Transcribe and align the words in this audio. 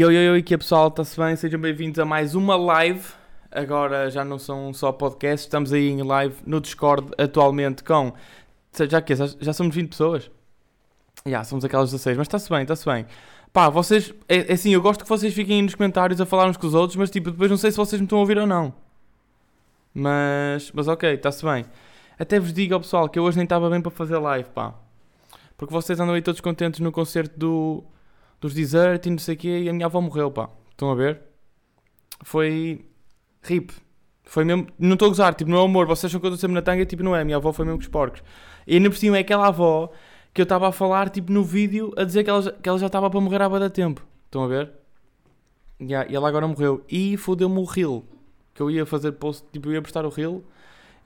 Oi, 0.00 0.28
oi, 0.28 0.42
que 0.44 0.54
é 0.54 0.56
pessoal, 0.56 0.86
está-se 0.86 1.18
bem? 1.18 1.34
Sejam 1.34 1.60
bem-vindos 1.60 1.98
a 1.98 2.04
mais 2.04 2.36
uma 2.36 2.54
live. 2.54 3.04
Agora 3.50 4.08
já 4.08 4.24
não 4.24 4.38
são 4.38 4.72
só 4.72 4.92
podcasts, 4.92 5.46
estamos 5.46 5.72
aí 5.72 5.88
em 5.88 6.04
live 6.04 6.36
no 6.46 6.60
Discord 6.60 7.10
atualmente 7.18 7.82
com. 7.82 8.12
Já 8.88 9.02
que 9.02 9.12
Já 9.16 9.52
somos 9.52 9.74
20 9.74 9.88
pessoas? 9.88 10.30
Já, 11.26 11.42
somos 11.42 11.64
aquelas 11.64 11.90
16, 11.90 12.16
mas 12.16 12.26
está-se 12.28 12.48
bem, 12.48 12.62
está-se 12.62 12.84
bem. 12.84 13.06
Pá, 13.52 13.68
vocês. 13.70 14.14
É, 14.28 14.52
é 14.52 14.52
assim, 14.52 14.70
eu 14.70 14.80
gosto 14.80 15.02
que 15.02 15.08
vocês 15.08 15.34
fiquem 15.34 15.62
nos 15.62 15.74
comentários 15.74 16.20
a 16.20 16.26
falar 16.26 16.46
uns 16.46 16.56
com 16.56 16.68
os 16.68 16.74
outros, 16.74 16.96
mas 16.96 17.10
tipo, 17.10 17.32
depois 17.32 17.50
não 17.50 17.56
sei 17.56 17.72
se 17.72 17.76
vocês 17.76 18.00
me 18.00 18.06
estão 18.06 18.18
a 18.18 18.20
ouvir 18.20 18.38
ou 18.38 18.46
não. 18.46 18.72
Mas. 19.92 20.70
Mas 20.72 20.86
ok, 20.86 21.14
está-se 21.14 21.44
bem. 21.44 21.64
Até 22.16 22.38
vos 22.38 22.52
digo 22.52 22.72
ao 22.72 22.80
pessoal 22.80 23.08
que 23.08 23.18
eu 23.18 23.24
hoje 23.24 23.36
nem 23.36 23.44
estava 23.44 23.68
bem 23.68 23.80
para 23.80 23.90
fazer 23.90 24.16
live, 24.18 24.48
pá. 24.50 24.74
Porque 25.56 25.74
vocês 25.74 25.98
andam 25.98 26.14
aí 26.14 26.22
todos 26.22 26.40
contentes 26.40 26.78
no 26.78 26.92
concerto 26.92 27.36
do 27.36 27.84
dos 28.40 28.54
desert 28.54 29.06
e 29.06 29.10
não 29.10 29.18
sei 29.18 29.34
o 29.34 29.38
quê, 29.38 29.60
e 29.60 29.68
a 29.68 29.72
minha 29.72 29.86
avó 29.86 30.00
morreu, 30.00 30.30
pá. 30.30 30.48
Estão 30.70 30.90
a 30.90 30.94
ver? 30.94 31.20
Foi. 32.22 32.84
RIP. 33.42 33.72
Foi 34.24 34.44
mesmo. 34.44 34.66
Não 34.78 34.92
estou 34.92 35.06
a 35.06 35.08
gozar, 35.08 35.34
tipo, 35.34 35.50
não 35.50 35.58
é 35.58 35.64
amor. 35.64 35.86
Vocês 35.86 36.10
acham 36.10 36.20
que 36.20 36.26
eu 36.26 36.30
estou 36.30 36.40
sempre 36.40 36.54
na 36.54 36.62
tanga? 36.62 36.84
Tipo, 36.84 37.02
não 37.02 37.16
é. 37.16 37.22
A 37.22 37.24
minha 37.24 37.36
avó 37.36 37.52
foi 37.52 37.64
mesmo 37.64 37.78
com 37.78 37.82
os 37.82 37.88
porcos. 37.88 38.22
E 38.66 38.76
ainda 38.76 38.90
por 38.90 38.96
cima 38.96 39.16
é 39.16 39.20
aquela 39.20 39.48
avó 39.48 39.90
que 40.32 40.40
eu 40.40 40.44
estava 40.44 40.68
a 40.68 40.72
falar, 40.72 41.08
tipo, 41.08 41.32
no 41.32 41.42
vídeo, 41.42 41.92
a 41.96 42.04
dizer 42.04 42.22
que 42.22 42.30
ela, 42.30 42.52
que 42.52 42.68
ela 42.68 42.78
já 42.78 42.86
estava 42.86 43.10
para 43.10 43.20
morrer 43.20 43.42
há 43.42 43.48
bastante 43.48 43.72
tempo. 43.72 44.06
Estão 44.26 44.44
a 44.44 44.46
ver? 44.46 44.70
Yeah, 45.80 46.10
e 46.10 46.14
ela 46.14 46.28
agora 46.28 46.46
morreu. 46.46 46.84
E 46.88 47.16
fodeu-me 47.16 47.58
o 47.58 47.64
reel. 47.64 48.04
Que 48.54 48.60
eu 48.60 48.70
ia 48.70 48.84
fazer 48.84 49.12
post, 49.12 49.44
tipo, 49.52 49.68
eu 49.68 49.74
ia 49.74 49.82
postar 49.82 50.04
o 50.04 50.10
reel. 50.10 50.44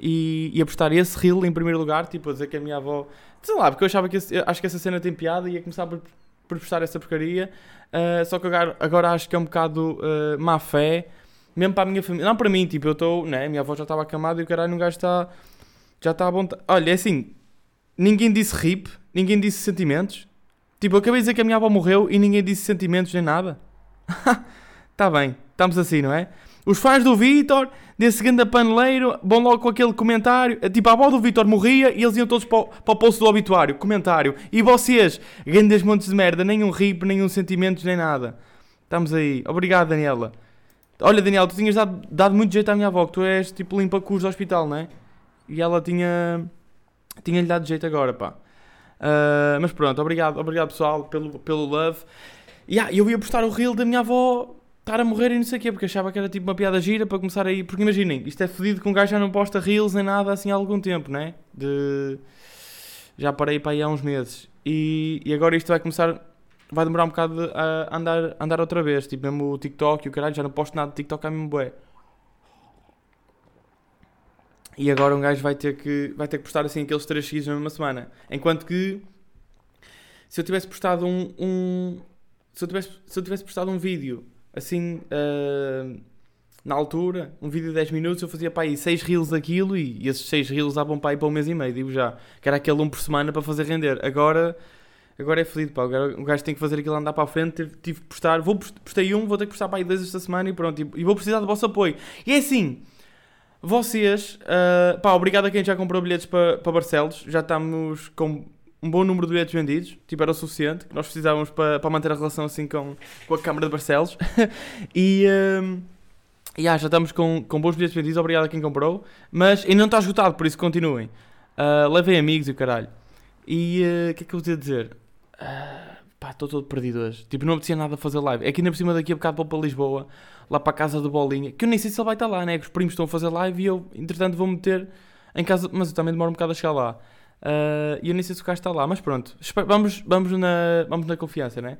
E 0.00 0.50
ia 0.52 0.66
postar 0.66 0.92
esse 0.92 1.16
reel 1.18 1.44
em 1.46 1.52
primeiro 1.52 1.78
lugar, 1.78 2.08
tipo, 2.08 2.28
a 2.30 2.32
dizer 2.32 2.48
que 2.48 2.56
a 2.56 2.60
minha 2.60 2.76
avó. 2.78 3.06
Sei 3.40 3.54
lá, 3.54 3.70
porque 3.70 3.84
eu 3.84 3.86
achava 3.86 4.08
que 4.08 4.16
esse, 4.16 4.36
acho 4.44 4.60
que 4.60 4.66
essa 4.66 4.78
cena 4.78 4.98
tem 4.98 5.12
piada 5.12 5.48
e 5.48 5.52
ia 5.52 5.62
começar 5.62 5.86
por 5.86 6.00
por 6.52 6.60
postar 6.60 6.82
essa 6.82 6.98
porcaria. 6.98 7.50
Uh, 7.92 8.24
só 8.24 8.38
que 8.38 8.46
agora, 8.46 8.76
agora, 8.80 9.10
acho 9.12 9.28
que 9.28 9.36
é 9.36 9.38
um 9.38 9.44
bocado 9.44 9.98
uh, 10.00 10.40
má 10.40 10.58
fé, 10.58 11.08
mesmo 11.54 11.74
para 11.74 11.82
a 11.82 11.86
minha 11.86 12.02
família. 12.02 12.26
Não 12.26 12.36
para 12.36 12.48
mim, 12.48 12.66
tipo, 12.66 12.88
eu 12.88 12.92
estou, 12.92 13.26
né? 13.26 13.48
Minha 13.48 13.60
avó 13.60 13.74
já 13.74 13.82
estava 13.82 14.02
acamada 14.02 14.40
e 14.40 14.44
o 14.44 14.46
caralho, 14.46 14.74
um 14.74 14.78
gajo 14.78 14.96
está. 14.96 15.28
Já 16.00 16.10
está 16.10 16.26
à 16.26 16.30
vontade. 16.30 16.62
Olha, 16.66 16.90
é 16.90 16.94
assim, 16.94 17.32
ninguém 17.96 18.32
disse 18.32 18.56
rip, 18.56 18.90
ninguém 19.14 19.38
disse 19.38 19.58
sentimentos. 19.58 20.26
Tipo, 20.80 20.96
eu 20.96 20.98
acabei 20.98 21.20
de 21.20 21.22
dizer 21.22 21.34
que 21.34 21.40
a 21.40 21.44
minha 21.44 21.56
avó 21.56 21.68
morreu 21.68 22.10
e 22.10 22.18
ninguém 22.18 22.42
disse 22.42 22.62
sentimentos 22.62 23.14
nem 23.14 23.22
nada. 23.22 23.58
Está 24.90 25.08
bem, 25.10 25.36
estamos 25.52 25.78
assim, 25.78 26.02
não 26.02 26.12
é? 26.12 26.28
Os 26.64 26.78
fãs 26.78 27.02
do 27.02 27.16
Vitor, 27.16 27.68
desse 27.98 28.22
grande 28.22 28.46
paneleiro, 28.46 29.18
vão 29.22 29.40
logo 29.40 29.58
com 29.58 29.68
aquele 29.68 29.92
comentário. 29.92 30.58
Tipo, 30.70 30.88
a 30.88 30.92
avó 30.92 31.10
do 31.10 31.20
Vitor 31.20 31.46
morria 31.46 31.90
e 31.90 32.02
eles 32.02 32.16
iam 32.16 32.26
todos 32.26 32.44
para 32.44 32.58
o, 32.58 32.66
para 32.66 32.92
o 32.92 32.96
post 32.96 33.18
do 33.18 33.26
obituário. 33.26 33.74
Comentário. 33.74 34.36
E 34.52 34.62
vocês, 34.62 35.20
grandes 35.44 35.82
montes 35.82 36.08
de 36.08 36.14
merda, 36.14 36.44
nenhum 36.44 36.70
rip, 36.70 37.04
nenhum 37.04 37.28
sentimentos, 37.28 37.82
nem 37.82 37.96
nada. 37.96 38.38
Estamos 38.84 39.12
aí. 39.12 39.42
Obrigado, 39.46 39.88
Daniela. 39.88 40.32
Olha, 41.00 41.20
Daniela, 41.20 41.48
tu 41.48 41.56
tinhas 41.56 41.74
dado, 41.74 42.00
dado 42.08 42.34
muito 42.34 42.52
jeito 42.52 42.68
à 42.68 42.76
minha 42.76 42.86
avó, 42.86 43.06
que 43.06 43.12
tu 43.12 43.22
és 43.22 43.50
tipo 43.50 43.80
limpa 43.80 44.00
cus 44.00 44.22
do 44.22 44.28
hospital, 44.28 44.68
não 44.68 44.76
é? 44.76 44.88
E 45.48 45.60
ela 45.60 45.80
tinha. 45.80 46.48
Tinha-lhe 47.24 47.46
dado 47.46 47.66
jeito 47.66 47.84
agora, 47.84 48.12
pá. 48.12 48.34
Uh, 49.00 49.60
mas 49.60 49.72
pronto, 49.72 50.00
obrigado, 50.00 50.38
obrigado 50.38 50.68
pessoal 50.68 51.04
pelo, 51.04 51.38
pelo 51.40 51.64
love. 51.64 51.98
E 52.68 52.76
yeah, 52.76 52.94
eu 52.94 53.10
ia 53.10 53.18
postar 53.18 53.42
o 53.42 53.50
reel 53.50 53.74
da 53.74 53.84
minha 53.84 53.98
avó 53.98 54.61
estar 54.82 55.00
a 55.00 55.04
morrer 55.04 55.30
e 55.30 55.36
não 55.36 55.44
sei 55.44 55.58
o 55.58 55.62
quê, 55.62 55.72
porque 55.72 55.86
achava 55.86 56.12
que 56.12 56.18
era 56.18 56.28
tipo 56.28 56.44
uma 56.46 56.54
piada 56.54 56.80
gira 56.80 57.06
para 57.06 57.18
começar 57.18 57.46
aí. 57.46 57.64
Porque 57.64 57.82
imaginem, 57.82 58.22
isto 58.26 58.42
é 58.42 58.48
fodido 58.48 58.80
que 58.80 58.88
um 58.88 58.92
gajo 58.92 59.10
já 59.10 59.18
não 59.18 59.30
posta 59.30 59.58
reels 59.58 59.94
nem 59.94 60.04
nada 60.04 60.32
assim 60.32 60.50
há 60.50 60.54
algum 60.54 60.80
tempo, 60.80 61.10
né? 61.10 61.34
De. 61.54 62.18
Já 63.16 63.32
parei 63.32 63.58
para 63.60 63.72
aí 63.72 63.82
há 63.82 63.88
uns 63.88 64.02
meses. 64.02 64.48
E, 64.66 65.22
e 65.24 65.32
agora 65.32 65.56
isto 65.56 65.68
vai 65.68 65.80
começar. 65.80 66.20
Vai 66.70 66.84
demorar 66.86 67.04
um 67.04 67.08
bocado 67.08 67.50
a 67.54 67.96
andar, 67.96 68.36
andar 68.40 68.60
outra 68.60 68.82
vez. 68.82 69.06
Tipo, 69.06 69.24
mesmo 69.24 69.52
o 69.52 69.58
TikTok 69.58 70.06
e 70.06 70.08
o 70.08 70.12
caralho, 70.12 70.34
já 70.34 70.42
não 70.42 70.50
posto 70.50 70.74
nada 70.74 70.90
de 70.90 70.96
TikTok, 70.96 71.26
é 71.26 71.30
mesmo 71.30 71.48
bué. 71.48 71.72
E 74.76 74.90
agora 74.90 75.14
um 75.14 75.20
gajo 75.20 75.42
vai 75.42 75.54
ter 75.54 75.76
que, 75.76 76.14
vai 76.16 76.26
ter 76.26 76.38
que 76.38 76.44
postar 76.44 76.64
assim 76.64 76.82
aqueles 76.82 77.04
3 77.04 77.24
seguidos 77.24 77.46
na 77.46 77.54
mesma 77.54 77.70
semana. 77.70 78.10
Enquanto 78.30 78.66
que. 78.66 79.02
Se 80.28 80.40
eu 80.40 80.44
tivesse 80.44 80.66
postado 80.66 81.06
um. 81.06 81.32
um 81.38 82.00
se, 82.54 82.64
eu 82.64 82.68
tivesse, 82.68 82.90
se 83.06 83.18
eu 83.18 83.22
tivesse 83.22 83.44
postado 83.44 83.70
um 83.70 83.78
vídeo 83.78 84.31
assim, 84.54 85.00
uh, 85.10 86.00
na 86.64 86.74
altura, 86.74 87.32
um 87.42 87.48
vídeo 87.48 87.68
de 87.68 87.74
10 87.74 87.90
minutos, 87.90 88.22
eu 88.22 88.28
fazia 88.28 88.50
para 88.50 88.62
aí 88.64 88.76
6 88.76 89.02
reels 89.02 89.30
daquilo 89.30 89.76
e, 89.76 89.98
e 90.00 90.08
esses 90.08 90.28
6 90.28 90.48
reels 90.50 90.74
davam 90.74 90.98
para 90.98 91.10
aí 91.10 91.16
para 91.16 91.26
um 91.26 91.30
mês 91.30 91.48
e 91.48 91.54
meio, 91.54 91.72
digo 91.72 91.90
já. 91.90 92.16
Que 92.40 92.48
era 92.48 92.56
aquele 92.56 92.80
um 92.80 92.88
por 92.88 93.00
semana 93.00 93.32
para 93.32 93.42
fazer 93.42 93.64
render. 93.64 93.98
Agora, 94.04 94.56
agora 95.18 95.40
é 95.40 95.44
fodido, 95.44 95.72
pá. 95.72 95.82
Agora 95.82 96.20
o 96.20 96.24
gajo 96.24 96.44
tem 96.44 96.54
que 96.54 96.60
fazer 96.60 96.78
aquilo 96.78 96.94
andar 96.94 97.12
para 97.12 97.24
a 97.24 97.26
frente. 97.26 97.56
Tive, 97.56 97.76
tive 97.82 98.00
que 98.02 98.06
postar, 98.06 98.40
vou, 98.40 98.56
postei 98.56 99.12
um, 99.14 99.26
vou 99.26 99.36
ter 99.36 99.46
que 99.46 99.50
postar 99.50 99.68
para 99.68 99.78
aí 99.78 99.84
dois 99.84 100.02
esta 100.02 100.20
semana 100.20 100.48
e 100.50 100.52
pronto. 100.52 100.80
E, 100.80 101.00
e 101.00 101.04
vou 101.04 101.14
precisar 101.16 101.40
do 101.40 101.46
vosso 101.46 101.66
apoio. 101.66 101.96
E 102.26 102.32
é 102.32 102.38
assim. 102.38 102.82
Vocês, 103.60 104.38
uh, 104.42 105.00
pá, 105.00 105.12
obrigado 105.14 105.46
a 105.46 105.50
quem 105.50 105.64
já 105.64 105.76
comprou 105.76 106.02
bilhetes 106.02 106.26
para, 106.26 106.58
para 106.58 106.72
Barcelos. 106.72 107.24
Já 107.28 107.40
estamos 107.40 108.08
com 108.10 108.44
um 108.82 108.90
bom 108.90 109.04
número 109.04 109.26
de 109.26 109.32
bilhetes 109.32 109.54
vendidos, 109.54 109.96
tipo, 110.08 110.22
era 110.22 110.32
o 110.32 110.34
suficiente, 110.34 110.86
que 110.86 110.94
nós 110.94 111.06
precisávamos 111.06 111.50
para, 111.50 111.78
para 111.78 111.90
manter 111.90 112.10
a 112.10 112.14
relação 112.14 112.44
assim 112.44 112.66
com, 112.66 112.96
com 113.28 113.34
a 113.34 113.38
Câmara 113.38 113.66
de 113.66 113.70
Barcelos. 113.70 114.18
e 114.92 115.24
um, 115.62 115.80
yeah, 116.58 116.76
já 116.76 116.88
estamos 116.88 117.12
com, 117.12 117.44
com 117.46 117.60
bons 117.60 117.76
bilhetes 117.76 117.94
vendidos, 117.94 118.16
obrigado 118.16 118.44
a 118.44 118.48
quem 118.48 118.60
comprou, 118.60 119.04
mas 119.30 119.64
ainda 119.64 119.76
não 119.76 119.84
está 119.84 119.98
esgotado, 119.98 120.34
por 120.34 120.46
isso 120.46 120.58
continuem. 120.58 121.08
Uh, 121.56 121.88
levem 121.92 122.18
amigos 122.18 122.48
e 122.48 122.50
o 122.50 122.54
caralho. 122.54 122.88
E 123.46 123.82
ah, 123.84 124.08
o 124.08 124.10
uh, 124.10 124.14
que 124.14 124.24
é 124.24 124.26
que 124.26 124.34
eu 124.34 124.38
vos 124.40 124.48
ia 124.48 124.56
dizer? 124.56 124.96
Uh, 125.34 125.96
pá, 126.18 126.30
estou 126.30 126.48
todo 126.48 126.66
perdido 126.66 127.00
hoje. 127.00 127.24
Tipo, 127.28 127.44
não 127.44 127.54
apetecia 127.54 127.76
nada 127.76 127.96
fazer 127.96 128.18
live. 128.18 128.44
É 128.44 128.50
que 128.50 128.60
ainda 128.60 128.70
por 128.70 128.76
cima 128.76 128.94
daqui 128.94 129.12
a 129.12 129.14
bocado 129.14 129.36
vou 129.36 129.46
para 129.46 129.58
Lisboa, 129.58 130.08
lá 130.50 130.58
para 130.58 130.70
a 130.70 130.74
casa 130.74 131.00
do 131.00 131.08
Bolinha, 131.10 131.52
que 131.52 131.64
eu 131.64 131.68
nem 131.68 131.78
sei 131.78 131.90
se 131.90 132.00
ele 132.00 132.06
vai 132.06 132.14
estar 132.14 132.26
lá, 132.26 132.44
né? 132.44 132.58
Que 132.58 132.64
os 132.64 132.70
primos 132.70 132.94
estão 132.94 133.04
a 133.04 133.08
fazer 133.08 133.28
live 133.28 133.62
e 133.62 133.66
eu, 133.66 133.86
entretanto, 133.94 134.36
vou 134.36 134.46
meter 134.46 134.88
em 135.34 135.44
casa, 135.44 135.68
mas 135.72 135.88
eu 135.88 135.94
também 135.94 136.12
demoro 136.12 136.30
um 136.30 136.32
bocado 136.32 136.52
a 136.52 136.54
chegar 136.54 136.72
lá. 136.72 136.98
Uh, 137.42 137.98
e 138.00 138.08
eu 138.08 138.14
nem 138.14 138.22
sei 138.22 138.36
se 138.36 138.42
o 138.42 138.44
gajo 138.44 138.60
está 138.60 138.70
lá, 138.70 138.86
mas 138.86 139.00
pronto, 139.00 139.36
vamos, 139.66 140.00
vamos, 140.06 140.30
na, 140.38 140.86
vamos 140.88 141.06
na 141.06 141.16
confiança, 141.16 141.60
né? 141.60 141.76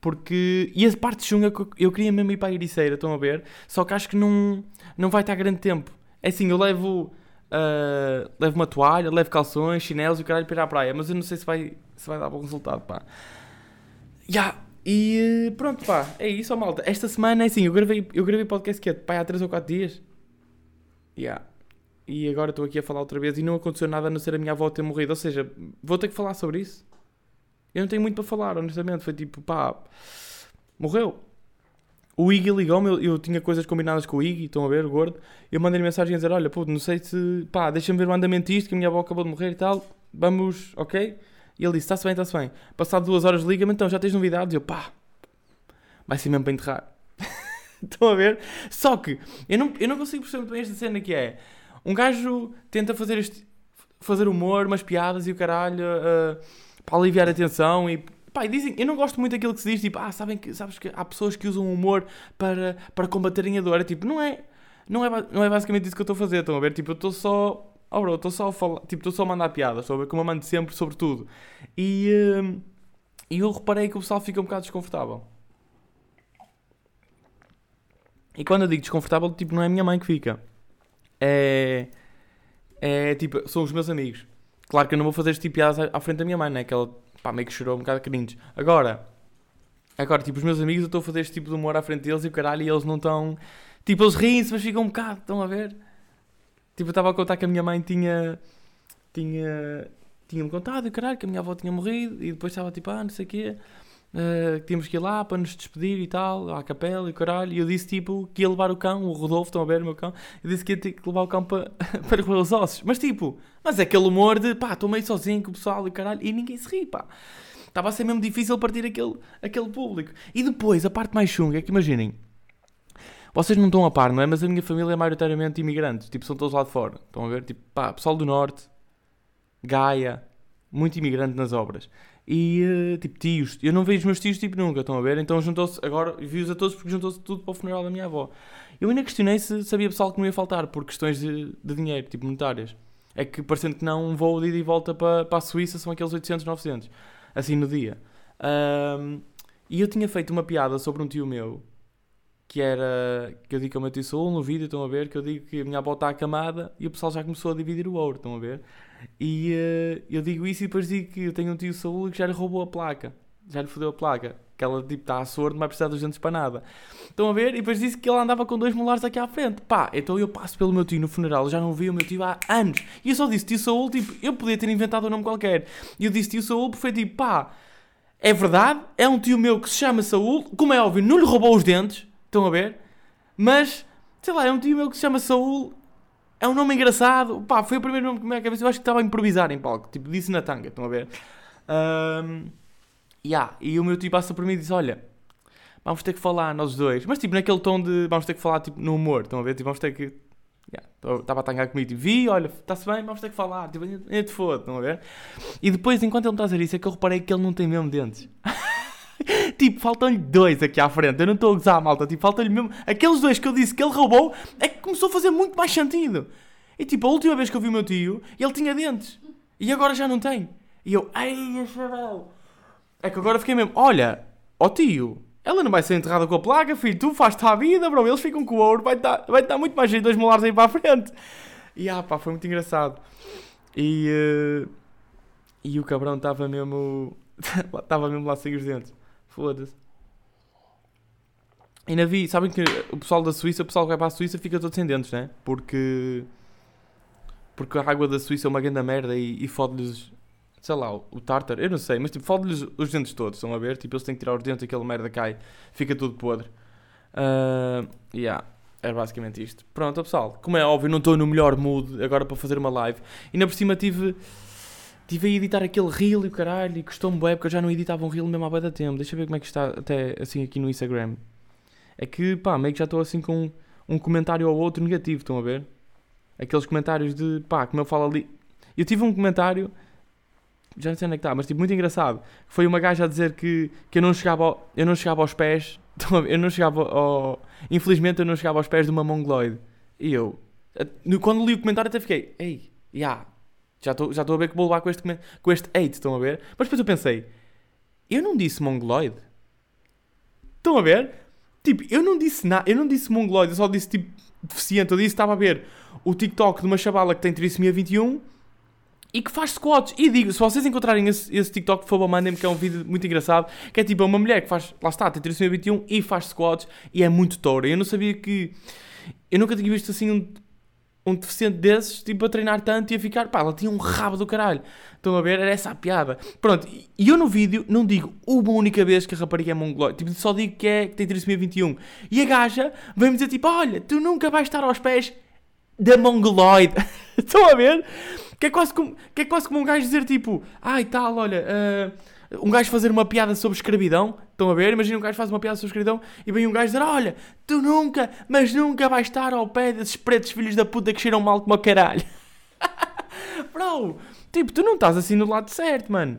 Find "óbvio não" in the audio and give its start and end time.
180.80-181.18, 260.64-260.98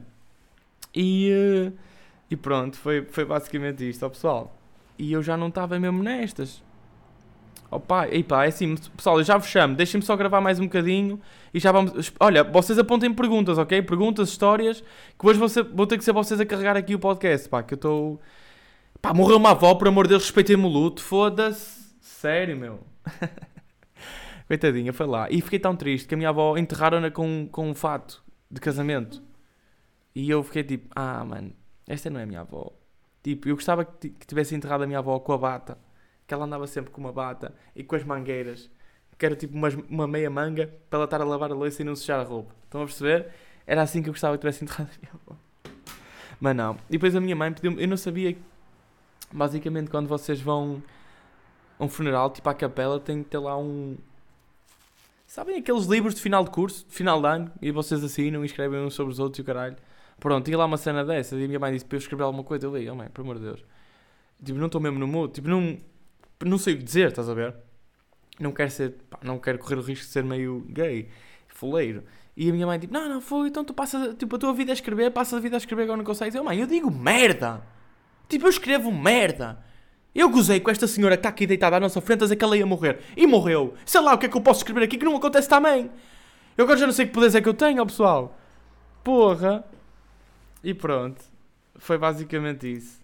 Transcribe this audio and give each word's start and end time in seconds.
E, 0.93 1.31
uh, 1.31 1.73
e 2.31 2.35
pronto, 2.35 2.77
foi, 2.77 3.05
foi 3.11 3.25
basicamente 3.25 3.87
isto, 3.87 4.05
ó 4.05 4.09
pessoal. 4.09 4.57
E 4.97 5.11
eu 5.11 5.21
já 5.21 5.35
não 5.35 5.49
estava 5.49 5.77
mesmo 5.77 6.01
nestas. 6.01 6.63
Opa, 7.75 8.07
e 8.07 8.23
pá, 8.23 8.45
é 8.45 8.47
assim, 8.47 8.75
pessoal, 8.95 9.17
eu 9.17 9.23
já 9.25 9.37
vos 9.37 9.47
chamo, 9.47 9.75
deixem-me 9.75 10.05
só 10.05 10.15
gravar 10.15 10.39
mais 10.39 10.59
um 10.59 10.63
bocadinho 10.63 11.19
e 11.53 11.59
já 11.59 11.73
vamos. 11.73 12.13
Olha, 12.21 12.41
vocês 12.41 12.79
apontem 12.79 13.13
perguntas, 13.13 13.57
ok? 13.57 13.81
Perguntas, 13.81 14.29
histórias, 14.29 14.81
que 15.19 15.27
hoje 15.27 15.37
vão, 15.37 15.49
ser, 15.49 15.63
vão 15.63 15.85
ter 15.85 15.97
que 15.97 16.03
ser 16.05 16.13
vocês 16.13 16.39
a 16.39 16.45
carregar 16.45 16.77
aqui 16.77 16.95
o 16.95 16.99
podcast, 16.99 17.49
pá, 17.49 17.61
que 17.61 17.73
eu 17.73 17.75
estou. 17.75 18.21
Pá, 19.01 19.13
morreu 19.13 19.35
uma 19.35 19.51
avó, 19.51 19.75
por 19.75 19.89
amor 19.89 20.05
de 20.05 20.11
Deus, 20.11 20.23
respeitem-me 20.23 20.63
o 20.63 20.67
luto, 20.69 21.01
foda-se. 21.01 21.85
Sério, 21.99 22.55
meu. 22.55 22.79
Coitadinha, 24.47 24.93
foi 24.93 25.05
lá. 25.05 25.27
E 25.29 25.41
fiquei 25.41 25.59
tão 25.59 25.75
triste 25.75 26.07
que 26.07 26.13
a 26.13 26.17
minha 26.17 26.29
avó 26.29 26.57
enterraram-na 26.57 27.11
com, 27.11 27.49
com 27.51 27.69
um 27.69 27.75
fato 27.75 28.23
de 28.49 28.61
casamento. 28.61 29.21
E 30.15 30.29
eu 30.29 30.41
fiquei 30.43 30.63
tipo, 30.63 30.87
ah, 30.95 31.25
mano, 31.25 31.51
esta 31.85 32.09
não 32.09 32.21
é 32.21 32.23
a 32.23 32.25
minha 32.25 32.41
avó. 32.41 32.71
Tipo, 33.21 33.49
eu 33.49 33.55
gostava 33.55 33.83
que 33.83 34.09
tivesse 34.25 34.55
enterrado 34.55 34.83
a 34.85 34.87
minha 34.87 34.99
avó 34.99 35.19
com 35.19 35.33
a 35.33 35.37
bata 35.37 35.84
que 36.27 36.33
ela 36.33 36.45
andava 36.45 36.65
sempre 36.67 36.91
com 36.91 37.01
uma 37.01 37.11
bata 37.11 37.53
e 37.75 37.83
com 37.83 37.95
as 37.95 38.03
mangueiras, 38.03 38.69
que 39.17 39.25
era 39.25 39.35
tipo 39.35 39.55
uma, 39.55 39.69
uma 39.89 40.07
meia 40.07 40.29
manga 40.29 40.73
para 40.89 40.97
ela 40.97 41.05
estar 41.05 41.21
a 41.21 41.25
lavar 41.25 41.51
a 41.51 41.55
louça 41.55 41.81
e 41.81 41.85
não 41.85 41.95
sujar 41.95 42.19
a 42.19 42.23
roupa. 42.23 42.53
Estão 42.63 42.81
a 42.81 42.85
perceber? 42.85 43.31
Era 43.67 43.81
assim 43.81 44.01
que 44.01 44.09
eu 44.09 44.13
gostava 44.13 44.37
que 44.37 44.41
tivesse 44.41 44.63
enterrado 44.63 44.89
a 44.89 44.99
minha 44.99 45.11
avó. 45.13 45.37
Mas 46.39 46.55
não. 46.55 46.77
E 46.89 46.93
depois 46.93 47.15
a 47.15 47.21
minha 47.21 47.35
mãe 47.35 47.51
pediu 47.51 47.79
Eu 47.79 47.87
não 47.87 47.97
sabia. 47.97 48.35
Basicamente, 49.31 49.89
quando 49.89 50.07
vocês 50.07 50.39
vão 50.39 50.81
a 51.79 51.83
um 51.83 51.89
funeral, 51.89 52.29
tipo 52.29 52.47
à 52.49 52.53
capela, 52.53 52.99
tem 52.99 53.23
que 53.23 53.29
ter 53.29 53.37
lá 53.37 53.57
um. 53.57 53.97
Sabem 55.27 55.57
aqueles 55.57 55.85
livros 55.85 56.15
de 56.15 56.21
final 56.21 56.43
de 56.43 56.51
curso, 56.51 56.85
de 56.87 56.93
final 56.93 57.19
de 57.19 57.27
ano, 57.27 57.51
e 57.61 57.71
vocês 57.71 58.03
assinam 58.03 58.43
e 58.43 58.45
escrevem 58.45 58.79
uns 58.79 58.93
sobre 58.93 59.11
os 59.11 59.19
outros 59.19 59.39
e 59.39 59.41
o 59.41 59.45
caralho. 59.45 59.75
Pronto, 60.19 60.45
tinha 60.45 60.57
lá 60.57 60.65
uma 60.65 60.77
cena 60.77 61.03
dessas 61.03 61.39
e 61.39 61.43
a 61.43 61.47
minha 61.47 61.59
mãe 61.59 61.73
disse 61.73 61.83
para 61.83 61.97
eu 61.97 61.99
escrever 61.99 62.23
alguma 62.23 62.43
coisa. 62.43 62.65
Eu 62.65 62.77
li, 62.77 62.89
oh 62.89 62.95
mãe, 62.95 63.09
pelo 63.09 63.25
amor 63.27 63.39
de 63.39 63.45
Deus. 63.45 63.65
Tipo, 64.43 64.59
não 64.59 64.67
estou 64.67 64.79
mesmo 64.79 64.99
no 64.99 65.07
mood. 65.07 65.33
Tipo, 65.33 65.49
não, 65.49 65.77
não 66.45 66.57
sei 66.57 66.75
o 66.75 66.77
que 66.77 66.83
dizer, 66.83 67.09
estás 67.09 67.29
a 67.29 67.33
ver? 67.33 67.55
Não 68.39 68.51
quero 68.51 68.71
ser, 68.71 68.95
pá, 69.09 69.19
não 69.23 69.39
quero 69.39 69.57
correr 69.57 69.75
o 69.75 69.81
risco 69.81 70.05
de 70.05 70.11
ser 70.11 70.23
meio 70.23 70.65
gay, 70.69 71.09
fuleiro. 71.47 72.03
E 72.37 72.49
a 72.49 72.53
minha 72.53 72.67
mãe, 72.67 72.77
tipo, 72.77 72.93
não, 72.93 73.07
não, 73.07 73.21
foi, 73.21 73.47
então 73.47 73.63
tu 73.63 73.73
passas, 73.73 74.15
tipo, 74.15 74.35
a 74.35 74.39
tua 74.39 74.53
vida 74.53 74.71
a 74.71 74.73
escrever, 74.73 75.09
passas 75.11 75.35
a 75.35 75.39
vida 75.39 75.55
a 75.55 75.57
escrever 75.57 75.83
agora 75.83 75.97
não 75.97 76.05
consegues. 76.05 76.35
Eu, 76.35 76.43
mãe, 76.43 76.59
eu 76.59 76.67
digo 76.67 76.91
merda. 76.91 77.61
Tipo, 78.27 78.45
eu 78.45 78.49
escrevo 78.49 78.91
merda. 78.91 79.63
Eu 80.13 80.29
gozei 80.29 80.59
com 80.59 80.69
esta 80.69 80.87
senhora 80.87 81.15
que 81.15 81.19
está 81.19 81.29
aqui 81.29 81.47
deitada 81.47 81.77
à 81.77 81.79
nossa 81.79 82.01
frente 82.01 82.19
a 82.19 82.25
dizer 82.25 82.35
que 82.35 82.43
ela 82.43 82.57
ia 82.57 82.65
morrer. 82.65 82.99
E 83.15 83.25
morreu. 83.25 83.73
Sei 83.85 84.01
lá 84.01 84.13
o 84.13 84.17
que 84.17 84.25
é 84.25 84.29
que 84.29 84.35
eu 84.37 84.41
posso 84.41 84.61
escrever 84.61 84.83
aqui 84.83 84.97
que 84.97 85.05
não 85.05 85.15
acontece 85.15 85.47
também. 85.47 85.89
Eu 86.57 86.63
agora 86.63 86.79
já 86.79 86.85
não 86.85 86.93
sei 86.93 87.05
que 87.05 87.13
poderes 87.13 87.35
é 87.35 87.41
que 87.41 87.49
eu 87.49 87.53
tenho, 87.53 87.81
ó, 87.81 87.85
pessoal. 87.85 88.37
Porra. 89.03 89.65
E 90.63 90.73
pronto. 90.73 91.21
Foi 91.75 91.97
basicamente 91.97 92.71
isso. 92.71 93.01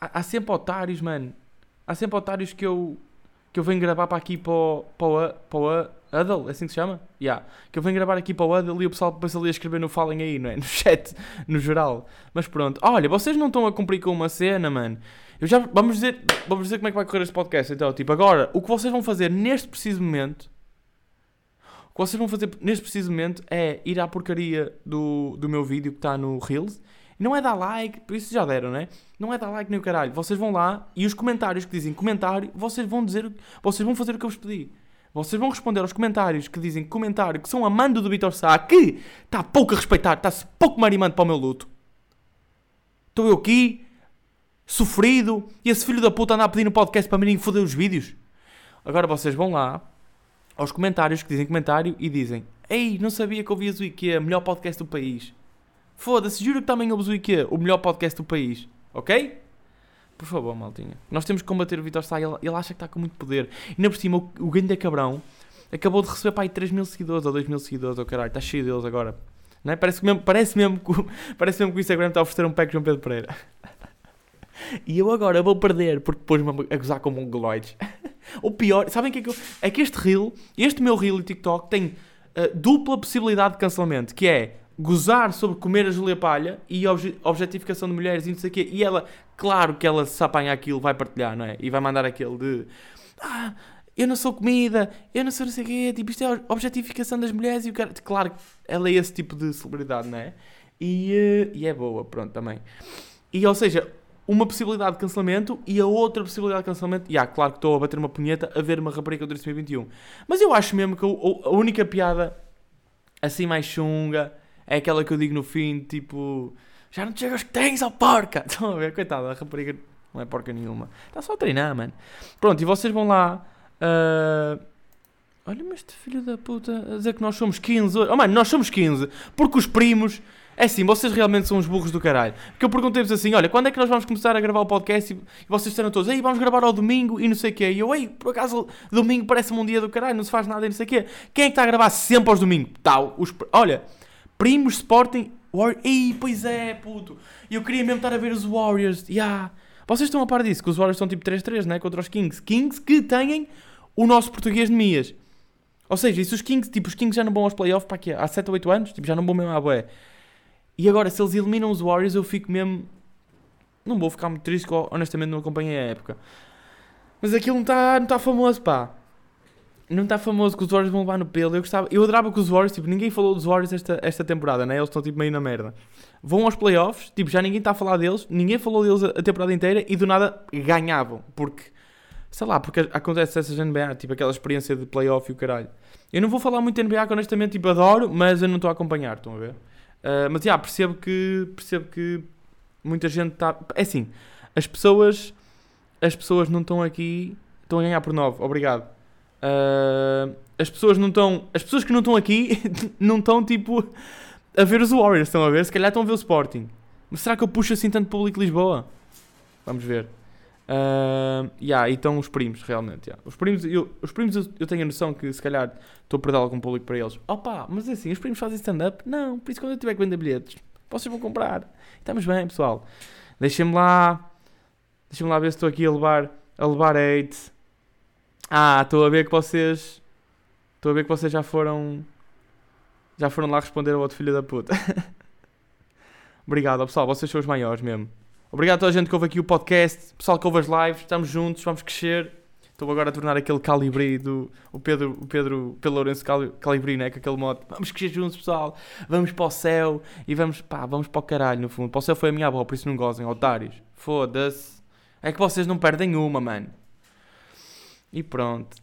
Há, 0.00 0.18
há 0.18 0.22
sempre 0.22 0.52
otários, 0.52 1.00
mano. 1.00 1.32
Há 1.86 1.94
sempre 1.94 2.16
otários 2.16 2.52
que 2.52 2.64
eu 2.64 2.98
que 3.54 3.60
eu 3.60 3.64
venho 3.64 3.80
gravar 3.80 4.08
para 4.08 4.18
aqui 4.18 4.36
para 4.36 4.52
o, 4.52 4.84
para 4.98 5.06
o, 5.06 5.32
para 5.48 5.58
o 5.58 6.20
Huddle, 6.20 6.48
é 6.48 6.50
assim 6.50 6.66
que 6.66 6.72
se 6.72 6.74
chama? 6.74 7.00
Yeah. 7.22 7.46
Que 7.70 7.78
eu 7.78 7.82
venho 7.84 7.94
gravar 7.94 8.16
aqui 8.16 8.34
para 8.34 8.44
o 8.44 8.52
Huddle 8.52 8.82
e 8.82 8.86
o 8.86 8.90
pessoal 8.90 9.12
depois 9.12 9.34
ali 9.36 9.46
a 9.46 9.50
escrever 9.50 9.78
no 9.78 9.88
Falem 9.88 10.20
aí, 10.20 10.40
não 10.40 10.50
é? 10.50 10.56
No 10.58 10.64
chat, 10.64 11.14
no 11.46 11.60
geral. 11.60 12.08
Mas 12.34 12.48
pronto. 12.48 12.80
Olha, 12.82 13.08
vocês 13.08 13.36
não 13.36 13.46
estão 13.46 13.64
a 13.64 13.72
cumprir 13.72 14.00
com 14.00 14.10
uma 14.10 14.28
cena, 14.28 14.68
mano. 14.68 14.98
Eu 15.40 15.46
já, 15.46 15.60
vamos 15.72 15.94
dizer, 15.96 16.24
vamos 16.48 16.64
dizer 16.64 16.78
como 16.78 16.88
é 16.88 16.90
que 16.90 16.96
vai 16.96 17.04
correr 17.04 17.22
este 17.22 17.32
podcast. 17.32 17.72
Então, 17.72 17.92
tipo, 17.92 18.12
agora, 18.12 18.50
o 18.52 18.60
que 18.60 18.66
vocês 18.66 18.90
vão 18.90 19.04
fazer 19.04 19.30
neste 19.30 19.68
preciso 19.68 20.02
momento, 20.02 20.50
o 21.90 21.94
que 21.94 21.98
vocês 21.98 22.18
vão 22.18 22.26
fazer 22.26 22.50
neste 22.60 22.82
preciso 22.82 23.12
momento 23.12 23.40
é 23.48 23.80
ir 23.84 24.00
à 24.00 24.08
porcaria 24.08 24.72
do, 24.84 25.36
do 25.38 25.48
meu 25.48 25.62
vídeo 25.62 25.92
que 25.92 25.98
está 25.98 26.18
no 26.18 26.40
Reels 26.40 26.80
não 27.18 27.34
é 27.34 27.40
dar 27.40 27.54
like, 27.54 28.00
por 28.00 28.16
isso 28.16 28.32
já 28.32 28.44
deram, 28.44 28.70
né? 28.70 28.88
Não 29.18 29.32
é 29.32 29.38
dar 29.38 29.50
like 29.50 29.70
nem 29.70 29.78
o 29.78 29.82
caralho. 29.82 30.12
Vocês 30.12 30.38
vão 30.38 30.50
lá 30.50 30.88
e 30.96 31.06
os 31.06 31.14
comentários 31.14 31.64
que 31.64 31.70
dizem 31.70 31.94
comentário, 31.94 32.50
vocês 32.54 32.88
vão 32.88 33.04
dizer, 33.04 33.32
vocês 33.62 33.84
vão 33.84 33.94
fazer 33.94 34.14
o 34.14 34.18
que 34.18 34.24
eu 34.24 34.30
vos 34.30 34.38
pedi. 34.38 34.70
Vocês 35.12 35.38
vão 35.38 35.48
responder 35.48 35.78
aos 35.80 35.92
comentários 35.92 36.48
que 36.48 36.58
dizem 36.58 36.84
comentário 36.84 37.40
que 37.40 37.48
são 37.48 37.64
amando 37.64 38.02
do 38.02 38.10
Vitor 38.10 38.32
Sá, 38.32 38.58
que 38.58 39.00
está 39.24 39.44
pouco 39.44 39.72
a 39.72 39.76
respeitar, 39.76 40.14
está-se 40.14 40.44
pouco 40.58 40.80
marimando 40.80 41.14
para 41.14 41.22
o 41.22 41.26
meu 41.26 41.36
luto. 41.36 41.68
Estou 43.10 43.28
eu 43.28 43.34
aqui, 43.34 43.86
sofrido, 44.66 45.48
e 45.64 45.70
esse 45.70 45.86
filho 45.86 46.00
da 46.00 46.10
puta 46.10 46.34
anda 46.34 46.42
a 46.42 46.48
pedir 46.48 46.64
no 46.64 46.72
podcast 46.72 47.08
para 47.08 47.18
mim 47.18 47.38
foder 47.38 47.62
os 47.62 47.72
vídeos. 47.72 48.12
Agora 48.84 49.06
vocês 49.06 49.36
vão 49.36 49.52
lá, 49.52 49.80
aos 50.56 50.72
comentários 50.72 51.22
que 51.22 51.28
dizem 51.28 51.46
comentário 51.46 51.94
e 51.98 52.08
dizem 52.08 52.44
Ei, 52.68 52.98
não 52.98 53.10
sabia 53.10 53.44
que 53.44 53.52
ouvias 53.52 53.78
o 53.78 53.84
IKEA, 53.84 54.20
melhor 54.20 54.40
podcast 54.40 54.82
do 54.82 54.86
país. 54.88 55.32
Foda-se, 55.96 56.44
juro 56.44 56.60
que 56.60 56.66
também 56.66 56.90
ouves 56.92 57.08
o 57.08 57.14
IKEA, 57.14 57.46
o 57.48 57.58
melhor 57.58 57.78
podcast 57.78 58.16
do 58.16 58.24
país. 58.24 58.68
Ok? 58.92 59.38
Por 60.16 60.26
favor, 60.26 60.54
maltinha. 60.54 60.96
Nós 61.10 61.24
temos 61.24 61.42
que 61.42 61.48
combater 61.48 61.78
o 61.78 61.82
Vitor 61.82 62.02
Sá. 62.04 62.20
Ele, 62.20 62.36
ele 62.42 62.54
acha 62.54 62.68
que 62.68 62.74
está 62.74 62.86
com 62.86 62.98
muito 62.98 63.14
poder. 63.16 63.48
E 63.70 63.74
ainda 63.78 63.90
por 63.90 63.96
cima, 63.96 64.18
o, 64.18 64.32
o 64.40 64.50
Ganda 64.50 64.76
Cabrão 64.76 65.20
acabou 65.72 66.02
de 66.02 66.08
receber 66.08 66.32
para 66.32 66.44
aí 66.44 66.48
3 66.48 66.70
mil 66.70 66.84
seguidores 66.84 67.26
ou 67.26 67.32
2 67.32 67.48
mil 67.48 67.58
seguidores. 67.58 67.98
Oh 67.98 68.04
caralho, 68.04 68.28
está 68.28 68.40
cheio 68.40 68.64
deles 68.64 68.84
agora. 68.84 69.16
Não 69.62 69.72
é? 69.72 69.76
parece, 69.76 70.04
mesmo, 70.04 70.20
parece, 70.20 70.56
mesmo 70.56 70.78
que, 70.78 70.92
parece 71.36 71.60
mesmo 71.60 71.72
que 71.72 71.78
o 71.78 71.80
Instagram 71.80 72.08
está 72.08 72.20
a 72.20 72.22
oferecer 72.22 72.44
um 72.44 72.52
pack 72.52 72.72
João 72.72 72.84
Pedro 72.84 73.00
Pereira. 73.00 73.34
E 74.86 74.98
eu 75.00 75.10
agora 75.10 75.42
vou 75.42 75.56
perder 75.56 76.00
porque 76.00 76.22
pôs-me 76.24 76.48
a 76.70 76.76
gozar 76.76 77.00
com 77.00 77.10
mongoloides. 77.10 77.76
o 78.40 78.52
pior, 78.52 78.88
sabem 78.88 79.10
o 79.10 79.12
que 79.12 79.18
é 79.18 79.22
que 79.22 79.28
eu. 79.28 79.34
É 79.60 79.68
que 79.68 79.82
este 79.82 79.96
reel, 79.98 80.32
este 80.56 80.80
meu 80.80 80.94
reel 80.94 81.18
e 81.18 81.24
TikTok 81.24 81.68
tem 81.68 81.86
uh, 81.86 82.56
dupla 82.56 82.96
possibilidade 82.96 83.54
de 83.54 83.58
cancelamento, 83.58 84.14
que 84.14 84.28
é 84.28 84.56
gozar 84.78 85.32
sobre 85.32 85.56
comer 85.58 85.86
a 85.86 85.90
Julia 85.90 86.16
Palha 86.16 86.60
e 86.68 86.86
obje 86.86 87.16
objetificação 87.22 87.88
de 87.88 87.94
mulheres 87.94 88.26
e 88.26 88.30
não 88.30 88.38
sei 88.38 88.50
o 88.50 88.52
quê. 88.52 88.68
E 88.70 88.82
ela, 88.82 89.04
claro 89.36 89.74
que 89.74 89.86
ela 89.86 90.04
se 90.04 90.22
apanha 90.22 90.52
aquilo, 90.52 90.80
vai 90.80 90.94
partilhar, 90.94 91.36
não 91.36 91.44
é? 91.44 91.56
E 91.60 91.70
vai 91.70 91.80
mandar 91.80 92.04
aquele 92.04 92.36
de. 92.36 92.66
Ah, 93.20 93.54
eu 93.96 94.08
não 94.08 94.16
sou 94.16 94.32
comida, 94.32 94.90
eu 95.14 95.24
não 95.24 95.30
sou 95.30 95.46
não 95.46 95.52
sei 95.52 95.64
o 95.64 95.66
quê, 95.66 95.92
tipo, 95.94 96.10
isto 96.10 96.24
é 96.24 96.40
objetificação 96.48 97.18
das 97.18 97.30
mulheres 97.30 97.64
e 97.64 97.70
o 97.70 97.72
cara. 97.72 97.90
Claro 98.02 98.30
que 98.30 98.36
ela 98.66 98.88
é 98.88 98.92
esse 98.92 99.12
tipo 99.12 99.36
de 99.36 99.52
celebridade, 99.52 100.08
não 100.08 100.18
é? 100.18 100.34
E, 100.80 101.12
uh, 101.52 101.56
e 101.56 101.66
é 101.66 101.72
boa, 101.72 102.04
pronto, 102.04 102.32
também. 102.32 102.60
E, 103.32 103.46
ou 103.46 103.54
seja, 103.54 103.90
uma 104.26 104.46
possibilidade 104.46 104.96
de 104.96 104.98
cancelamento 104.98 105.60
e 105.66 105.78
a 105.78 105.86
outra 105.86 106.24
possibilidade 106.24 106.62
de 106.62 106.66
cancelamento. 106.66 107.10
E, 107.10 107.16
ah, 107.16 107.26
claro 107.26 107.52
que 107.52 107.58
estou 107.58 107.76
a 107.76 107.78
bater 107.78 107.98
uma 107.98 108.08
punheta 108.08 108.50
a 108.54 108.60
ver 108.60 108.80
uma 108.80 108.90
rapariga 108.90 109.24
do 109.24 109.28
2021. 109.28 109.86
Mas 110.26 110.40
eu 110.40 110.52
acho 110.52 110.74
mesmo 110.74 110.96
que 110.96 111.04
a 111.04 111.50
única 111.50 111.84
piada 111.84 112.36
assim 113.22 113.46
mais 113.46 113.64
chunga 113.64 114.32
é 114.66 114.76
aquela 114.76 115.04
que 115.04 115.12
eu 115.12 115.18
digo 115.18 115.34
no 115.34 115.42
fim, 115.42 115.80
tipo, 115.80 116.54
já 116.90 117.04
não 117.04 117.12
te 117.12 117.20
chega 117.20 117.34
aos 117.34 117.42
que 117.42 117.50
tens, 117.50 117.82
ó 117.82 117.90
porca! 117.90 118.44
Estão 118.48 118.72
a 118.72 118.76
ver? 118.76 118.94
Coitada, 118.94 119.30
a 119.30 119.34
rapariga 119.34 119.76
não 120.12 120.20
é 120.20 120.24
porca 120.24 120.52
nenhuma. 120.52 120.88
Está 121.08 121.20
só 121.20 121.34
a 121.34 121.36
treinar, 121.36 121.74
mano. 121.74 121.92
Pronto, 122.40 122.60
e 122.60 122.64
vocês 122.64 122.92
vão 122.92 123.08
lá. 123.08 123.44
Uh... 123.80 124.74
Olha, 125.46 125.62
mas 125.62 125.80
este 125.80 125.92
filho 125.92 126.22
da 126.22 126.38
puta 126.38 126.72
a 126.72 126.96
dizer 126.96 127.12
que 127.12 127.20
nós 127.20 127.36
somos 127.36 127.58
15. 127.58 127.98
Oh, 127.98 128.16
mano, 128.16 128.32
nós 128.32 128.48
somos 128.48 128.70
15. 128.70 129.08
Porque 129.36 129.58
os 129.58 129.66
primos. 129.66 130.22
É 130.56 130.66
assim, 130.66 130.84
vocês 130.84 131.12
realmente 131.12 131.48
são 131.48 131.58
uns 131.58 131.66
burros 131.66 131.90
do 131.90 132.00
caralho. 132.00 132.32
Porque 132.52 132.64
eu 132.64 132.70
perguntei-vos 132.70 133.10
assim: 133.12 133.34
olha, 133.34 133.48
quando 133.48 133.66
é 133.66 133.70
que 133.70 133.78
nós 133.78 133.88
vamos 133.88 134.04
começar 134.04 134.34
a 134.36 134.40
gravar 134.40 134.60
o 134.60 134.66
podcast? 134.66 135.12
E, 135.12 135.18
vocês 135.48 135.72
disseram 135.72 135.90
todos: 135.90 136.08
ei, 136.08 136.22
vamos 136.22 136.38
gravar 136.38 136.64
ao 136.64 136.72
domingo 136.72 137.20
e 137.20 137.28
não 137.28 137.34
sei 137.34 137.50
o 137.50 137.54
quê. 137.54 137.72
E 137.72 137.80
eu, 137.80 137.94
ei, 137.94 138.08
por 138.08 138.30
acaso, 138.30 138.66
domingo 138.90 139.26
parece-me 139.26 139.58
um 139.58 139.66
dia 139.66 139.80
do 139.80 139.88
caralho, 139.90 140.16
não 140.16 140.24
se 140.24 140.30
faz 140.30 140.46
nada 140.46 140.64
e 140.64 140.68
não 140.68 140.76
sei 140.76 140.86
o 140.86 140.88
quê. 140.88 141.06
Quem 141.34 141.46
é 141.46 141.48
que 141.48 141.52
está 141.52 141.64
a 141.64 141.66
gravar 141.66 141.90
sempre 141.90 142.30
aos 142.30 142.40
domingos? 142.40 142.70
Tal. 142.82 143.14
Os, 143.18 143.34
olha, 143.52 143.82
Primos 144.38 144.74
Sporting. 144.74 145.32
War... 145.52 145.76
Ei, 145.84 146.16
pois 146.18 146.44
é, 146.44 146.74
puto. 146.74 147.16
Eu 147.50 147.62
queria 147.62 147.84
mesmo 147.84 147.96
estar 147.96 148.12
a 148.12 148.18
ver 148.18 148.32
os 148.32 148.44
Warriors. 148.44 149.08
Yeah. 149.08 149.50
Vocês 149.86 150.08
estão 150.08 150.20
a 150.20 150.26
par 150.26 150.42
disso, 150.42 150.62
que 150.62 150.70
os 150.70 150.76
Warriors 150.76 150.96
são 150.96 151.06
tipo 151.06 151.24
3-3, 151.24 151.66
né? 151.66 151.78
Contra 151.78 152.00
os 152.00 152.08
Kings. 152.08 152.42
Kings 152.42 152.80
que 152.80 153.02
têm 153.02 153.48
o 153.94 154.06
nosso 154.06 154.30
português 154.32 154.68
de 154.68 154.74
Mias. 154.74 155.14
Ou 155.88 155.96
seja, 155.96 156.20
e 156.20 156.24
se 156.24 156.34
os 156.34 156.42
Kings, 156.42 156.70
tipo, 156.70 156.88
os 156.88 156.94
Kings 156.94 157.14
já 157.14 157.22
não 157.22 157.32
vão 157.32 157.44
aos 157.44 157.54
playoffs 157.54 157.86
para 157.86 157.94
aqui 157.96 158.12
há 158.12 158.26
7 158.26 158.48
ou 158.48 158.54
8 158.54 158.70
anos, 158.70 158.92
tipo, 158.92 159.06
já 159.06 159.14
não 159.14 159.24
vão 159.24 159.34
mesmo 159.34 159.52
à 159.52 159.60
boé. 159.60 159.86
E 160.76 160.88
agora, 160.88 161.10
se 161.10 161.20
eles 161.22 161.34
eliminam 161.34 161.70
os 161.70 161.80
Warriors, 161.80 162.14
eu 162.14 162.24
fico 162.24 162.50
mesmo. 162.50 162.88
Não 163.84 163.98
vou 163.98 164.10
ficar 164.10 164.28
muito 164.30 164.42
triste, 164.42 164.66
honestamente 164.90 165.28
não 165.28 165.38
acompanhei 165.38 165.76
a 165.76 165.82
época. 165.82 166.16
Mas 167.20 167.34
aquilo 167.34 167.54
não 167.56 167.62
está 167.62 168.00
não 168.00 168.06
tá 168.06 168.18
famoso, 168.18 168.60
pá 168.62 168.94
não 169.88 170.04
está 170.04 170.18
famoso 170.18 170.56
que 170.56 170.64
os 170.64 170.70
Warriors 170.70 170.90
vão 170.90 171.02
levar 171.02 171.18
no 171.18 171.26
pelo. 171.26 171.54
Eu 171.54 171.60
gostava, 171.60 171.88
eu 171.90 172.02
adorava 172.02 172.32
que 172.32 172.40
os 172.40 172.48
Warriors, 172.48 172.72
tipo, 172.72 172.88
ninguém 172.88 173.10
falou 173.10 173.34
dos 173.34 173.44
Warriors 173.44 173.72
esta, 173.72 173.98
esta 174.02 174.24
temporada, 174.24 174.64
né? 174.64 174.76
Eles 174.76 174.88
estão 174.88 175.02
tipo 175.02 175.18
meio 175.18 175.30
na 175.30 175.40
merda. 175.40 175.74
Vão 176.22 176.44
aos 176.44 176.56
playoffs, 176.56 177.12
tipo, 177.14 177.30
já 177.30 177.42
ninguém 177.42 177.58
está 177.58 177.72
a 177.72 177.74
falar 177.74 177.98
deles, 177.98 178.26
ninguém 178.30 178.58
falou 178.58 178.82
deles 178.82 179.04
a, 179.04 179.08
a 179.08 179.22
temporada 179.22 179.52
inteira 179.52 179.84
e 179.86 179.94
do 179.94 180.06
nada 180.06 180.40
ganhavam. 180.52 181.22
Porque, 181.36 181.64
sei 182.30 182.46
lá, 182.46 182.58
porque 182.58 182.88
acontece 182.92 183.38
essas 183.38 183.58
NBA, 183.58 183.94
tipo, 183.96 184.12
aquela 184.14 184.30
experiência 184.30 184.74
de 184.74 184.86
playoff 184.86 185.30
e 185.30 185.34
o 185.34 185.36
caralho. 185.36 185.68
Eu 186.12 186.22
não 186.22 186.28
vou 186.28 186.40
falar 186.40 186.60
muito 186.60 186.76
de 186.76 186.82
NBA, 186.82 187.06
que 187.06 187.12
honestamente, 187.12 187.52
tipo, 187.52 187.68
adoro, 187.68 188.08
mas 188.08 188.40
eu 188.40 188.48
não 188.48 188.56
estou 188.56 188.68
a 188.68 188.72
acompanhar, 188.72 189.16
estão 189.16 189.34
a 189.34 189.38
ver? 189.38 189.50
Uh, 189.50 190.30
mas, 190.30 190.42
já, 190.42 190.50
yeah, 190.50 190.62
percebo 190.62 190.94
que, 190.94 191.48
percebo 191.54 191.86
que 191.90 192.22
muita 192.82 193.08
gente 193.08 193.32
está... 193.32 193.58
É 193.74 193.82
assim, 193.82 194.08
as 194.56 194.66
pessoas, 194.66 195.34
as 196.00 196.14
pessoas 196.16 196.48
não 196.48 196.60
estão 196.60 196.82
aqui, 196.82 197.36
estão 197.62 197.80
a 197.80 197.82
ganhar 197.82 198.00
por 198.00 198.12
9, 198.12 198.42
obrigado. 198.42 198.93
Uh, 199.44 200.34
as 200.58 200.70
pessoas 200.70 200.96
não 200.96 201.08
estão. 201.08 201.48
As 201.52 201.62
pessoas 201.62 201.84
que 201.84 201.92
não 201.92 201.98
estão 201.98 202.16
aqui 202.16 202.62
não 202.98 203.18
estão 203.18 203.44
tipo 203.44 203.86
a 204.56 204.64
ver 204.64 204.80
os 204.80 204.90
Warriors, 204.90 205.28
estão 205.28 205.44
a 205.44 205.50
ver? 205.50 205.64
Se 205.64 205.72
calhar 205.72 205.88
estão 205.88 206.02
a 206.02 206.06
ver 206.06 206.12
o 206.12 206.14
Sporting. 206.14 206.68
Mas 207.10 207.20
será 207.20 207.36
que 207.36 207.44
eu 207.44 207.48
puxo 207.48 207.74
assim 207.74 207.90
tanto 207.90 208.08
público 208.08 208.40
Lisboa? 208.40 208.86
Vamos 209.66 209.84
ver. 209.84 210.06
Uh, 210.66 211.50
yeah, 211.60 211.90
e 211.90 211.94
estão 211.94 212.18
os 212.18 212.28
primos, 212.28 212.62
realmente. 212.62 213.08
Yeah. 213.08 213.22
Os 213.26 213.36
primos, 213.36 213.64
eu, 213.66 213.90
os 214.00 214.12
primos 214.12 214.34
eu, 214.34 214.46
eu, 214.58 214.66
tenho 214.66 214.82
a 214.82 214.84
noção 214.86 215.12
que 215.12 215.30
se 215.30 215.42
calhar 215.42 215.74
estou 216.02 216.16
a 216.16 216.20
perder 216.20 216.38
algum 216.38 216.58
público 216.58 216.86
para 216.86 216.98
eles. 216.98 217.20
Opa, 217.28 217.66
mas 217.68 217.88
assim, 217.88 218.10
os 218.10 218.18
primos 218.18 218.38
fazem 218.38 218.56
stand-up? 218.56 219.06
Não, 219.06 219.38
por 219.38 219.52
isso 219.52 219.60
quando 219.60 219.72
eu 219.72 219.78
tiver 219.78 219.94
que 219.94 220.00
vender 220.00 220.16
bilhetes, 220.16 220.56
vocês 220.90 221.10
vão 221.10 221.20
comprar. 221.20 221.70
Estamos 221.98 222.24
bem, 222.24 222.46
pessoal. 222.46 222.86
Deixem-me 223.38 223.74
lá. 223.74 224.30
Deixem-me 225.10 225.30
lá 225.30 225.38
ver 225.38 225.52
se 225.52 225.56
estou 225.56 225.68
aqui 225.68 225.84
a 225.84 225.90
levar, 225.90 226.30
a 226.56 226.66
levar 226.66 226.96
hate. 226.96 227.52
Ah, 228.50 228.80
estou 228.82 229.04
a 229.04 229.08
ver 229.08 229.24
que 229.24 229.30
vocês. 229.30 230.02
Estou 230.76 230.90
a 230.90 230.94
ver 230.94 231.02
que 231.04 231.08
vocês 231.08 231.32
já 231.32 231.42
foram. 231.42 232.04
Já 233.16 233.30
foram 233.30 233.48
lá 233.48 233.60
responder 233.60 233.92
ao 233.92 234.00
outro 234.00 234.16
filho 234.16 234.32
da 234.32 234.42
puta. 234.42 234.74
Obrigado, 236.46 236.84
pessoal. 236.86 237.06
Vocês 237.06 237.30
são 237.30 237.38
os 237.40 237.46
maiores 237.46 237.80
mesmo. 237.82 238.08
Obrigado 238.50 238.76
a 238.76 238.80
toda 238.80 238.90
a 238.90 238.92
gente 238.92 239.08
que 239.08 239.14
ouve 239.14 239.26
aqui 239.26 239.40
o 239.40 239.44
podcast. 239.44 240.14
Pessoal 240.14 240.38
que 240.38 240.46
ouve 240.46 240.58
as 240.58 240.66
lives. 240.66 241.00
Estamos 241.02 241.28
juntos, 241.28 241.62
vamos 241.64 241.82
crescer. 241.82 242.30
Estou 242.70 242.90
agora 242.90 243.10
a 243.10 243.12
tornar 243.12 243.36
aquele 243.36 243.60
Calibri 243.60 244.18
do. 244.18 244.50
O 244.72 244.80
Pedro, 244.80 245.16
o 245.20 245.26
Pedro, 245.26 245.78
Pedro 245.80 245.94
Lourenço 245.94 246.24
Cali- 246.24 246.52
Calibri, 246.60 246.96
né? 246.96 247.08
Com 247.08 247.18
aquele 247.18 247.36
modo. 247.36 247.60
Vamos 247.68 247.92
crescer 247.92 248.12
juntos, 248.14 248.36
pessoal. 248.36 248.76
Vamos 249.08 249.30
para 249.32 249.44
o 249.44 249.50
céu. 249.50 250.02
E 250.26 250.34
vamos, 250.34 250.60
pá, 250.60 250.84
vamos 250.84 251.06
para 251.06 251.18
o 251.20 251.22
caralho, 251.22 251.60
no 251.60 251.68
fundo. 251.68 251.88
Para 251.88 252.00
o 252.00 252.02
céu 252.02 252.16
foi 252.16 252.28
a 252.30 252.32
minha 252.32 252.48
avó, 252.48 252.64
por 252.64 252.74
isso 252.74 252.88
não 252.88 252.96
gozem, 252.96 253.24
otários. 253.24 253.74
Foda-se. 253.94 254.82
É 255.22 255.32
que 255.32 255.38
vocês 255.38 255.66
não 255.66 255.78
perdem 255.78 256.16
uma, 256.16 256.40
mano. 256.40 256.66
E 258.14 258.22
pronto. 258.22 258.76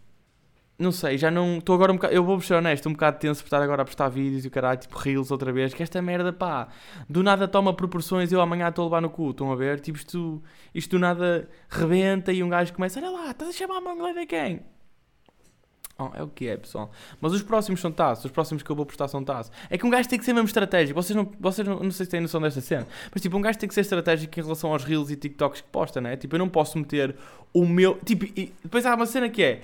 Não 0.77 0.91
sei, 0.91 1.17
já 1.17 1.31
não. 1.31 1.59
Estou 1.59 1.73
agora 1.73 1.91
um 1.91 1.95
bocado. 1.95 2.13
Eu 2.13 2.23
vou 2.23 2.41
ser 2.41 2.55
honesto, 2.55 2.89
um 2.89 2.91
bocado 2.91 3.17
tenso 3.17 3.41
por 3.41 3.47
estar 3.47 3.61
agora 3.61 3.83
a 3.83 3.85
postar 3.85 4.09
vídeos 4.09 4.43
e 4.43 4.49
o 4.49 4.51
caralho, 4.51 4.79
tipo 4.79 4.97
Reels 4.97 5.31
outra 5.31 5.53
vez. 5.53 5.73
Que 5.73 5.81
esta 5.83 6.01
merda, 6.01 6.33
pá, 6.33 6.67
do 7.09 7.23
nada 7.23 7.47
toma 7.47 7.73
proporções 7.73 8.31
e 8.31 8.35
eu 8.35 8.41
amanhã 8.41 8.67
estou 8.67 8.83
a 8.83 8.85
levar 8.87 9.01
no 9.01 9.09
cu. 9.09 9.29
Estão 9.31 9.51
a 9.51 9.55
ver? 9.55 9.79
Tipo, 9.79 9.97
isto, 9.97 10.43
isto 10.75 10.91
do 10.91 10.99
nada 10.99 11.47
rebenta 11.69 12.33
e 12.33 12.43
um 12.43 12.49
gajo 12.49 12.73
começa: 12.73 12.99
Olha 12.99 13.09
lá, 13.09 13.31
estás 13.31 13.51
a 13.51 13.53
chamar 13.53 13.77
a 13.77 13.81
mão 13.81 14.13
de 14.13 14.25
quem? 14.25 14.65
Oh, 16.01 16.09
é 16.17 16.23
o 16.23 16.27
que 16.27 16.47
é, 16.47 16.57
pessoal. 16.57 16.91
Mas 17.19 17.31
os 17.33 17.43
próximos 17.43 17.79
são 17.79 17.91
taços, 17.91 18.25
os 18.25 18.31
próximos 18.31 18.63
que 18.63 18.69
eu 18.71 18.75
vou 18.75 18.85
postar 18.85 19.07
são 19.07 19.23
taços. 19.23 19.51
É 19.69 19.77
que 19.77 19.85
um 19.85 19.89
gajo 19.89 20.09
tem 20.09 20.17
que 20.17 20.25
ser 20.25 20.33
mesmo 20.33 20.47
estratégico. 20.47 20.99
Vocês 21.01 21.15
não, 21.15 21.29
vocês 21.39 21.67
não, 21.67 21.79
não 21.79 21.91
sei 21.91 22.05
se 22.05 22.11
têm 22.11 22.21
noção 22.21 22.41
desta 22.41 22.59
cena, 22.61 22.87
mas 23.11 23.21
tipo, 23.21 23.37
um 23.37 23.41
gajo 23.41 23.59
tem 23.59 23.69
que 23.69 23.75
ser 23.75 23.81
estratégico 23.81 24.39
em 24.39 24.43
relação 24.43 24.71
aos 24.71 24.83
Reels 24.83 25.11
e 25.11 25.15
TikToks 25.15 25.61
que 25.61 25.67
posta, 25.67 26.01
né? 26.01 26.17
Tipo, 26.17 26.35
eu 26.35 26.39
não 26.39 26.49
posso 26.49 26.77
meter 26.77 27.15
o 27.53 27.65
meu. 27.65 27.99
Tipo, 28.03 28.25
e 28.25 28.53
depois 28.63 28.85
há 28.85 28.95
uma 28.95 29.05
cena 29.05 29.29
que 29.29 29.43
é. 29.43 29.61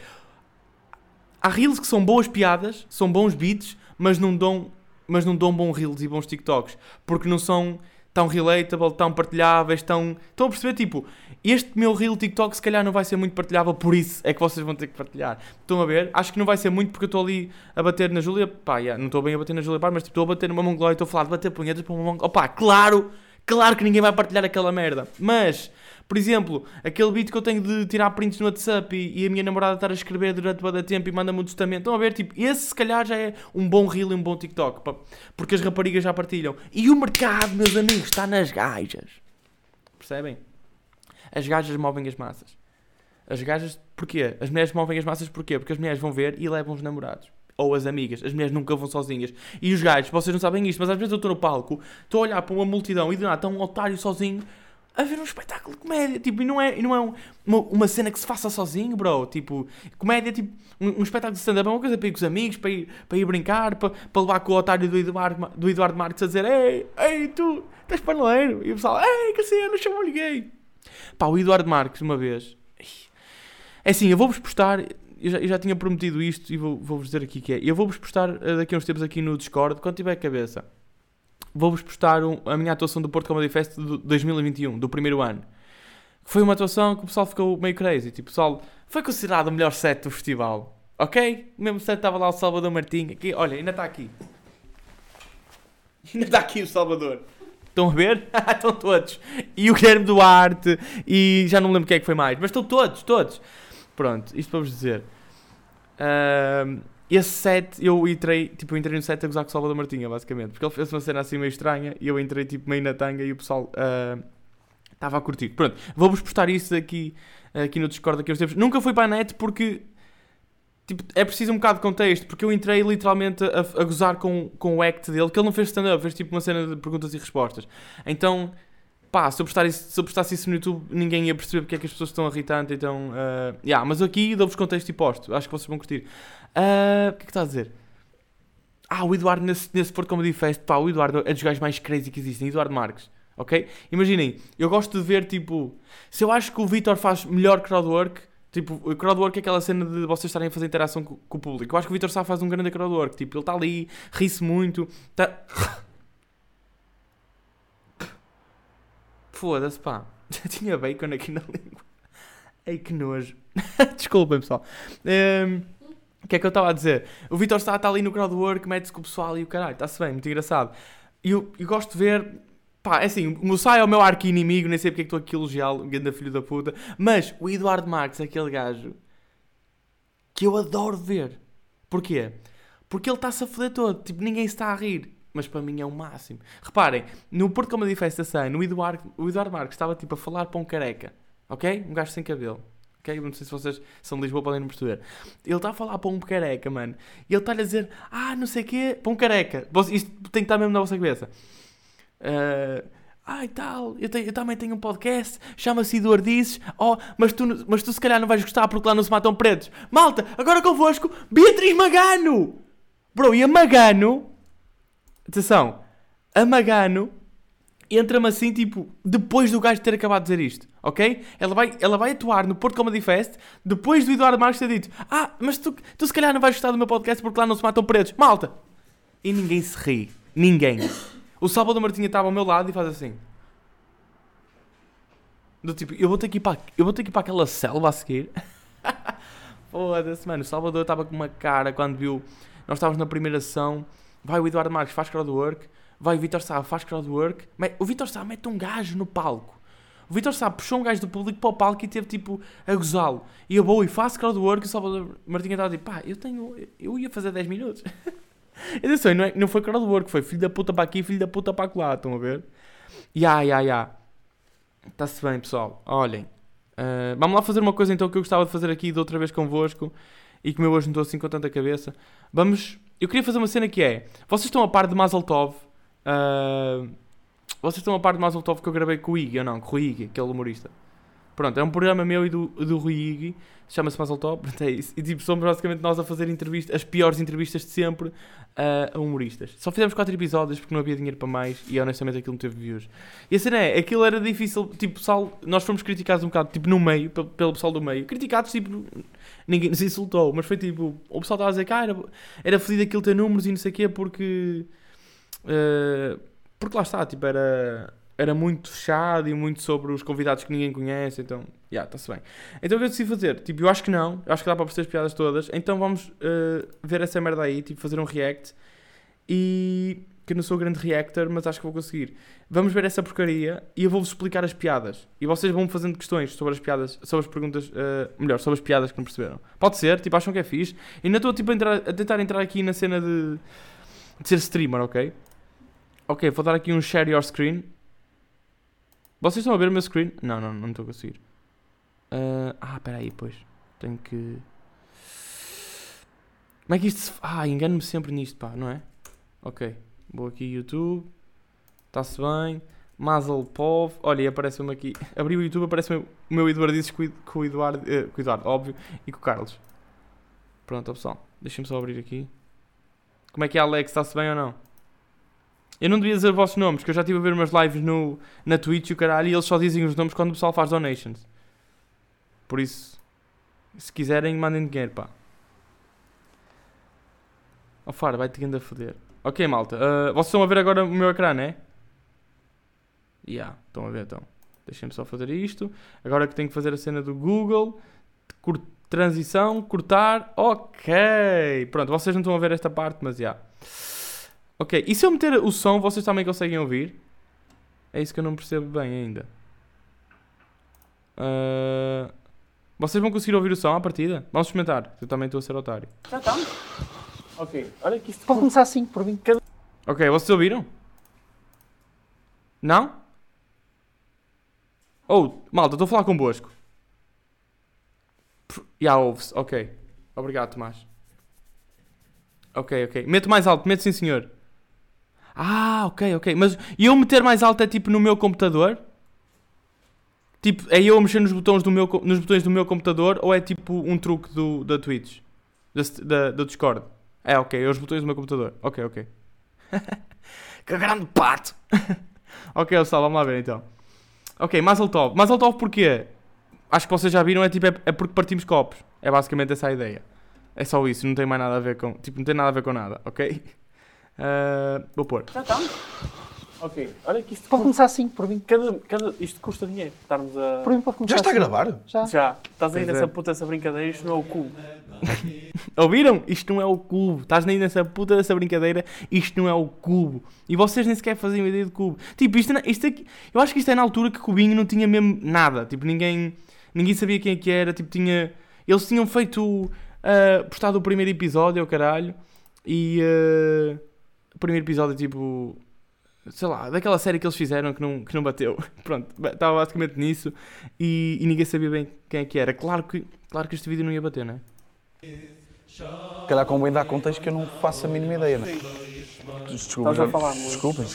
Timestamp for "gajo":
178.49-178.95, 191.93-192.11, 219.59-219.81, 248.57-248.97, 250.83-251.01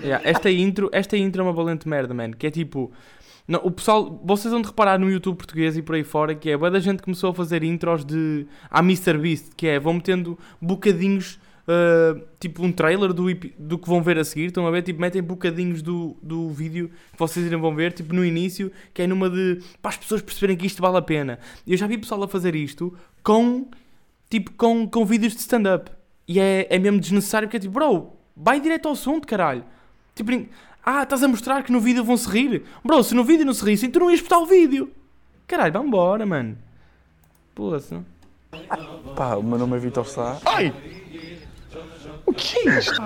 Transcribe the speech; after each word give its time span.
yeah, 0.00 0.28
esta, 0.28 0.50
intro, 0.50 0.90
esta 0.92 1.16
intro 1.16 1.40
é 1.40 1.44
uma 1.44 1.52
valente 1.52 1.88
merda, 1.88 2.12
man. 2.12 2.32
Que 2.32 2.48
é 2.48 2.50
tipo, 2.50 2.92
não, 3.48 3.60
o 3.62 3.70
pessoal, 3.70 4.20
vocês 4.24 4.50
vão 4.50 4.60
de 4.60 4.66
reparar 4.66 4.98
no 4.98 5.08
YouTube 5.08 5.36
português 5.36 5.76
e 5.76 5.82
por 5.82 5.94
aí 5.94 6.02
fora 6.02 6.34
que 6.34 6.50
é, 6.50 6.58
da 6.58 6.80
gente 6.80 7.02
começou 7.02 7.30
a 7.30 7.34
fazer 7.34 7.62
intros 7.62 8.04
de 8.04 8.46
a 8.68 8.80
MrBeast, 8.80 9.50
que 9.56 9.68
é, 9.68 9.78
vão 9.78 9.94
metendo 9.94 10.36
bocadinhos, 10.60 11.38
uh, 11.68 12.20
tipo 12.40 12.64
um 12.64 12.72
trailer 12.72 13.12
do, 13.12 13.26
do 13.56 13.78
que 13.78 13.88
vão 13.88 14.02
ver 14.02 14.18
a 14.18 14.24
seguir, 14.24 14.46
estão 14.46 14.66
a 14.66 14.70
ver, 14.72 14.82
tipo, 14.82 15.00
metem 15.00 15.22
bocadinhos 15.22 15.80
do, 15.80 16.16
do 16.20 16.50
vídeo 16.50 16.90
que 17.12 17.18
vocês 17.18 17.46
irem 17.46 17.60
vão 17.60 17.72
ver, 17.72 17.92
tipo 17.92 18.12
no 18.12 18.24
início, 18.24 18.72
que 18.92 19.02
é 19.02 19.06
numa 19.06 19.30
de, 19.30 19.62
para 19.80 19.90
as 19.90 19.96
pessoas 19.96 20.22
perceberem 20.22 20.56
que 20.56 20.66
isto 20.66 20.82
vale 20.82 20.96
a 20.96 21.02
pena. 21.02 21.38
Eu 21.64 21.76
já 21.76 21.86
vi 21.86 21.98
pessoal 21.98 22.24
a 22.24 22.28
fazer 22.28 22.56
isto 22.56 22.96
com, 23.22 23.68
tipo, 24.28 24.50
com, 24.52 24.88
com 24.88 25.04
vídeos 25.04 25.34
de 25.34 25.40
stand-up. 25.40 25.90
E 26.26 26.40
é, 26.40 26.66
é 26.68 26.78
mesmo 26.80 26.98
desnecessário, 26.98 27.46
porque 27.46 27.58
é 27.58 27.60
tipo, 27.60 27.74
bro, 27.74 28.12
vai 28.36 28.60
direto 28.60 28.86
ao 28.86 28.92
assunto, 28.92 29.24
caralho. 29.24 29.64
Tipo, 30.16 30.32
ah, 30.86 31.02
estás 31.02 31.20
a 31.22 31.26
mostrar 31.26 31.64
que 31.64 31.72
no 31.72 31.80
vídeo 31.80 32.04
vão 32.04 32.16
se 32.16 32.28
rir? 32.28 32.62
Bro, 32.84 33.02
se 33.02 33.12
no 33.12 33.24
vídeo 33.24 33.44
não 33.44 33.52
se 33.52 33.64
rissem, 33.64 33.90
tu 33.90 33.98
não 33.98 34.08
ias 34.08 34.20
botar 34.20 34.38
o 34.38 34.46
vídeo. 34.46 34.92
Caralho, 35.44 35.72
vambora, 35.72 36.24
mano. 36.24 36.56
Poça. 37.56 38.04
Pá, 39.16 39.34
o 39.34 39.42
meu 39.42 39.58
nome 39.58 39.76
é 39.76 39.80
Vitor 39.80 40.06
Sá. 40.06 40.38
Ai! 40.44 40.72
O 42.24 42.32
que 42.32 42.68
é 42.68 42.78
isto? 42.78 43.02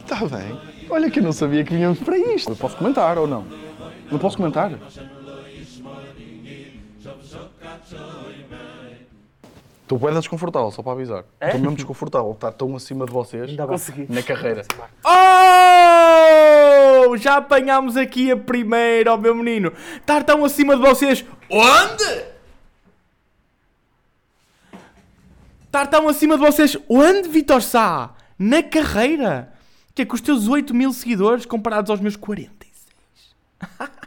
Está 0.00 0.16
bem. 0.26 0.60
Olha 0.90 1.10
que 1.10 1.18
eu 1.20 1.22
não 1.22 1.32
sabia 1.32 1.64
que 1.64 1.72
vinhamos 1.72 1.98
para 2.00 2.18
isto. 2.18 2.50
Eu 2.50 2.56
posso 2.56 2.76
comentar 2.76 3.16
ou 3.16 3.26
não? 3.26 3.46
Não 4.10 4.18
posso 4.18 4.36
comentar? 4.36 4.72
Estou 9.90 9.98
bem 9.98 10.16
desconfortável, 10.16 10.70
só 10.70 10.84
para 10.84 10.92
avisar. 10.92 11.24
É? 11.40 11.46
Estou 11.46 11.60
mesmo 11.60 11.74
desconfortável. 11.74 12.30
Estar 12.30 12.52
tão 12.52 12.76
acima 12.76 13.04
de 13.04 13.12
vocês. 13.12 13.56
Consegui. 13.56 14.06
na 14.08 14.22
carreira. 14.22 14.62
Oh! 15.04 17.16
Já 17.16 17.38
apanhámos 17.38 17.96
aqui 17.96 18.30
a 18.30 18.36
primeira, 18.36 19.12
ó 19.12 19.16
meu 19.16 19.34
menino. 19.34 19.72
Estar 19.96 20.22
tão 20.22 20.44
acima 20.44 20.76
de 20.76 20.82
vocês. 20.82 21.24
Onde? 21.50 22.24
Estar 25.66 25.88
tão 25.88 26.08
acima 26.08 26.38
de 26.38 26.46
vocês. 26.46 26.78
Onde, 26.88 27.28
Vitor 27.28 27.60
Sá? 27.60 28.14
Na 28.38 28.62
carreira. 28.62 29.52
Que 29.92 30.02
é 30.02 30.04
com 30.04 30.14
os 30.14 30.20
teus 30.20 30.46
8 30.46 30.72
mil 30.72 30.92
seguidores 30.92 31.44
comparados 31.44 31.90
aos 31.90 31.98
meus 31.98 32.14
46. 32.14 32.86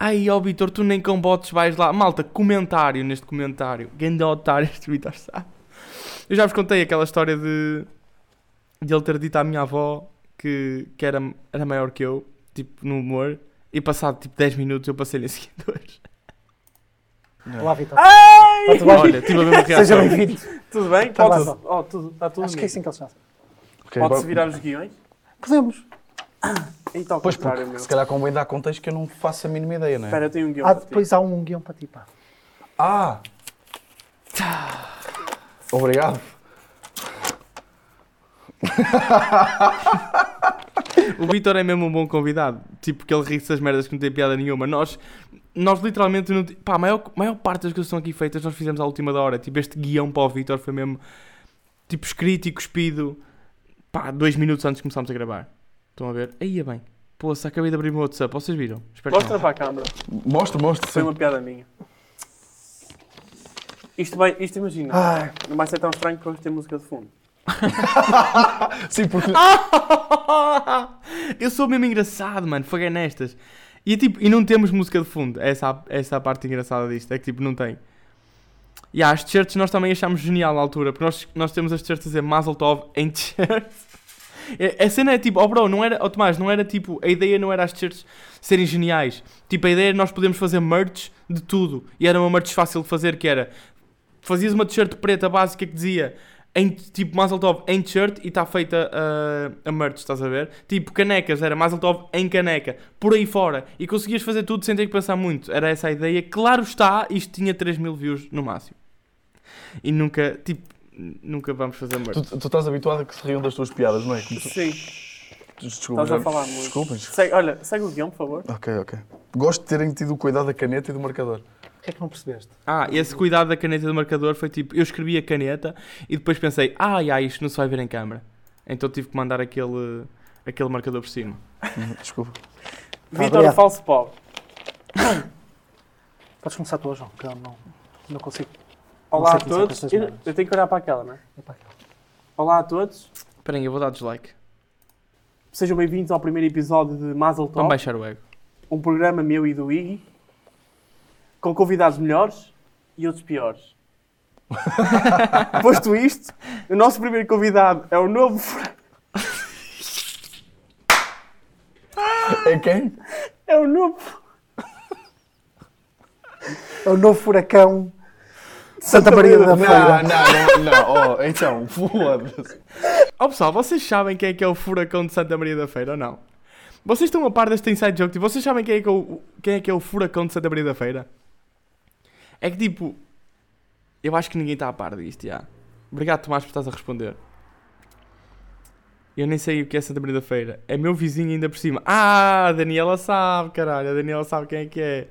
Ai, 0.00 0.30
ó 0.30 0.38
Vitor, 0.38 0.70
tu 0.70 0.84
nem 0.84 1.00
com 1.00 1.20
bots 1.20 1.50
vais 1.50 1.76
lá. 1.76 1.92
Malta, 1.92 2.22
comentário 2.22 3.04
neste 3.04 3.26
comentário. 3.26 3.90
Ganda 3.98 4.26
otário 4.26 4.68
este 4.72 4.90
Vitor 4.90 5.14
Sá. 5.14 5.44
Eu 6.30 6.36
já 6.36 6.44
vos 6.46 6.52
contei 6.52 6.82
aquela 6.82 7.02
história 7.04 7.36
de 7.36 7.84
de 8.80 8.94
ele 8.94 9.02
ter 9.02 9.18
dito 9.18 9.36
à 9.36 9.44
minha 9.44 9.62
avó 9.62 10.08
que, 10.36 10.86
que 10.96 11.04
era, 11.04 11.20
era 11.52 11.66
maior 11.66 11.90
que 11.90 12.04
eu, 12.04 12.24
tipo, 12.54 12.86
no 12.86 12.98
humor, 12.98 13.38
e 13.72 13.80
passado 13.80 14.20
tipo 14.20 14.36
10 14.36 14.54
minutos 14.54 14.86
eu 14.86 14.94
passei-lhe 14.94 15.26
a 15.26 15.28
seguidores. 15.28 16.00
Olá, 17.60 17.74
Vitor. 17.74 17.98
Ai! 17.98 18.66
Está 18.66 18.72
tudo 18.78 18.86
bem? 18.86 18.96
Olha, 18.98 19.22
tive 19.22 19.40
a 19.40 19.44
mesma 19.44 19.64
Seja 19.64 19.96
reação. 19.96 20.08
bem-vindo. 20.08 20.40
Tudo 20.70 20.90
bem? 20.90 21.12
Tá 21.12 21.28
Pode-se 21.28 21.46
bem, 21.46 21.58
oh, 21.64 21.82
tudo, 21.82 22.10
tá 22.10 22.30
tudo 22.30 22.44
Acho 22.44 22.56
que 22.56 22.62
é 22.62 22.66
assim 22.66 22.82
que 22.82 22.88
eles 22.88 22.98
fazem. 22.98 23.16
Ok, 23.86 24.02
Pode-se 24.02 24.26
virar 24.26 24.48
os 24.48 24.58
guiões? 24.58 24.92
Podemos. 25.40 25.84
Então, 26.94 27.16
ao 27.16 27.20
Pois 27.20 27.36
contrário, 27.36 27.60
porque 27.62 27.70
meu. 27.72 27.78
se 27.80 27.88
calhar 27.88 28.06
convém 28.06 28.32
dar 28.32 28.44
contexto 28.46 28.80
que 28.80 28.88
eu 28.88 28.94
não 28.94 29.06
faço 29.06 29.46
a 29.46 29.50
mínima 29.50 29.74
ideia, 29.74 29.98
não 29.98 30.06
é? 30.06 30.08
Espera, 30.08 30.26
eu 30.26 30.30
tenho 30.30 30.48
um 30.48 30.52
guião 30.52 30.66
Ah, 30.66 30.70
para 30.74 30.80
ti. 30.82 30.88
depois 30.88 31.12
há 31.12 31.20
um 31.20 31.42
guião 31.44 31.60
para 31.60 31.74
ti, 31.74 31.86
pá. 31.86 32.06
Ah! 32.78 33.18
Obrigado. 35.72 36.20
O 41.18 41.26
Vitor 41.26 41.56
é 41.56 41.62
mesmo 41.62 41.86
um 41.86 41.92
bom 41.92 42.06
convidado, 42.06 42.60
tipo, 42.80 43.04
que 43.06 43.12
ele 43.14 43.22
ri 43.24 43.38
das 43.38 43.60
merdas 43.60 43.86
que 43.86 43.94
não 43.94 44.00
tem 44.00 44.10
piada 44.10 44.36
nenhuma. 44.36 44.66
Nós, 44.66 44.98
nós 45.54 45.80
literalmente, 45.80 46.32
não, 46.32 46.44
ti- 46.44 46.54
pá, 46.54 46.74
a 46.74 46.78
maior, 46.78 47.02
maior 47.16 47.34
parte 47.36 47.62
das 47.64 47.72
coisas 47.72 47.86
que 47.86 47.96
estão 47.96 47.98
aqui 47.98 48.12
feitas 48.12 48.42
nós 48.42 48.54
fizemos 48.54 48.80
à 48.80 48.84
última 48.84 49.12
da 49.12 49.20
hora. 49.20 49.38
Tipo, 49.38 49.58
este 49.58 49.78
guião 49.78 50.10
para 50.10 50.22
o 50.22 50.28
Vitor 50.28 50.58
foi 50.58 50.72
mesmo, 50.72 50.98
tipo, 51.88 52.04
escrito 52.06 52.46
e 52.46 52.52
cuspido, 52.52 53.18
pá, 53.92 54.10
dois 54.10 54.36
minutos 54.36 54.64
antes 54.64 54.78
de 54.78 54.82
começarmos 54.82 55.10
a 55.10 55.14
gravar. 55.14 55.48
Estão 55.98 56.10
a 56.10 56.12
ver? 56.12 56.30
Aí 56.40 56.60
é 56.60 56.62
bem. 56.62 56.80
Poxa, 57.18 57.48
acabei 57.48 57.72
de 57.72 57.74
abrir 57.74 57.90
o 57.90 57.92
meu 57.92 58.02
WhatsApp, 58.02 58.32
vocês 58.32 58.56
viram? 58.56 58.80
Espero 58.94 59.16
que 59.16 59.20
Mostra 59.20 59.34
não. 59.34 59.40
para 59.40 59.50
a 59.50 59.54
câmara. 59.54 59.86
Mostra, 60.24 60.62
mostra. 60.62 60.88
Foi 60.88 61.02
sim. 61.02 61.08
uma 61.08 61.12
piada 61.12 61.40
minha. 61.40 61.66
Isto 63.98 64.16
vai, 64.16 64.36
isto 64.38 64.60
imagina, 64.60 64.94
Ai, 64.94 65.32
não 65.48 65.56
vai 65.56 65.66
ser 65.66 65.80
tão 65.80 65.90
estranho 65.90 66.16
que 66.16 66.28
hoje 66.28 66.40
tem 66.40 66.52
música 66.52 66.78
de 66.78 66.84
fundo. 66.84 67.08
Sim, 68.88 69.08
porque. 69.08 69.32
eu 71.40 71.50
sou 71.50 71.66
mesmo 71.66 71.86
engraçado, 71.86 72.46
mano. 72.46 72.64
Foguei 72.64 72.90
nestas. 72.90 73.36
E, 73.84 73.96
tipo, 73.96 74.22
e 74.22 74.28
não 74.28 74.44
temos 74.44 74.70
música 74.70 75.00
de 75.00 75.04
fundo. 75.04 75.40
Essa, 75.40 75.82
essa 75.88 76.14
é 76.14 76.18
a 76.18 76.20
parte 76.20 76.46
engraçada 76.46 76.88
disto. 76.88 77.10
É 77.10 77.18
que 77.18 77.24
tipo, 77.24 77.42
não 77.42 77.56
tem. 77.56 77.76
E 78.94 79.02
há 79.02 79.10
as 79.10 79.24
t-shirts 79.24 79.56
nós 79.56 79.70
também 79.70 79.90
achámos 79.90 80.20
genial 80.20 80.54
na 80.54 80.60
altura. 80.60 80.92
Porque 80.92 81.04
nós, 81.04 81.26
nós 81.34 81.50
temos 81.50 81.72
as 81.72 81.80
t-shirts 81.80 82.06
a 82.06 82.08
dizer 82.08 82.22
Mazel 82.22 82.54
Tov 82.54 82.84
em 82.94 83.10
t-shirts. 83.10 83.87
É- 84.58 84.84
A 84.84 84.90
cena 84.90 85.12
é 85.12 85.18
tipo, 85.18 85.40
oh 85.40 85.48
bro, 85.48 85.68
não 85.68 85.84
era, 85.84 85.98
oh 86.00 86.08
Tomás, 86.08 86.38
não 86.38 86.50
era 86.50 86.64
tipo, 86.64 87.00
a 87.02 87.08
ideia 87.08 87.38
não 87.38 87.52
era 87.52 87.64
as 87.64 87.72
t-shirts 87.72 88.04
serem 88.40 88.66
geniais. 88.66 89.22
Tipo, 89.48 89.66
a 89.66 89.70
ideia 89.70 89.88
era 89.88 89.96
nós 89.96 90.12
podemos 90.12 90.36
fazer 90.36 90.60
merch 90.60 91.10
de 91.28 91.42
tudo. 91.42 91.84
E 91.98 92.06
era 92.06 92.20
uma 92.20 92.30
merch 92.30 92.52
fácil 92.54 92.82
de 92.82 92.88
fazer, 92.88 93.16
que 93.16 93.26
era, 93.26 93.50
fazias 94.22 94.52
uma 94.52 94.64
t-shirt 94.66 94.94
preta 94.96 95.28
básica 95.28 95.66
que 95.66 95.72
dizia, 95.72 96.14
em, 96.54 96.70
tipo, 96.70 97.16
Mazel 97.16 97.38
Tov 97.38 97.62
em 97.68 97.80
t-shirt 97.82 98.18
e 98.24 98.28
está 98.28 98.44
feita 98.46 98.90
a, 98.92 99.68
a 99.68 99.72
merch, 99.72 99.98
estás 99.98 100.20
a 100.22 100.28
ver? 100.28 100.50
Tipo, 100.66 100.92
canecas, 100.92 101.42
era 101.42 101.54
Mazel 101.54 101.78
Tov 101.78 102.06
em 102.12 102.28
caneca, 102.28 102.76
por 102.98 103.14
aí 103.14 103.26
fora. 103.26 103.64
E 103.78 103.86
conseguias 103.86 104.22
fazer 104.22 104.42
tudo 104.42 104.64
sem 104.64 104.74
ter 104.74 104.86
que 104.86 104.92
pensar 104.92 105.14
muito. 105.16 105.52
Era 105.52 105.68
essa 105.68 105.88
a 105.88 105.92
ideia. 105.92 106.22
Claro 106.22 106.62
está, 106.62 107.06
isto 107.10 107.32
tinha 107.32 107.52
3 107.54 107.78
mil 107.78 107.94
views 107.94 108.28
no 108.32 108.42
máximo. 108.42 108.76
E 109.84 109.92
nunca, 109.92 110.40
tipo, 110.44 110.62
nunca 110.98 111.54
vamos 111.54 111.76
fazer 111.76 111.96
merch. 111.98 112.14
Tu, 112.28 112.38
tu 112.38 112.46
estás 112.48 112.66
habituado 112.68 113.00
a 113.02 113.04
que 113.04 113.14
se 113.14 113.26
riam 113.26 113.40
das 113.40 113.54
tuas 113.54 113.70
piadas, 113.70 114.04
não 114.04 114.14
é? 114.16 114.22
Como 114.22 114.40
tu- 114.40 114.48
Sim, 114.48 114.70
Desculpa, 115.60 116.02
estás 116.02 116.12
a 116.12 116.16
já- 116.18 116.22
falar 116.22 116.46
muito. 116.46 116.60
Desculpem. 116.62 116.98
Segue, 116.98 117.32
olha, 117.34 117.58
segue 117.62 117.84
o 117.84 117.90
guião, 117.90 118.10
por 118.10 118.16
favor. 118.16 118.44
Ok, 118.48 118.78
ok. 118.78 118.98
Gosto 119.36 119.62
de 119.62 119.68
terem 119.68 119.92
tido 119.92 120.12
o 120.12 120.16
cuidado 120.16 120.46
da 120.46 120.54
caneta 120.54 120.90
e 120.90 120.94
do 120.94 121.00
marcador. 121.00 121.40
o 121.40 121.80
que 121.82 121.90
é 121.90 121.92
que 121.92 122.00
não 122.00 122.08
percebeste? 122.08 122.48
Ah, 122.66 122.88
esse 122.92 123.14
cuidado 123.14 123.48
da 123.48 123.56
caneta 123.56 123.84
e 123.84 123.86
do 123.86 123.94
marcador 123.94 124.34
foi 124.34 124.48
tipo, 124.50 124.74
eu 124.76 124.82
escrevi 124.82 125.16
a 125.16 125.22
caneta 125.22 125.74
e 126.08 126.16
depois 126.16 126.38
pensei, 126.38 126.74
ah, 126.78 126.96
ai, 126.96 127.24
isto 127.24 127.40
não 127.42 127.48
se 127.48 127.56
vai 127.56 127.66
ver 127.68 127.78
em 127.78 127.88
câmara. 127.88 128.22
Então 128.66 128.88
tive 128.88 129.08
que 129.08 129.16
mandar 129.16 129.40
aquele, 129.40 130.04
aquele 130.44 130.68
marcador 130.68 131.00
por 131.00 131.08
cima. 131.08 131.36
Uhum, 131.76 131.94
Desculpa. 132.00 132.32
Vitor, 133.10 133.44
o 133.44 133.52
falso 133.52 133.82
pobre. 133.82 134.12
Podes 136.42 136.56
começar 136.56 136.78
tu, 136.78 136.94
João, 136.94 137.10
que 137.18 137.26
eu 137.26 137.34
não, 137.36 137.56
não 138.08 138.20
consigo. 138.20 138.48
Olá 139.10 139.34
a 139.34 139.38
todos. 139.38 139.82
Eu, 139.92 140.12
eu 140.24 140.34
tenho 140.34 140.48
que 140.48 140.54
olhar 140.54 140.66
para 140.66 140.78
aquela, 140.78 141.04
não 141.04 141.14
é? 141.14 141.18
É 141.38 141.42
pá, 141.42 141.54
Olá 142.36 142.58
a 142.58 142.62
todos. 142.62 143.10
Esperem, 143.38 143.64
eu 143.64 143.70
vou 143.70 143.80
dar 143.80 143.90
dislike. 143.90 144.30
Sejam 145.50 145.76
bem-vindos 145.76 146.10
ao 146.10 146.20
primeiro 146.20 146.46
episódio 146.52 146.96
de 146.96 147.04
Mazel 147.14 147.46
Vamos 147.46 147.54
Tov, 147.54 147.68
baixar 147.68 147.96
o 147.96 148.04
ego. 148.04 148.20
um 148.70 148.80
programa 148.80 149.22
meu 149.22 149.46
e 149.46 149.54
do 149.54 149.72
Iggy, 149.72 150.02
com 151.40 151.54
convidados 151.54 151.98
melhores 151.98 152.52
e 152.96 153.06
outros 153.06 153.24
piores. 153.24 153.74
Posto 155.62 155.94
isto, 155.96 156.32
o 156.68 156.76
nosso 156.76 157.00
primeiro 157.00 157.26
convidado 157.26 157.86
é 157.90 157.98
o 157.98 158.08
novo 158.08 158.42
É 162.46 162.58
quem? 162.58 162.94
é 163.46 163.58
o 163.58 163.66
novo 163.66 164.22
É 166.86 166.88
o 166.90 166.96
novo 166.96 167.20
furacão 167.20 167.92
Santa 168.80 169.10
Maria 169.10 169.38
da 169.38 169.46
Não, 169.46 169.56
Feira. 169.58 170.02
não, 170.02 170.58
não, 170.58 170.64
não. 170.64 171.16
Oh, 171.18 171.22
então, 171.22 171.66
foda-se. 171.66 172.60
Oh 173.18 173.28
pessoal, 173.28 173.52
vocês 173.52 173.82
sabem 173.82 174.16
quem 174.16 174.30
é 174.30 174.32
que 174.34 174.44
é 174.44 174.46
o 174.48 174.54
furacão 174.54 175.04
de 175.06 175.12
Santa 175.12 175.36
Maria 175.36 175.56
da 175.56 175.66
Feira 175.66 175.92
ou 175.92 175.96
não? 175.96 176.18
Vocês 176.84 177.08
estão 177.08 177.26
a 177.26 177.30
par 177.30 177.48
deste 177.50 177.70
inside 177.70 177.98
joke? 177.98 178.12
Tipo, 178.12 178.28
vocês 178.28 178.42
sabem 178.42 178.64
quem 178.64 178.76
é, 178.76 178.80
que 178.80 178.88
é 178.88 178.92
o, 178.92 179.20
quem 179.42 179.54
é 179.54 179.60
que 179.60 179.70
é 179.70 179.74
o 179.74 179.80
furacão 179.80 180.26
de 180.26 180.32
Santa 180.32 180.48
Maria 180.48 180.64
da 180.64 180.74
Feira? 180.74 181.06
É 182.40 182.50
que 182.50 182.56
tipo, 182.56 182.94
eu 184.02 184.14
acho 184.14 184.30
que 184.30 184.38
ninguém 184.38 184.54
está 184.54 184.68
a 184.68 184.72
par 184.72 184.94
disto, 184.96 185.26
já. 185.26 185.42
Obrigado 185.90 186.22
Tomás 186.22 186.44
por 186.44 186.50
estás 186.50 186.68
a 186.68 186.70
responder. 186.70 187.14
Eu 189.16 189.26
nem 189.26 189.36
sei 189.38 189.62
o 189.62 189.66
que 189.66 189.76
é 189.76 189.80
Santa 189.80 189.98
Maria 189.98 190.14
da 190.14 190.22
Feira. 190.22 190.60
É 190.68 190.76
meu 190.76 190.94
vizinho 190.94 191.30
ainda 191.30 191.48
por 191.48 191.58
cima. 191.58 191.82
Ah, 191.84 192.46
a 192.48 192.52
Daniela 192.52 192.96
sabe, 192.96 193.50
caralho. 193.50 193.90
A 193.90 193.94
Daniela 193.94 194.22
sabe 194.22 194.46
quem 194.46 194.60
é 194.60 194.66
que 194.66 194.80
é. 194.80 195.08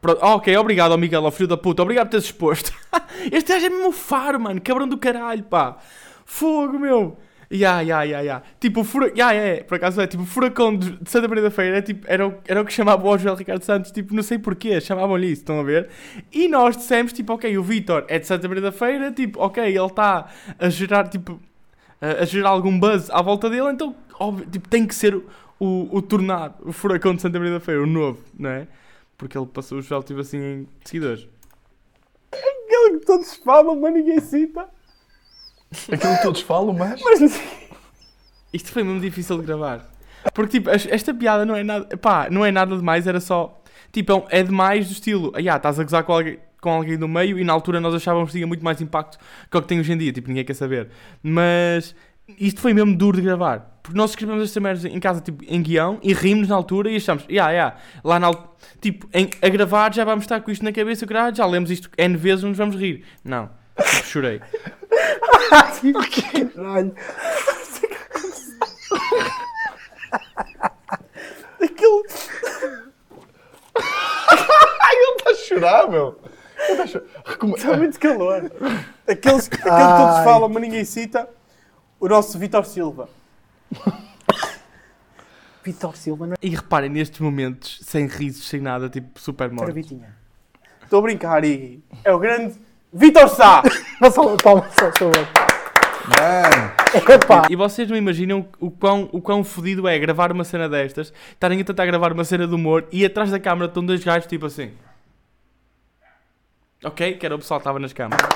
Pronto, 0.00 0.18
ah, 0.22 0.36
ok, 0.36 0.56
obrigado 0.56 0.92
ao 0.92 0.98
Miguel, 0.98 1.24
ao 1.24 1.30
filho 1.32 1.48
da 1.48 1.56
puta. 1.56 1.82
Obrigado 1.82 2.06
por 2.06 2.10
teres 2.12 2.26
exposto. 2.26 2.72
este 3.32 3.52
gajo 3.52 3.66
é 3.66 3.70
mesmo 3.70 3.92
faro, 3.92 4.38
mano. 4.38 4.60
Cabrão 4.60 4.88
do 4.88 4.96
caralho, 4.96 5.42
pá. 5.42 5.78
Fogo, 6.24 6.78
meu. 6.78 7.18
Ya, 7.50 7.80
ya, 7.80 8.02
ya, 8.04 8.20
ya. 8.20 8.42
Tipo, 8.60 8.84
fura... 8.84 9.10
Ya, 9.16 9.32
é, 9.32 9.62
por 9.62 9.76
acaso 9.76 10.00
é. 10.00 10.06
Tipo, 10.06 10.24
furacão 10.24 10.76
de 10.76 10.98
Santa 11.10 11.26
Maria 11.26 11.42
da 11.42 11.50
Feira 11.50 11.78
é, 11.78 11.82
tipo, 11.82 12.06
era, 12.06 12.28
o, 12.28 12.34
era 12.46 12.60
o 12.60 12.64
que 12.64 12.72
chamavam 12.72 13.10
o 13.10 13.18
Joel 13.18 13.34
Ricardo 13.34 13.62
Santos. 13.64 13.90
Tipo, 13.90 14.14
não 14.14 14.22
sei 14.22 14.38
porquê. 14.38 14.80
Chamavam-lhe 14.80 15.26
isso, 15.26 15.42
estão 15.42 15.58
a 15.58 15.62
ver? 15.62 15.88
E 16.32 16.46
nós 16.46 16.76
dissemos, 16.76 17.12
tipo, 17.12 17.32
ok, 17.32 17.56
o 17.58 17.62
Vitor 17.62 18.04
é 18.06 18.18
de 18.18 18.26
Santa 18.26 18.46
Maria 18.46 18.62
da 18.62 18.72
Feira. 18.72 19.10
Tipo, 19.10 19.40
ok, 19.40 19.64
ele 19.64 19.84
está 19.84 20.28
a 20.58 20.68
gerar, 20.68 21.08
tipo, 21.08 21.40
a, 22.00 22.22
a 22.22 22.24
gerar 22.24 22.50
algum 22.50 22.78
buzz 22.78 23.10
à 23.10 23.20
volta 23.20 23.50
dele. 23.50 23.70
Então, 23.70 23.96
óbvio, 24.20 24.46
tipo, 24.46 24.68
tem 24.68 24.86
que 24.86 24.94
ser 24.94 25.16
o, 25.16 25.24
o, 25.58 25.96
o 25.96 26.02
tornado, 26.02 26.54
o 26.60 26.72
furacão 26.72 27.14
de 27.14 27.22
Santa 27.22 27.38
Maria 27.38 27.54
da 27.54 27.60
Feira, 27.60 27.82
o 27.82 27.86
novo, 27.86 28.20
não 28.38 28.50
é? 28.50 28.68
Porque 29.18 29.36
ele 29.36 29.46
passou 29.46 29.78
o 29.78 29.82
Joel, 29.82 30.02
tipo, 30.02 30.20
assim, 30.20 30.38
em 30.38 30.66
seguidores. 30.84 31.26
Aquele 32.32 33.00
que 33.00 33.06
todos 33.06 33.34
falam, 33.36 33.78
mas 33.80 33.92
ninguém 33.92 34.20
cita. 34.20 34.68
Aquilo 35.92 36.16
que 36.16 36.22
todos 36.22 36.40
falam, 36.40 36.72
mas. 36.72 37.02
Mas 37.02 37.40
Isto 38.52 38.70
foi 38.72 38.82
mesmo 38.84 39.00
difícil 39.00 39.38
de 39.38 39.44
gravar. 39.46 39.90
Porque, 40.32 40.58
tipo, 40.58 40.70
es- 40.70 40.86
esta 40.86 41.12
piada 41.12 41.44
não 41.44 41.54
é 41.56 41.62
nada. 41.64 41.96
Pá, 41.96 42.28
não 42.30 42.44
é 42.44 42.50
nada 42.50 42.76
demais, 42.76 43.06
era 43.06 43.20
só. 43.20 43.60
Tipo, 43.92 44.12
é 44.12 44.14
um- 44.14 44.26
é 44.30 44.42
demais 44.42 44.86
do 44.86 44.92
estilo. 44.92 45.32
Ah, 45.34 45.42
já, 45.42 45.56
estás 45.56 45.78
a 45.80 45.82
gozar 45.84 46.04
com 46.04 46.12
alguém, 46.12 46.38
com 46.60 46.70
alguém 46.70 46.96
do 46.98 47.08
meio 47.08 47.38
e 47.38 47.44
na 47.44 47.52
altura 47.52 47.80
nós 47.80 47.94
achávamos 47.94 48.30
que 48.30 48.36
tinha 48.38 48.46
muito 48.46 48.64
mais 48.64 48.80
impacto 48.80 49.18
que 49.50 49.56
o 49.56 49.60
que 49.62 49.68
tem 49.68 49.80
hoje 49.80 49.92
em 49.92 49.98
dia. 49.98 50.12
Tipo, 50.12 50.28
ninguém 50.28 50.44
quer 50.44 50.54
saber. 50.54 50.90
Mas. 51.22 51.94
Isto 52.38 52.60
foi 52.60 52.74
mesmo 52.74 52.94
duro 52.96 53.16
de 53.16 53.22
gravar. 53.22 53.77
Porque 53.88 53.96
nós 53.96 54.10
escrevemos 54.10 54.44
estas 54.44 54.62
merdas 54.62 54.84
em 54.84 55.00
casa, 55.00 55.18
tipo, 55.22 55.42
em 55.48 55.62
guião, 55.62 55.98
e 56.02 56.12
rimos 56.12 56.46
na 56.46 56.54
altura 56.54 56.90
e 56.90 56.96
achamos, 56.96 57.24
ya, 57.26 57.50
ya, 57.50 57.76
lá 58.04 58.20
na 58.20 58.30
tipo, 58.82 59.08
em- 59.14 59.30
a 59.40 59.48
gravar 59.48 59.94
já 59.94 60.04
vamos 60.04 60.24
estar 60.24 60.42
com 60.42 60.50
isto 60.50 60.62
na 60.62 60.70
cabeça, 60.72 61.06
caralho, 61.06 61.34
já 61.34 61.46
lemos 61.46 61.70
isto 61.70 61.88
N 61.96 62.14
vezes, 62.14 62.42
não 62.42 62.50
nos 62.50 62.58
vamos 62.58 62.76
rir. 62.76 63.02
Não. 63.24 63.48
Tipo, 63.78 64.06
chorei. 64.06 64.40
Caralho. 66.54 66.94
Aquele. 71.62 72.02
Ele 74.90 75.14
está 75.16 75.30
a 75.30 75.34
chorar, 75.34 75.88
meu. 75.88 76.20
Ele 76.68 76.72
está 76.72 76.82
a 76.82 76.86
chorar. 76.86 77.06
Está 77.56 77.76
muito 77.76 77.98
calor. 77.98 78.52
Aqueles, 79.06 79.46
aquele 79.46 79.62
que 79.62 79.62
todos 79.62 80.24
falam, 80.24 80.48
mas 80.50 80.62
ninguém 80.62 80.84
cita. 80.84 81.26
O 81.98 82.06
nosso 82.08 82.38
Vitor 82.38 82.64
Silva. 82.66 83.08
Vitor 85.64 85.96
Silva 85.96 86.26
não 86.26 86.36
E 86.40 86.48
reparem, 86.50 86.88
nestes 86.88 87.20
momentos, 87.20 87.80
sem 87.82 88.06
risos, 88.06 88.48
sem 88.48 88.60
nada, 88.60 88.88
tipo 88.88 89.20
super 89.20 89.50
morto. 89.50 89.76
Estou 90.82 91.00
a 91.00 91.02
brincar, 91.02 91.44
Iggy. 91.44 91.82
É 92.04 92.12
o 92.12 92.18
grande 92.18 92.54
Vitor 92.92 93.28
Sá. 93.28 93.62
Mas 94.00 94.14
só 94.14 94.36
palmas 94.36 94.72
só, 94.78 95.10
Epá, 97.12 97.46
E 97.50 97.56
vocês 97.56 97.88
não 97.88 97.96
imaginam 97.96 98.46
o 98.58 98.70
quão, 98.70 99.10
o 99.12 99.20
quão 99.20 99.44
fodido 99.44 99.86
é 99.86 99.98
gravar 99.98 100.32
uma 100.32 100.44
cena 100.44 100.68
destas, 100.68 101.12
estarem 101.32 101.60
a 101.60 101.64
tentar 101.64 101.84
gravar 101.84 102.12
uma 102.12 102.24
cena 102.24 102.46
de 102.46 102.54
humor 102.54 102.86
e 102.90 103.04
atrás 103.04 103.30
da 103.30 103.38
câmara 103.38 103.66
estão 103.66 103.84
dois 103.84 104.02
gajos 104.02 104.26
tipo 104.26 104.46
assim. 104.46 104.72
Ok? 106.82 107.14
Que 107.18 107.26
era 107.26 107.34
o 107.34 107.38
pessoal 107.38 107.60
que 107.60 107.62
estava 107.62 107.78
nas 107.78 107.92
câmaras. 107.92 108.26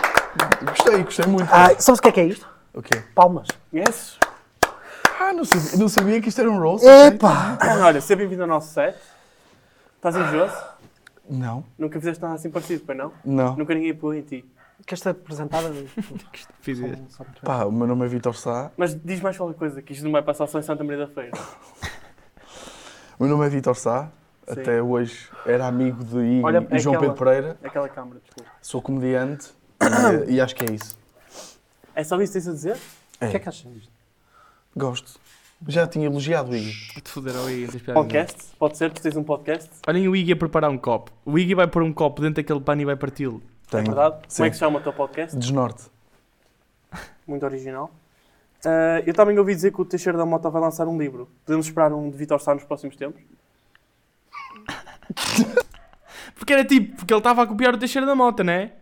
gostei, 0.67 1.03
gostei 1.03 1.27
muito. 1.27 1.49
ah, 1.51 1.71
sabes 1.79 1.99
o 1.99 2.03
que 2.03 2.09
é 2.09 2.13
que 2.13 2.21
é 2.21 2.25
isto? 2.27 2.47
O 2.75 2.83
quê? 2.83 3.03
Palmas. 3.15 3.49
Conheces? 3.71 4.19
Ah, 5.25 5.33
não 5.33 5.45
sabia, 5.45 5.79
não 5.79 5.89
sabia 5.89 6.21
que 6.21 6.29
isto 6.29 6.41
era 6.41 6.51
um 6.51 6.59
roast. 6.59 6.85
ok. 6.87 7.07
Epá! 7.07 7.57
Olha, 7.81 8.01
seja 8.01 8.17
bem-vindo 8.17 8.43
ao 8.43 8.49
nosso 8.49 8.73
set. 8.75 8.97
Estás 9.97 10.17
invejoso? 10.17 10.55
Não, 11.31 11.65
Nunca 11.79 11.99
fizeste 12.01 12.21
nada 12.21 12.35
assim 12.35 12.51
parecido, 12.51 12.83
pois 12.85 12.99
não? 12.99 13.13
não. 13.25 13.57
Nunca 13.57 13.73
ninguém 13.75 13.95
pôs 13.95 14.19
em 14.19 14.23
ti. 14.23 14.45
Queres 14.85 15.01
ser 15.01 15.11
apresentada? 15.11 15.73
Fiz 16.61 16.79
isso. 16.81 17.25
Pá, 17.45 17.65
o 17.65 17.71
meu 17.71 17.87
nome 17.87 18.05
é 18.05 18.09
Vitor 18.09 18.35
Sá. 18.37 18.73
Mas 18.77 18.95
diz 19.01 19.21
mais 19.21 19.37
qualquer 19.37 19.57
coisa, 19.57 19.81
que 19.81 19.93
isto 19.93 20.03
não 20.05 20.11
vai 20.11 20.23
passar 20.23 20.49
só 20.49 20.59
em 20.59 20.63
Santa 20.63 20.83
Maria 20.83 21.07
da 21.07 21.13
Feira. 21.13 21.31
O 23.17 23.25
meu 23.25 23.29
nome 23.29 23.47
é 23.47 23.49
Vitor 23.49 23.77
Sá. 23.77 24.11
Sim. 24.49 24.61
Até 24.61 24.83
hoje 24.83 25.29
era 25.47 25.69
amigo 25.69 26.03
de 26.03 26.19
I- 26.19 26.43
Olha, 26.43 26.67
e 26.73 26.79
João 26.81 26.97
aquela- 26.97 27.13
Pedro 27.15 27.25
Pereira. 27.25 27.57
Aquela 27.63 27.89
câmara, 27.89 28.21
desculpa. 28.25 28.51
Sou 28.61 28.83
comediante 28.83 29.51
e, 30.27 30.33
e 30.35 30.41
acho 30.41 30.57
que 30.57 30.65
é 30.65 30.73
isso. 30.75 30.99
É 31.95 32.03
só 32.03 32.21
isso 32.21 32.33
que 32.33 32.41
tens 32.41 32.49
a 32.49 32.53
dizer? 32.53 32.77
O 33.21 33.29
que 33.31 33.37
é 33.37 33.39
que 33.39 33.49
achas 33.49 33.73
disto? 33.73 33.93
Gosto. 34.77 35.21
Já 35.69 35.87
tinha 35.87 36.07
elogiado 36.07 36.51
o 36.51 36.57
Iggy. 36.57 36.93
Vou-te 36.95 37.09
foder 37.11 37.37
ao 37.37 37.49
Iggy. 37.49 37.83
não. 37.87 37.95
Podcast? 37.95 38.37
Pode 38.59 38.77
ser? 38.77 38.91
Tu 38.93 39.01
tens 39.01 39.17
um 39.17 39.23
podcast? 39.23 39.71
Olhem 39.87 40.09
o 40.09 40.17
Iggy 40.17 40.33
a 40.33 40.37
preparar 40.37 40.71
um 40.71 40.79
copo. 40.79 41.13
O 41.25 41.39
Iggy 41.39 41.55
vai 41.55 41.69
pôr 41.69 41.83
um 41.83 41.93
copo 41.93 42.21
dentro 42.21 42.43
daquele 42.43 42.61
pano 42.61 42.83
e 42.83 42.85
vai 42.85 42.97
parti-lo. 42.97 43.41
É 43.69 43.71
Tenho. 43.71 43.85
verdade? 43.85 44.17
Sim. 44.29 44.37
Como 44.39 44.47
é 44.47 44.51
que 44.51 44.57
se 44.57 44.61
chama 44.61 44.79
o 44.79 44.83
teu 44.83 44.93
podcast? 44.93 45.37
Desnorte. 45.37 45.85
Muito 47.27 47.45
original. 47.47 47.91
Ah, 48.65 49.03
eu 49.07 49.15
também 49.15 49.39
ouvi 49.39 49.55
dizer 49.55 49.73
que 49.73 49.81
o 49.81 49.85
Teixeira 49.85 50.19
da 50.19 50.27
Mota 50.27 50.51
vai 50.51 50.61
lançar 50.61 50.87
um 50.89 50.99
livro. 50.99 51.29
Podemos 51.45 51.67
esperar 51.67 51.93
um 51.93 52.11
de 52.11 52.17
Vitor 52.17 52.41
Sá 52.41 52.55
nos 52.55 52.65
próximos 52.65 52.97
tempos? 52.97 53.23
Porque 56.35 56.53
era 56.53 56.65
tipo, 56.65 56.97
porque 56.97 57.13
ele 57.13 57.19
estava 57.19 57.43
a 57.43 57.47
copiar 57.47 57.75
o 57.75 57.79
Teixeira 57.79 58.07
da 58.07 58.17
Mota, 58.17 58.43
né? 58.43 58.73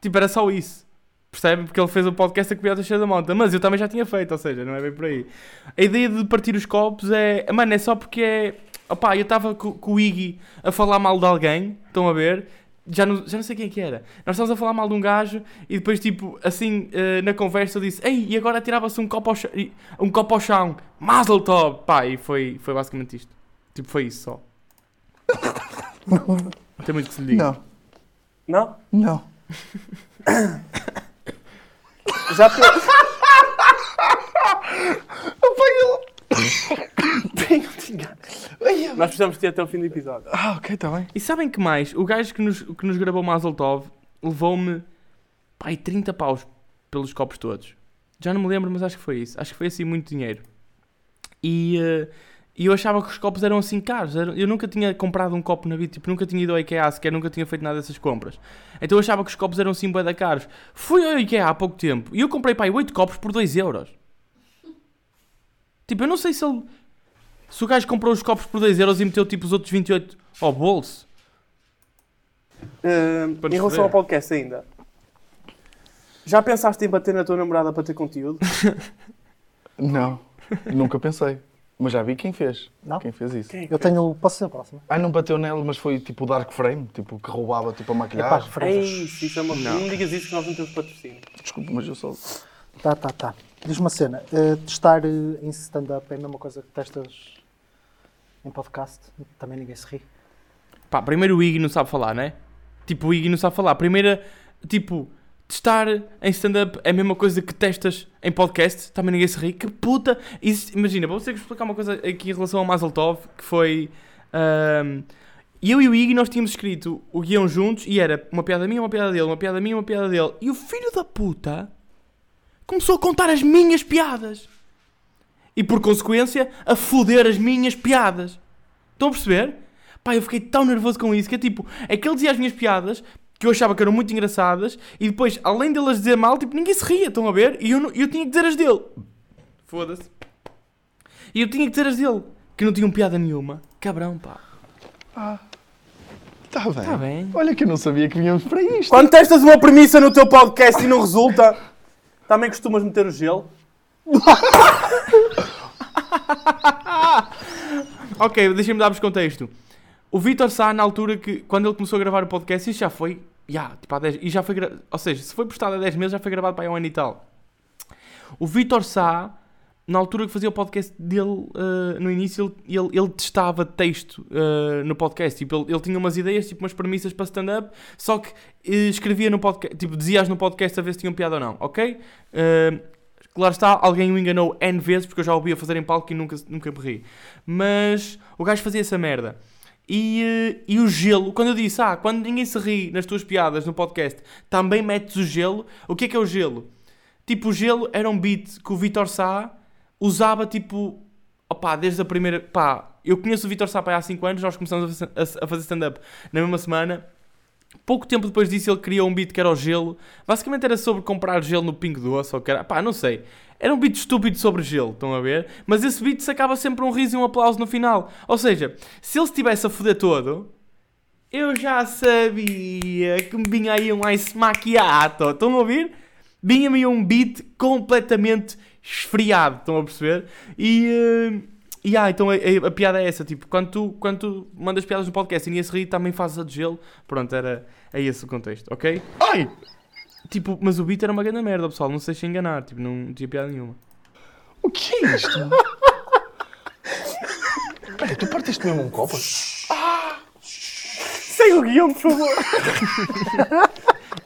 Tipo, 0.00 0.18
era 0.18 0.26
só 0.26 0.50
isso. 0.50 0.84
Percebem? 1.32 1.64
Porque 1.64 1.80
ele 1.80 1.88
fez 1.88 2.06
o 2.06 2.12
podcast 2.12 2.52
a 2.52 2.56
copiar 2.56 2.74
o 2.74 2.76
Teixeira 2.76 3.00
da 3.00 3.06
Mota. 3.06 3.34
Mas 3.34 3.54
eu 3.54 3.58
também 3.58 3.78
já 3.78 3.88
tinha 3.88 4.04
feito, 4.04 4.32
ou 4.32 4.38
seja, 4.38 4.66
não 4.66 4.74
é 4.74 4.82
bem 4.82 4.92
por 4.92 5.06
aí. 5.06 5.26
A 5.76 5.82
ideia 5.82 6.06
de 6.06 6.24
partir 6.26 6.54
os 6.54 6.66
copos 6.66 7.10
é. 7.10 7.50
Mano, 7.50 7.72
é 7.72 7.78
só 7.78 7.96
porque 7.96 8.20
é. 8.22 8.54
Opá, 8.86 9.16
eu 9.16 9.22
estava 9.22 9.54
com, 9.54 9.72
com 9.72 9.94
o 9.94 9.98
Iggy 10.00 10.38
a 10.62 10.70
falar 10.70 10.98
mal 10.98 11.18
de 11.18 11.24
alguém, 11.24 11.78
estão 11.86 12.06
a 12.06 12.12
ver? 12.12 12.48
Já 12.86 13.06
não, 13.06 13.26
já 13.26 13.38
não 13.38 13.42
sei 13.42 13.56
quem 13.56 13.66
é 13.66 13.68
que 13.70 13.80
era. 13.80 14.04
Nós 14.26 14.34
estávamos 14.36 14.50
a 14.50 14.56
falar 14.56 14.74
mal 14.74 14.86
de 14.86 14.94
um 14.94 15.00
gajo 15.00 15.40
e 15.70 15.78
depois, 15.78 15.98
tipo, 15.98 16.38
assim, 16.44 16.90
eh, 16.92 17.22
na 17.22 17.32
conversa 17.32 17.78
eu 17.78 17.82
disse: 17.82 18.06
Ei, 18.06 18.26
e 18.28 18.36
agora 18.36 18.60
tirava-se 18.60 19.00
um 19.00 19.08
copo 19.08 19.30
ao 19.30 19.36
chão. 19.36 19.50
Um 19.98 20.10
copo 20.10 20.34
ao 20.34 20.40
chão. 20.40 20.76
Mazel 21.00 21.40
tov! 21.40 21.84
Pá, 21.86 22.04
e 22.04 22.18
foi, 22.18 22.60
foi 22.60 22.74
basicamente 22.74 23.16
isto. 23.16 23.34
Tipo, 23.72 23.88
foi 23.88 24.04
isso 24.04 24.24
só. 24.24 24.42
Não 26.06 26.50
tem 26.84 26.92
muito 26.92 27.08
que 27.08 27.14
se 27.14 27.22
lhe 27.22 27.28
diga. 27.28 27.56
Não, 28.46 28.76
Não? 28.92 29.00
não. 29.08 29.24
Já 32.36 32.48
pe... 32.48 32.60
Tenho 37.46 37.68
de. 37.68 38.08
Nós 38.96 39.08
precisamos 39.08 39.38
ter 39.38 39.48
até 39.48 39.62
o 39.62 39.66
fim 39.66 39.78
do 39.78 39.86
episódio. 39.86 40.28
Ah, 40.32 40.56
ok, 40.56 40.74
está 40.74 40.90
bem. 40.90 41.06
E 41.14 41.20
sabem 41.20 41.48
que 41.48 41.60
mais? 41.60 41.94
O 41.94 42.04
gajo 42.04 42.32
que 42.34 42.42
nos, 42.42 42.62
que 42.62 42.86
nos 42.86 42.96
gravou 42.96 43.22
Mazel 43.22 43.52
Tov 43.52 43.90
levou-me 44.22 44.82
pai 45.58 45.76
30 45.76 46.12
paus 46.14 46.46
pelos 46.90 47.12
copos 47.12 47.38
todos. 47.38 47.74
Já 48.20 48.32
não 48.32 48.40
me 48.40 48.48
lembro, 48.48 48.70
mas 48.70 48.82
acho 48.82 48.96
que 48.96 49.02
foi 49.02 49.18
isso. 49.18 49.40
Acho 49.40 49.52
que 49.52 49.58
foi 49.58 49.66
assim 49.66 49.84
muito 49.84 50.08
dinheiro. 50.08 50.42
E, 51.42 51.78
eh, 51.80 52.08
e 52.56 52.66
eu 52.66 52.72
achava 52.72 53.02
que 53.02 53.08
os 53.08 53.16
copos 53.16 53.42
eram 53.42 53.58
assim 53.58 53.80
caros. 53.80 54.14
Eu 54.14 54.46
nunca 54.46 54.68
tinha 54.68 54.94
comprado 54.94 55.34
um 55.34 55.40
copo 55.40 55.66
na 55.68 55.76
vida, 55.76 55.94
tipo, 55.94 56.10
nunca 56.10 56.26
tinha 56.26 56.42
ido 56.42 56.52
ao 56.52 56.58
IKEA 56.58 56.90
sequer, 56.90 57.10
nunca 57.10 57.30
tinha 57.30 57.46
feito 57.46 57.62
nada 57.62 57.76
dessas 57.76 57.96
compras. 57.96 58.38
Então 58.80 58.96
eu 58.96 59.00
achava 59.00 59.24
que 59.24 59.30
os 59.30 59.36
copos 59.36 59.58
eram 59.58 59.70
assim 59.70 59.90
bué 59.90 60.02
da 60.02 60.12
caros. 60.12 60.46
Fui 60.74 61.04
ao 61.04 61.18
IKEA 61.18 61.46
há 61.46 61.54
pouco 61.54 61.76
tempo 61.76 62.14
e 62.14 62.20
eu 62.20 62.28
comprei 62.28 62.54
pai 62.54 62.70
8 62.70 62.92
copos 62.92 63.16
por 63.16 63.32
2 63.32 63.56
euros. 63.56 63.88
Tipo, 65.86 66.04
eu 66.04 66.08
não 66.08 66.16
sei 66.16 66.32
se 66.34 66.44
ele. 66.44 66.62
Se 67.48 67.64
o 67.64 67.66
gajo 67.66 67.86
comprou 67.86 68.12
os 68.12 68.22
copos 68.22 68.44
por 68.46 68.60
2 68.60 68.78
euros 68.78 69.00
e 69.00 69.04
meteu 69.04 69.24
tipo 69.24 69.46
os 69.46 69.52
outros 69.52 69.70
28 69.70 70.16
ao 70.40 70.52
bolso. 70.52 71.08
Ah, 72.84 73.26
em 73.26 73.54
relação 73.54 73.70
foder. 73.70 73.82
ao 73.82 73.90
podcast 73.90 74.34
ainda. 74.34 74.64
Já 76.24 76.40
pensaste 76.42 76.84
em 76.84 76.88
bater 76.88 77.12
na 77.12 77.24
tua 77.24 77.36
namorada 77.36 77.72
para 77.72 77.82
ter 77.82 77.94
conteúdo? 77.94 78.38
Não, 79.76 80.20
nunca 80.72 81.00
pensei. 81.00 81.38
Mas 81.78 81.92
já 81.92 82.02
vi 82.02 82.14
quem 82.14 82.32
fez. 82.32 82.70
Não? 82.84 82.98
Quem 83.00 83.10
fez 83.10 83.34
isso. 83.34 83.48
Quem 83.50 83.64
é 83.64 83.66
que 83.66 83.74
Eu 83.74 83.78
fez? 83.78 83.92
tenho. 83.92 84.16
Posso 84.20 84.36
ser 84.38 84.44
a 84.44 84.48
próxima? 84.48 84.80
Ah, 84.88 84.98
não 84.98 85.10
bateu 85.10 85.36
nela, 85.36 85.64
mas 85.64 85.76
foi 85.78 85.98
tipo 85.98 86.24
o 86.24 86.26
Dark 86.26 86.52
Frame, 86.52 86.86
tipo 86.94 87.18
que 87.18 87.30
roubava 87.30 87.72
tipo 87.72 87.90
a 87.92 87.94
Epá, 87.94 88.04
maquilhagem. 88.04 88.46
referências. 88.46 89.22
Ei, 89.22 89.28
isso 89.28 89.38
é 89.38 89.42
uma... 89.42 89.56
Não. 89.56 89.80
não. 89.80 89.88
digas 89.88 90.12
isso 90.12 90.28
que 90.28 90.34
nós 90.34 90.46
não 90.46 90.54
temos 90.54 90.70
patrocínio. 90.72 91.20
Desculpa, 91.42 91.72
mas 91.72 91.88
eu 91.88 91.94
só. 91.94 92.12
Tá, 92.82 92.94
tá, 92.94 93.08
tá. 93.10 93.34
Diz 93.66 93.78
uma 93.78 93.90
cena. 93.90 94.22
eh, 94.32 94.56
testar 94.64 95.04
eh, 95.04 95.08
em 95.42 95.48
stand-up 95.50 96.06
é 96.10 96.14
a 96.14 96.18
mesma 96.18 96.38
coisa 96.38 96.62
que 96.62 96.68
testas 96.68 97.34
em 98.44 98.50
podcast. 98.50 99.00
Também 99.38 99.58
ninguém 99.58 99.74
se 99.74 99.86
ri. 99.86 100.02
Pá, 100.90 101.00
primeiro 101.02 101.36
o 101.36 101.42
Iggy 101.42 101.58
não 101.58 101.68
sabe 101.68 101.88
falar, 101.90 102.14
né? 102.14 102.34
Tipo, 102.86 103.08
o 103.08 103.14
Iggy 103.14 103.28
não 103.28 103.38
sabe 103.38 103.56
falar. 103.56 103.74
Primeira, 103.76 104.24
tipo, 104.68 105.08
testar 105.52 105.86
em 106.22 106.30
stand-up 106.30 106.80
é 106.82 106.90
a 106.90 106.92
mesma 106.94 107.14
coisa 107.14 107.42
que 107.42 107.52
testas 107.52 108.08
em 108.22 108.32
podcast. 108.32 108.90
Também 108.92 109.12
ninguém 109.12 109.28
se 109.28 109.38
ri. 109.38 109.52
Que 109.52 109.70
puta! 109.70 110.18
Isso- 110.40 110.72
imagina, 110.76 111.06
vou 111.06 111.20
ter 111.20 111.34
que 111.34 111.40
explicar 111.40 111.64
uma 111.64 111.74
coisa 111.74 111.92
aqui 111.92 112.30
em 112.30 112.32
relação 112.32 112.60
ao 112.60 112.64
Mazel 112.64 112.90
Tov, 112.90 113.20
que 113.36 113.44
foi... 113.44 113.90
ahm, 114.32 115.02
eu 115.60 115.80
e 115.80 115.88
o 115.88 115.94
Iggy, 115.94 116.14
nós 116.14 116.28
tínhamos 116.28 116.52
escrito 116.52 117.02
o 117.12 117.20
guião 117.20 117.46
juntos 117.46 117.84
e 117.86 118.00
era 118.00 118.26
uma 118.32 118.42
piada 118.42 118.66
minha, 118.66 118.80
uma 118.80 118.88
piada 118.88 119.12
dele, 119.12 119.24
uma 119.24 119.36
piada 119.36 119.60
minha, 119.60 119.76
uma 119.76 119.82
piada 119.82 120.08
dele. 120.08 120.32
E 120.40 120.50
o 120.50 120.54
filho 120.54 120.90
da 120.90 121.04
puta 121.04 121.70
começou 122.66 122.96
a 122.96 122.98
contar 122.98 123.28
as 123.28 123.42
minhas 123.42 123.82
piadas. 123.82 124.48
E 125.54 125.62
por 125.62 125.80
consequência, 125.80 126.50
a 126.64 126.74
foder 126.74 127.26
as 127.26 127.36
minhas 127.36 127.74
piadas. 127.76 128.40
Estão 128.94 129.08
a 129.08 129.10
perceber? 129.12 129.54
Pá, 130.02 130.16
eu 130.16 130.22
fiquei 130.22 130.40
tão 130.40 130.64
nervoso 130.64 130.98
com 130.98 131.14
isso 131.14 131.28
que 131.28 131.34
é 131.36 131.38
tipo, 131.38 131.64
é 131.88 131.96
que 131.96 132.08
ele 132.08 132.14
dizia 132.14 132.30
as 132.32 132.38
minhas 132.38 132.54
piadas 132.54 133.04
que 133.42 133.46
eu 133.48 133.50
achava 133.50 133.74
que 133.74 133.82
eram 133.82 133.90
muito 133.90 134.12
engraçadas 134.12 134.78
e 135.00 135.08
depois, 135.10 135.40
além 135.42 135.72
delas 135.72 135.98
dizer 135.98 136.16
mal, 136.16 136.38
tipo, 136.38 136.54
ninguém 136.54 136.72
se 136.72 136.84
ria, 136.84 137.08
estão 137.08 137.26
a 137.26 137.32
ver? 137.32 137.58
E 137.60 137.72
eu, 137.72 137.80
não- 137.80 137.90
eu 137.90 138.06
tinha 138.08 138.24
que 138.24 138.30
dizer 138.30 138.44
as 138.46 138.54
dele. 138.54 138.80
Foda-se. 139.66 140.08
E 141.34 141.40
eu 141.40 141.50
tinha 141.50 141.64
que 141.64 141.70
dizer 141.70 141.88
as 141.88 141.96
dele, 141.96 142.22
que 142.56 142.64
não 142.64 142.72
tinham 142.72 142.88
piada 142.88 143.18
nenhuma. 143.18 143.60
Cabrão, 143.80 144.16
pá. 144.16 144.36
Está 146.44 146.60
bem. 146.70 146.72
Tá 146.84 146.96
bem. 146.96 147.30
Olha 147.34 147.52
que 147.52 147.64
eu 147.64 147.68
não 147.68 147.76
sabia 147.76 148.08
que 148.08 148.16
vinhamos 148.16 148.44
para 148.44 148.62
isto. 148.62 148.90
Quando 148.90 149.10
testas 149.10 149.42
uma 149.42 149.58
premissa 149.58 149.98
no 149.98 150.12
teu 150.12 150.24
podcast 150.28 150.80
e 150.84 150.86
não 150.86 151.00
resulta, 151.00 151.58
também 152.28 152.48
costumas 152.48 152.84
meter 152.84 153.04
o 153.06 153.10
gelo. 153.10 153.50
Ok, 158.18 158.54
deixem-me 158.54 158.78
dar-vos 158.78 159.00
contexto. 159.00 159.48
O 160.10 160.20
Vitor 160.20 160.50
Sá, 160.50 160.72
na 160.72 160.82
altura 160.82 161.16
que, 161.16 161.38
quando 161.48 161.66
ele 161.66 161.74
começou 161.74 161.96
a 161.96 162.00
gravar 162.00 162.22
o 162.22 162.26
podcast, 162.26 162.70
isso 162.70 162.78
já 162.78 162.90
foi, 162.90 163.20
já, 163.48 163.70
tipo 163.80 163.94
há 163.94 163.98
10, 163.98 164.18
e 164.22 164.28
já 164.30 164.42
foi, 164.42 164.54
gra- 164.54 164.72
ou 164.90 164.98
seja, 164.98 165.22
se 165.22 165.34
foi 165.34 165.46
postado 165.46 165.76
há 165.76 165.78
10 165.78 165.96
meses, 165.96 166.12
já 166.12 166.18
foi 166.18 166.30
gravado 166.30 166.54
para 166.56 166.64
há 166.64 166.70
um 166.70 166.76
ano 166.76 166.86
e 166.86 166.90
tal. 166.90 167.26
O 168.38 168.46
Vitor 168.46 168.82
Sá, 168.82 169.38
na 169.86 169.98
altura 169.98 170.26
que 170.26 170.32
fazia 170.32 170.48
o 170.48 170.52
podcast 170.52 170.94
dele, 170.98 171.48
eh, 171.54 171.98
no 171.98 172.10
início, 172.10 172.54
ele, 172.66 172.78
ele, 172.78 172.98
ele 172.98 173.08
testava 173.10 173.64
texto 173.64 174.24
eh, 174.30 174.82
no 174.84 174.94
podcast, 174.94 175.38
tipo, 175.38 175.56
ele, 175.56 175.72
ele 175.72 175.80
tinha 175.80 175.98
umas 175.98 176.16
ideias, 176.16 176.48
tipo, 176.48 176.62
umas 176.62 176.72
premissas 176.72 177.12
para 177.12 177.24
stand-up, 177.24 177.70
só 177.98 178.18
que 178.18 178.30
eh, 178.64 178.88
escrevia 178.88 179.28
no 179.28 179.38
podcast, 179.38 179.76
tipo, 179.76 179.96
dizias 179.96 180.28
no 180.28 180.36
podcast 180.36 180.78
a 180.78 180.82
ver 180.82 180.94
se 180.94 181.00
tinham 181.00 181.12
piada 181.12 181.34
ou 181.34 181.40
não, 181.40 181.56
ok? 181.60 181.98
Claro 183.34 183.52
está, 183.52 183.78
alguém 183.80 184.12
o 184.12 184.18
enganou 184.18 184.56
N 184.60 184.78
vezes 184.78 185.06
porque 185.06 185.20
eu 185.20 185.24
já 185.24 185.32
o 185.32 185.36
ouvi 185.36 185.52
a 185.52 185.56
fazer 185.56 185.74
em 185.76 185.82
palco 185.82 186.12
e 186.12 186.14
nunca, 186.14 186.36
nunca 186.48 186.70
me. 186.70 187.02
Mas 187.46 188.18
o 188.36 188.44
gajo 188.44 188.62
fazia 188.62 188.82
essa 188.82 188.98
merda. 188.98 189.38
E, 189.88 190.22
eh, 190.22 190.60
e 190.68 190.78
o 190.78 190.88
gelo, 190.88 191.32
quando 191.32 191.48
eu 191.48 191.54
disse, 191.54 191.82
ah, 191.82 191.96
quando 191.96 192.22
ninguém 192.22 192.44
se 192.44 192.58
ri 192.58 192.90
nas 192.92 193.04
tuas 193.04 193.24
piadas 193.24 193.66
no 193.66 193.72
podcast, 193.72 194.20
também 194.48 194.80
metes 194.82 195.16
o 195.16 195.24
gelo. 195.24 195.66
O 195.88 195.96
que 195.96 196.04
é 196.04 196.08
que 196.08 196.16
é 196.16 196.18
o 196.18 196.26
gelo? 196.26 196.70
Tipo, 197.26 197.48
o 197.48 197.52
gelo 197.52 197.88
era 197.92 198.08
um 198.08 198.18
beat 198.18 198.58
que 198.62 198.72
o 198.72 198.76
Vitor 198.76 199.08
Sá 199.08 199.52
usava 200.00 200.46
tipo. 200.46 201.02
Opá, 201.48 201.76
desde 201.76 202.00
a 202.00 202.04
primeira. 202.04 202.40
Pá, 202.40 202.98
eu 203.04 203.16
conheço 203.18 203.46
o 203.46 203.48
Vitor 203.48 203.68
Sá 203.68 203.80
há 203.84 204.02
5 204.02 204.24
anos, 204.26 204.42
nós 204.42 204.56
começamos 204.56 205.02
a 205.02 205.46
fazer- 205.46 205.62
stand-up 205.62 206.00
na 206.32 206.40
mesma 206.40 206.58
semana. 206.58 207.06
Pouco 207.86 208.06
tempo 208.06 208.26
depois 208.26 208.48
disso, 208.50 208.70
ele 208.70 208.80
criou 208.80 209.08
um 209.08 209.14
beat 209.14 209.32
que 209.32 209.40
era 209.40 209.50
o 209.50 209.56
gelo. 209.56 209.96
Basicamente 210.26 210.64
era 210.64 210.76
sobre 210.76 211.02
comprar 211.02 211.42
gelo 211.42 211.62
no 211.64 211.72
Pingo 211.72 212.00
Doce, 212.00 212.34
ou 212.34 212.40
que 212.40 212.50
era. 212.50 212.62
Pá, 212.62 212.82
não 212.82 212.92
sei. 212.92 213.24
Era 213.64 213.72
um 213.72 213.78
beat 213.78 213.94
estúpido 213.94 214.36
sobre 214.36 214.60
gelo, 214.62 214.90
estão 214.90 215.14
a 215.14 215.20
ver? 215.20 215.46
Mas 215.64 215.84
esse 215.84 216.02
beat 216.02 216.20
sacava 216.20 216.56
sempre 216.56 216.84
um 216.84 216.90
riso 216.90 217.16
e 217.16 217.18
um 217.18 217.22
aplauso 217.24 217.60
no 217.60 217.66
final. 217.66 218.10
Ou 218.26 218.36
seja, 218.36 218.76
se 219.00 219.18
ele 219.20 219.26
estivesse 219.26 219.64
a 219.66 219.70
foder 219.70 219.94
todo, 219.96 220.52
eu 221.30 221.54
já 221.54 221.86
sabia 221.86 223.16
que 223.22 223.36
me 223.36 223.44
vinha 223.48 223.72
aí 223.74 223.92
um 223.92 224.08
ice 224.10 224.36
macchiato. 224.36 225.30
Estão 225.30 225.54
a 225.54 225.58
ouvir? 225.58 225.92
Vinha-me 226.42 226.84
um 226.84 227.04
beat 227.04 227.40
completamente 227.56 228.58
esfriado. 228.82 229.58
Estão 229.58 229.78
a 229.78 229.84
perceber? 229.84 230.24
E. 230.58 230.88
eh, 230.88 231.48
e 231.84 231.96
ah, 231.96 232.08
então 232.10 232.30
a, 232.30 232.34
a- 232.34 232.68
a 232.68 232.70
piada 232.70 233.02
é 233.02 233.08
essa, 233.08 233.24
tipo, 233.24 233.48
quando 233.48 233.68
tu, 233.70 233.96
quando 233.98 234.18
tu 234.18 234.46
mandas 234.54 234.84
piadas 234.84 235.06
no 235.06 235.12
podcast 235.12 235.48
e 235.48 235.50
ninguém 235.50 235.64
se 235.64 235.72
ri, 235.72 235.84
também 235.84 236.12
fazes 236.12 236.38
a 236.38 236.44
de 236.44 236.54
gelo. 236.54 236.78
Pronto, 237.08 237.34
era 237.34 237.66
é 237.92 238.00
esse 238.00 238.24
o 238.24 238.28
contexto, 238.28 238.68
ok? 238.72 239.02
Ai! 239.20 239.48
Tipo, 240.32 240.58
mas 240.62 240.78
o 240.78 240.84
beat 240.84 241.02
era 241.02 241.12
uma 241.12 241.22
grande 241.22 241.42
merda, 241.42 241.68
pessoal, 241.68 241.90
não 241.90 241.98
se 241.98 242.06
deixem 242.06 242.30
enganar, 242.30 242.62
tipo, 242.62 242.80
não 242.80 243.12
tinha 243.12 243.28
piada 243.28 243.48
nenhuma. 243.48 243.76
O 244.62 244.70
que 244.70 244.94
é 245.04 245.14
isto? 245.14 245.28
Espera, 247.86 248.16
tu 248.16 248.26
partiste 248.28 248.64
mesmo 248.64 248.84
um 248.84 248.88
copo? 248.88 249.14
Segue 250.40 251.52
o 251.52 251.60
guião, 251.60 251.92
por 251.92 252.00
favor. 252.00 252.28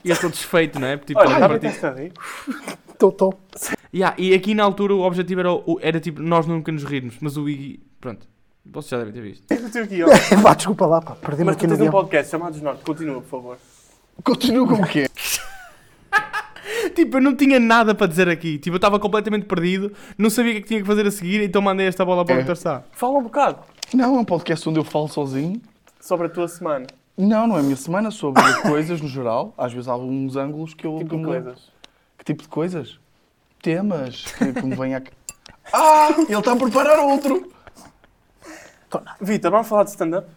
E 0.05 0.09
eu 0.11 0.15
estou 0.15 0.31
desfeito, 0.31 0.79
não 0.79 0.87
é? 0.87 0.97
Tipo, 0.97 1.19
Olha, 1.19 1.33
estava 1.33 1.59
parti-. 1.59 2.13
Estou, 2.89 3.11
estou. 3.11 3.41
Yeah, 3.93 4.15
e 4.17 4.33
aqui 4.33 4.55
na 4.55 4.63
altura 4.63 4.95
o 4.95 5.01
objetivo 5.01 5.41
era, 5.41 5.49
era 5.81 5.99
tipo, 5.99 6.23
nós 6.23 6.47
nunca 6.47 6.71
nos 6.71 6.85
rirmos, 6.85 7.17
mas 7.21 7.37
o 7.37 7.49
Iggy, 7.49 7.81
pronto, 8.01 8.29
vocês 8.65 8.91
já 8.91 8.99
devem 8.99 9.13
ter 9.13 9.23
visto. 9.23 9.45
Segue 9.49 9.65
o 9.65 9.71
teu 9.71 9.85
guião. 9.89 10.09
Vá, 10.41 10.55
desculpa 10.55 10.87
lá, 10.87 11.01
pá. 11.03 11.17
Perdi-me 11.17 11.47
Mas 11.47 11.57
aqui 11.57 11.67
tu 11.67 11.71
no 11.71 11.77
tens 11.77 11.89
um 11.89 11.91
guião. 11.91 12.03
podcast 12.03 12.31
chamado 12.31 12.53
Desnorte. 12.53 12.85
Continua, 12.85 13.21
por 13.23 13.29
favor. 13.29 13.59
Continua 14.23 14.69
com 14.69 14.75
o 14.75 14.87
quê? 14.87 15.09
Tipo, 16.95 17.19
eu 17.19 17.21
não 17.23 17.35
tinha 17.37 17.59
nada 17.61 17.95
para 17.95 18.07
dizer 18.07 18.29
aqui, 18.29 18.59
tipo, 18.59 18.75
eu 18.75 18.79
estava 18.79 18.99
completamente 18.99 19.47
perdido, 19.47 19.93
não 20.19 20.29
sabia 20.31 20.53
o 20.53 20.55
que 20.55 20.59
é 20.59 20.63
que 20.63 20.69
tinha 20.69 20.81
que 20.81 20.87
fazer 20.87 21.07
a 21.07 21.11
seguir, 21.11 21.43
então 21.43 21.61
mandei 21.63 21.87
esta 21.87 22.05
bola 22.05 22.25
para 22.25 22.35
o 22.35 22.39
É. 22.39 22.41
Vitor 22.41 22.57
Sá. 22.57 22.83
Fala 22.93 23.19
um 23.19 23.23
bocado 23.23 23.59
Não, 23.95 24.17
é 24.17 24.19
um 24.21 24.25
podcast 24.25 24.69
onde 24.69 24.79
eu 24.81 24.85
falo 24.85 25.09
sozinho. 25.09 25.61
sobre 26.01 26.27
a 26.27 26.31
tua 26.31 26.49
semana. 26.49 26.87
Não, 27.17 27.47
não 27.47 27.57
é 27.57 27.61
a 27.61 27.63
minha 27.63 27.77
semana, 27.77 28.11
sobre 28.11 28.43
coisas 28.63 29.01
no 29.01 29.09
geral. 29.09 29.55
Às 29.57 29.73
vezes 29.73 29.89
há 29.89 29.93
alguns 29.93 30.37
ângulos 30.37 30.75
que 30.75 30.87
eu. 30.87 30.99
Tipo 30.99 31.17
de 31.17 31.25
coisas. 31.25 31.73
Que 32.19 32.25
tipo 32.25 32.43
de 32.43 32.49
coisas? 32.49 32.99
Temas 33.63 34.25
que, 34.37 34.53
que 34.53 34.63
me 34.63 34.75
vêm 34.77 34.95
a. 34.97 35.03
Ah! 35.73 36.09
Ele 36.29 36.39
está 36.39 36.53
a 36.53 36.57
preparar 36.57 36.99
outro! 36.99 37.51
Vitor, 39.21 39.51
vamos 39.51 39.67
falar 39.69 39.85
de 39.85 39.91
stand-up? 39.91 40.29